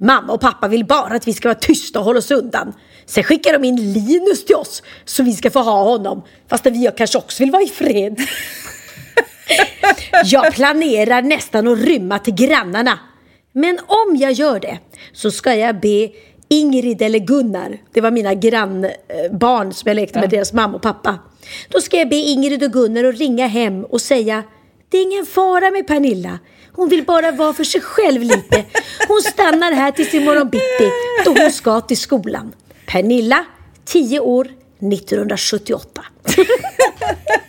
Mamma 0.03 0.33
och 0.33 0.41
pappa 0.41 0.69
vill 0.69 0.85
bara 0.85 1.15
att 1.15 1.29
vi 1.29 1.35
ska 1.35 1.49
vara 1.49 1.59
tysta 1.59 1.99
och 1.99 2.05
hålla 2.05 2.19
oss 2.19 2.31
undan. 2.31 2.73
Sen 3.07 3.25
skickar 3.25 3.53
de 3.53 3.65
in 3.65 3.93
Linus 3.93 4.45
till 4.45 4.57
oss 4.57 4.83
så 5.05 5.23
vi 5.23 5.33
ska 5.33 5.51
få 5.51 5.59
ha 5.59 5.85
honom. 5.85 6.23
Fast 6.49 6.67
vi 6.67 6.91
kanske 6.97 7.19
också 7.19 7.43
vill 7.43 7.51
vara 7.51 7.63
i 7.63 7.69
fred. 7.69 8.21
Jag 10.25 10.55
planerar 10.55 11.23
nästan 11.23 11.69
att 11.69 11.79
rymma 11.79 12.19
till 12.19 12.35
grannarna. 12.35 12.99
Men 13.53 13.79
om 13.87 14.17
jag 14.17 14.33
gör 14.33 14.61
det 14.61 14.79
så 15.13 15.31
ska 15.31 15.55
jag 15.55 15.81
be 15.81 16.11
Ingrid 16.49 17.03
eller 17.03 17.19
Gunnar, 17.19 17.79
det 17.93 18.01
var 18.01 18.11
mina 18.11 18.35
grannbarn 18.35 19.73
som 19.73 19.89
jag 19.89 19.95
lekte 19.95 20.21
med, 20.21 20.31
deras 20.31 20.53
mamma 20.53 20.77
och 20.77 20.83
pappa. 20.83 21.19
Då 21.69 21.81
ska 21.81 21.97
jag 21.97 22.09
be 22.09 22.17
Ingrid 22.17 22.63
och 22.63 22.73
Gunnar 22.73 23.05
att 23.05 23.19
ringa 23.19 23.47
hem 23.47 23.85
och 23.85 24.01
säga 24.01 24.43
det 24.93 24.99
är 24.99 25.03
ingen 25.03 25.26
fara 25.26 25.70
med 25.70 25.86
Pernilla. 25.86 26.38
Hon 26.72 26.88
vill 26.88 27.05
bara 27.05 27.30
vara 27.30 27.53
för 27.53 27.64
sig 27.64 27.80
själv 27.80 28.22
lite. 28.22 28.64
Hon 29.09 29.22
stannar 29.22 29.72
här 29.72 29.90
tills 29.90 30.14
imorgon 30.14 30.49
bitti 30.49 30.90
då 31.24 31.34
hon 31.43 31.53
ska 31.53 31.80
till 31.80 31.97
skolan. 31.97 32.53
Pernilla, 32.86 33.45
10 33.84 34.20
år, 34.20 34.45
1978. 34.45 36.03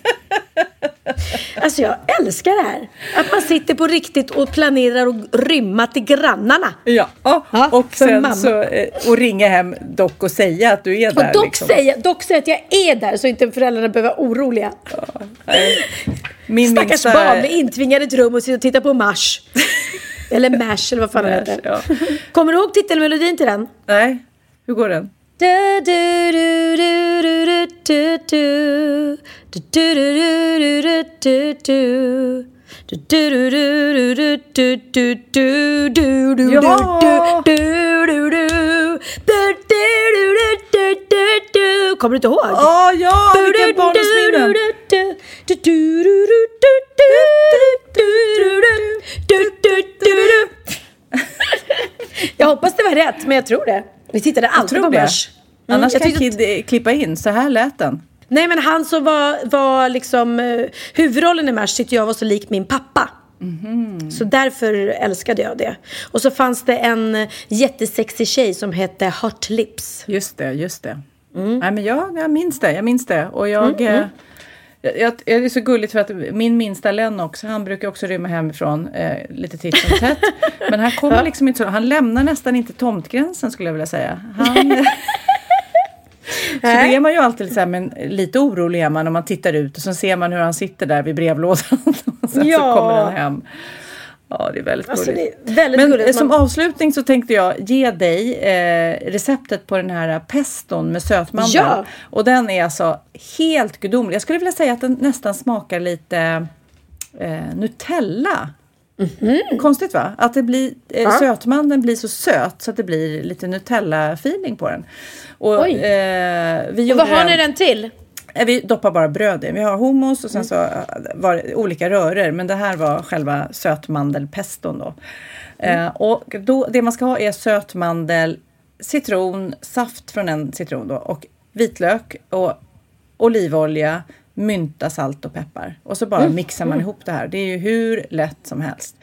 Alltså 1.55 1.81
jag 1.81 1.95
älskar 2.19 2.51
det 2.63 2.69
här. 2.69 2.89
Att 3.21 3.31
man 3.31 3.41
sitter 3.41 3.73
på 3.73 3.87
riktigt 3.87 4.31
och 4.31 4.51
planerar 4.51 5.07
att 5.07 5.15
rymma 5.47 5.87
till 5.87 6.03
grannarna. 6.03 6.73
Ja, 6.83 7.09
Ja, 7.23 7.69
och 7.71 7.85
sen 7.95 8.35
så, 8.35 8.61
eh, 8.61 8.87
och 9.07 9.17
ringa 9.17 9.47
hem 9.47 9.75
dock 9.81 10.23
och 10.23 10.31
säga 10.31 10.73
att 10.73 10.83
du 10.83 11.01
är 11.01 11.11
där. 11.11 11.27
Och 11.27 11.33
dock, 11.33 11.45
liksom. 11.45 11.67
säga, 11.67 11.97
dock 11.97 12.23
säga 12.23 12.39
att 12.39 12.47
jag 12.47 12.61
är 12.69 12.95
där 12.95 13.17
så 13.17 13.27
inte 13.27 13.51
föräldrarna 13.51 13.89
behöver 13.89 14.09
vara 14.09 14.19
oroliga. 14.29 14.71
Nej. 15.45 15.77
Min 16.45 16.71
Stackars 16.71 16.89
minsta- 17.05 17.13
barn 17.13 17.39
blir 17.41 17.49
intvingade 17.49 18.05
i 18.05 18.07
ett 18.07 18.13
rum 18.13 18.35
och 18.35 18.43
sitter 18.43 18.55
och 18.57 18.61
tittar 18.61 18.81
på 18.81 18.93
Mars. 18.93 19.41
eller 20.31 20.49
Mash 20.49 20.91
eller 20.93 20.99
vad 21.01 21.11
fan 21.11 21.23
Mash, 21.25 21.31
heter. 21.31 21.59
ja. 21.63 21.79
Kommer 22.31 22.53
du 22.53 22.59
ihåg 22.59 22.73
titelmelodin 22.73 23.37
till 23.37 23.45
den? 23.45 23.67
Nej, 23.85 24.17
hur 24.67 24.73
går 24.73 24.89
den? 24.89 25.09
Kommer 42.03 42.13
du 42.13 42.17
inte 42.17 42.27
ihåg? 42.27 42.45
Ja, 42.45 42.93
ja, 42.93 43.35
vilken 43.45 43.75
barndomsminne! 43.75 44.73
Jag 52.37 52.47
hoppas 52.47 52.75
det 52.75 52.83
var 52.83 52.95
rätt, 52.95 53.25
men 53.25 53.35
jag 53.35 53.45
tror 53.45 53.65
det. 53.65 53.83
Vi 54.13 54.21
tittade 54.21 54.47
alltid 54.47 54.81
på. 54.81 54.89
Mars. 54.89 55.29
Mm, 55.67 55.79
Annars 55.79 55.93
kan 55.93 56.11
Kid 56.11 56.41
eh, 56.41 56.63
klippa 56.63 56.91
in, 56.91 57.17
så 57.17 57.29
här 57.29 57.49
lät 57.49 57.77
den. 57.77 58.01
Nej 58.27 58.47
men 58.47 58.59
han 58.59 58.85
som 58.85 59.03
var, 59.03 59.45
var 59.45 59.89
liksom 59.89 60.39
eh, 60.39 60.65
huvudrollen 60.93 61.49
i 61.49 61.51
Mars 61.51 61.73
tyckte 61.75 61.95
jag 61.95 62.05
var 62.05 62.13
så 62.13 62.25
lik 62.25 62.49
min 62.49 62.65
pappa. 62.65 63.09
Så 64.11 64.23
därför 64.23 64.73
älskade 64.87 65.41
jag 65.41 65.57
det. 65.57 65.75
Och 66.11 66.21
så 66.21 66.31
fanns 66.31 66.65
det 66.65 66.77
en 66.77 67.15
eh, 67.15 67.29
jättesexig 67.47 68.27
tjej 68.27 68.53
som 68.53 68.71
hette 68.71 69.13
Hot 69.21 69.49
Lips. 69.49 70.03
Just 70.07 70.37
det, 70.37 70.51
just 70.51 70.83
det. 70.83 70.99
Mm. 71.35 71.59
Nej, 71.59 71.71
men 71.71 71.83
jag, 71.83 72.17
jag 72.17 72.31
minns 72.31 72.59
det, 72.59 72.71
jag 72.71 72.85
minns 72.85 73.05
det. 73.05 73.27
Och 73.27 73.49
jag, 73.49 73.81
eh, 73.81 74.05
jag, 74.83 75.13
det 75.25 75.33
är 75.33 75.49
så 75.49 75.59
gulligt 75.59 75.91
för 75.91 75.99
att 75.99 76.09
min 76.31 76.57
minsta 76.57 76.91
Lennox, 76.91 77.43
han 77.43 77.63
brukar 77.65 77.87
också 77.87 78.05
rymma 78.07 78.27
hemifrån 78.27 78.87
eh, 78.87 79.17
lite 79.29 79.57
titt 79.57 79.77
som 79.77 79.99
tätt. 79.99 80.17
Men 80.69 80.79
han 80.79 80.91
kommer 80.91 81.23
liksom 81.25 81.47
inte 81.47 81.57
så, 81.57 81.69
han 81.69 81.89
lämnar 81.89 82.23
nästan 82.23 82.55
inte 82.55 82.73
tomtgränsen 82.73 83.51
skulle 83.51 83.69
jag 83.69 83.73
vilja 83.73 83.85
säga. 83.85 84.21
Han, 84.37 84.55
så 86.61 86.67
då 86.67 86.67
är 86.67 86.99
man 86.99 87.11
ju 87.11 87.17
alltid 87.17 87.39
lite, 87.45 87.53
så 87.53 87.59
här, 87.59 87.67
men 87.67 87.93
lite 88.05 88.39
orolig 88.39 88.81
är 88.81 88.89
man 88.89 89.07
om 89.07 89.13
man 89.13 89.25
tittar 89.25 89.53
ut 89.53 89.77
och 89.77 89.83
så 89.83 89.93
ser 89.93 90.15
man 90.15 90.31
hur 90.31 90.39
han 90.39 90.53
sitter 90.53 90.85
där 90.85 91.03
vid 91.03 91.15
brevlådan. 91.15 91.79
och 92.21 92.29
sen 92.29 92.47
Ja. 92.47 92.57
så 92.57 92.79
kommer 92.79 92.93
han 92.93 93.13
hem. 93.13 93.41
Ja, 94.39 94.49
det 94.53 94.59
är 94.59 94.63
väldigt 94.63 94.89
Alltså, 94.89 95.05
gulligt. 95.11 95.49
är 95.49 95.53
väldigt 95.53 95.81
Men 95.81 95.91
gulligt. 95.91 96.15
som 96.17 96.27
Man- 96.27 96.41
avslutning 96.41 96.93
så 96.93 97.03
tänkte 97.03 97.33
jag 97.33 97.53
ge 97.69 97.91
dig 97.91 98.33
eh, 98.35 99.11
receptet 99.11 99.67
på 99.67 99.77
den 99.77 99.89
här 99.89 100.19
peston 100.19 100.91
med 100.91 101.03
sötmandel. 101.03 101.53
Ja. 101.55 101.85
Och 102.09 102.23
den 102.23 102.49
är 102.49 102.63
alltså 102.63 102.99
helt 103.37 103.79
gudomlig. 103.79 104.15
Jag 104.15 104.21
skulle 104.21 104.39
vilja 104.39 104.51
säga 104.51 104.73
att 104.73 104.81
den 104.81 104.97
nästan 105.01 105.33
smakar 105.33 105.79
lite 105.79 106.47
eh, 107.19 107.55
Nutella. 107.55 108.49
Konstigt 109.59 109.93
va? 109.93 110.11
Att 110.17 110.33
det 110.33 110.43
blir, 110.43 110.73
eh, 110.89 111.11
sötmandeln 111.19 111.81
blir 111.81 111.95
så 111.95 112.07
söt 112.07 112.61
så 112.61 112.71
att 112.71 112.77
det 112.77 112.83
blir 112.83 113.23
lite 113.23 113.47
Nutella-feeling 113.47 114.55
på 114.57 114.69
den. 114.69 114.85
Och, 115.37 115.67
eh, 115.69 116.65
vi 116.73 116.93
Och 116.93 116.97
vad 116.97 117.07
har 117.07 117.25
ni 117.25 117.37
den 117.37 117.53
till? 117.53 117.89
Eh, 118.33 118.45
Vi 118.45 118.61
doppar 118.61 118.91
bara 118.91 119.07
bröd 119.09 119.43
i. 119.43 119.51
Vi 119.51 119.61
har 119.61 119.77
hummus 119.77 120.23
och 120.23 120.31
sen 120.31 120.45
så 120.45 120.55
eh, 120.55 120.69
var 121.15 121.35
det 121.35 121.55
olika 121.55 121.89
röror. 121.89 122.31
Men 122.31 122.47
det 122.47 122.55
här 122.55 122.77
var 122.77 123.01
själva 123.03 123.47
sötmandelpeston 123.51 124.79
då. 124.79 124.93
Eh, 125.57 125.87
och 125.87 126.35
då, 126.39 126.67
det 126.69 126.81
man 126.81 126.93
ska 126.93 127.05
ha 127.05 127.19
är 127.19 127.31
sötmandel, 127.31 128.39
citron, 128.79 129.53
saft 129.61 130.11
från 130.11 130.29
en 130.29 130.53
citron 130.53 130.87
då 130.87 130.95
och 130.95 131.25
vitlök 131.51 132.15
och 132.29 132.53
olivolja, 133.17 134.03
mynta, 134.33 134.89
salt 134.89 135.25
och 135.25 135.33
peppar. 135.33 135.79
Och 135.83 135.97
så 135.97 136.05
bara 136.05 136.29
mixar 136.29 136.65
man 136.65 136.79
ihop 136.79 136.99
det 137.05 137.11
här. 137.11 137.27
Det 137.27 137.37
är 137.37 137.45
ju 137.45 137.57
hur 137.57 138.05
lätt 138.09 138.37
som 138.43 138.61
helst. 138.61 138.95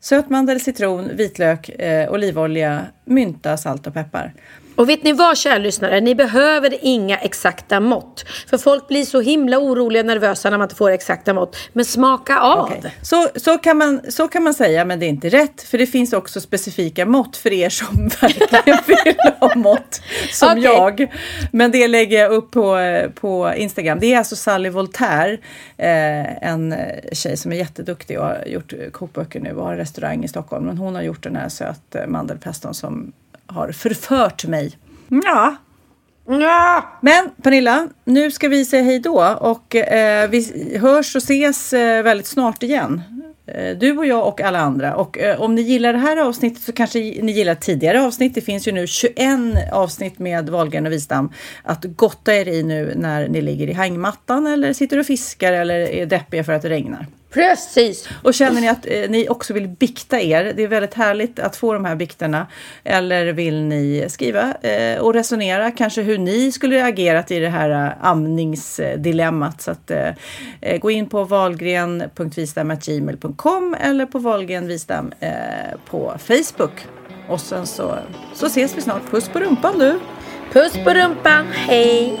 Sötmandel, 0.00 0.60
citron, 0.60 1.08
vitlök, 1.16 1.68
eh, 1.68 2.12
olivolja, 2.12 2.80
mynta 3.04 3.56
salt 3.56 3.86
och 3.86 3.94
peppar. 3.94 4.32
Och 4.76 4.88
vet 4.88 5.02
ni 5.02 5.12
vad 5.12 5.38
kära 5.38 5.58
lyssnare, 5.58 6.00
ni 6.00 6.14
behöver 6.14 6.78
inga 6.82 7.18
exakta 7.18 7.80
mått. 7.80 8.24
För 8.50 8.58
folk 8.58 8.88
blir 8.88 9.04
så 9.04 9.20
himla 9.20 9.58
oroliga 9.58 10.00
och 10.00 10.06
nervösa 10.06 10.50
när 10.50 10.58
man 10.58 10.64
inte 10.64 10.74
får 10.74 10.90
exakta 10.90 11.34
mått. 11.34 11.56
Men 11.72 11.84
smaka 11.84 12.40
av. 12.40 12.58
Okej. 12.58 12.94
Så, 13.02 13.28
så, 13.36 13.58
kan 13.58 13.78
man, 13.78 14.00
så 14.08 14.28
kan 14.28 14.42
man 14.42 14.54
säga, 14.54 14.84
men 14.84 15.00
det 15.00 15.06
är 15.06 15.08
inte 15.08 15.28
rätt. 15.28 15.62
För 15.62 15.78
det 15.78 15.86
finns 15.86 16.12
också 16.12 16.40
specifika 16.40 17.06
mått 17.06 17.36
för 17.36 17.52
er 17.52 17.68
som 17.68 18.08
verkligen 18.20 18.78
vill 18.86 19.16
ha 19.40 19.54
mått. 19.54 20.02
Som 20.32 20.50
Okej. 20.50 20.62
jag. 20.62 21.14
Men 21.52 21.70
det 21.70 21.88
lägger 21.88 22.18
jag 22.18 22.32
upp 22.32 22.50
på, 22.50 22.78
på 23.14 23.52
Instagram. 23.56 23.98
Det 24.00 24.14
är 24.14 24.18
alltså 24.18 24.36
Sally 24.36 24.68
Voltaire. 24.68 25.38
Eh, 25.76 26.48
en 26.48 26.74
tjej 27.12 27.36
som 27.36 27.52
är 27.52 27.56
jätteduktig 27.56 28.18
och 28.18 28.24
har 28.24 28.44
gjort 28.46 28.72
kokböcker 28.92 29.40
nu 29.40 29.52
och 29.52 29.64
har 29.64 29.76
restaurang 29.76 30.24
i 30.24 30.28
Stockholm. 30.28 30.66
Men 30.66 30.78
hon 30.78 30.94
har 30.94 31.02
gjort 31.02 31.22
den 31.22 31.36
här 31.36 31.48
söt 31.48 31.94
eh, 31.94 32.06
mandelpeston 32.06 32.74
som 32.74 33.12
har 33.52 33.72
förfört 33.72 34.44
mig. 34.46 34.78
Ja, 35.08 35.56
Ja. 36.26 36.84
men 37.00 37.30
Pernilla, 37.42 37.88
nu 38.04 38.30
ska 38.30 38.48
vi 38.48 38.64
säga 38.64 38.82
hej 38.82 38.98
då 38.98 39.36
och 39.40 39.76
eh, 39.76 40.30
vi 40.30 40.78
hörs 40.80 41.16
och 41.16 41.22
ses 41.22 41.72
eh, 41.72 42.02
väldigt 42.02 42.26
snart 42.26 42.62
igen. 42.62 43.02
Eh, 43.46 43.76
du 43.78 43.98
och 43.98 44.06
jag 44.06 44.28
och 44.28 44.40
alla 44.40 44.58
andra. 44.60 44.96
Och 44.96 45.18
eh, 45.18 45.40
om 45.40 45.54
ni 45.54 45.62
gillar 45.62 45.92
det 45.92 45.98
här 45.98 46.16
avsnittet 46.16 46.62
så 46.62 46.72
kanske 46.72 46.98
ni 46.98 47.32
gillar 47.32 47.54
tidigare 47.54 48.02
avsnitt. 48.02 48.34
Det 48.34 48.40
finns 48.40 48.68
ju 48.68 48.72
nu 48.72 48.86
21 48.86 49.16
avsnitt 49.72 50.18
med 50.18 50.48
Wahlgren 50.48 50.86
och 50.86 50.92
Wistam 50.92 51.32
att 51.62 51.84
gotta 51.84 52.34
er 52.34 52.48
i 52.48 52.62
nu 52.62 52.92
när 52.96 53.28
ni 53.28 53.40
ligger 53.40 53.66
i 53.66 53.72
hängmattan 53.72 54.46
eller 54.46 54.72
sitter 54.72 54.98
och 54.98 55.06
fiskar 55.06 55.52
eller 55.52 55.74
är 55.74 56.06
deppiga 56.06 56.44
för 56.44 56.52
att 56.52 56.62
det 56.62 56.68
regnar. 56.68 57.06
Precis. 57.32 58.08
Och 58.22 58.34
känner 58.34 58.60
ni 58.60 58.68
att 58.68 58.86
eh, 58.86 59.10
ni 59.10 59.28
också 59.28 59.54
vill 59.54 59.68
bikta 59.68 60.20
er, 60.20 60.52
det 60.56 60.62
är 60.62 60.68
väldigt 60.68 60.94
härligt 60.94 61.38
att 61.38 61.56
få 61.56 61.72
de 61.72 61.84
här 61.84 61.96
bikterna. 61.96 62.46
Eller 62.84 63.32
vill 63.32 63.62
ni 63.62 64.06
skriva 64.08 64.54
eh, 64.62 65.00
och 65.00 65.14
resonera 65.14 65.70
kanske 65.70 66.02
hur 66.02 66.18
ni 66.18 66.52
skulle 66.52 66.84
agerat 66.84 67.30
i 67.30 67.38
det 67.38 67.48
här 67.48 67.70
eh, 67.70 68.06
amningsdilemmat. 68.06 69.60
Så 69.60 69.70
att 69.70 69.90
eh, 69.90 70.08
eh, 70.60 70.80
gå 70.80 70.90
in 70.90 71.08
på 71.08 71.24
valgren.vistam.gmail.com 71.24 73.76
eller 73.80 74.06
på 74.06 74.18
valgrenvistam 74.18 75.12
eh, 75.20 75.30
på 75.90 76.14
Facebook. 76.18 76.86
Och 77.28 77.40
sen 77.40 77.66
så, 77.66 77.98
så 78.34 78.46
ses 78.46 78.76
vi 78.76 78.80
snart. 78.80 79.10
Puss 79.10 79.28
på 79.28 79.38
rumpan 79.38 79.78
du! 79.78 80.00
Puss 80.52 80.72
på 80.84 80.90
rumpan. 80.90 81.46
Hej. 81.52 82.20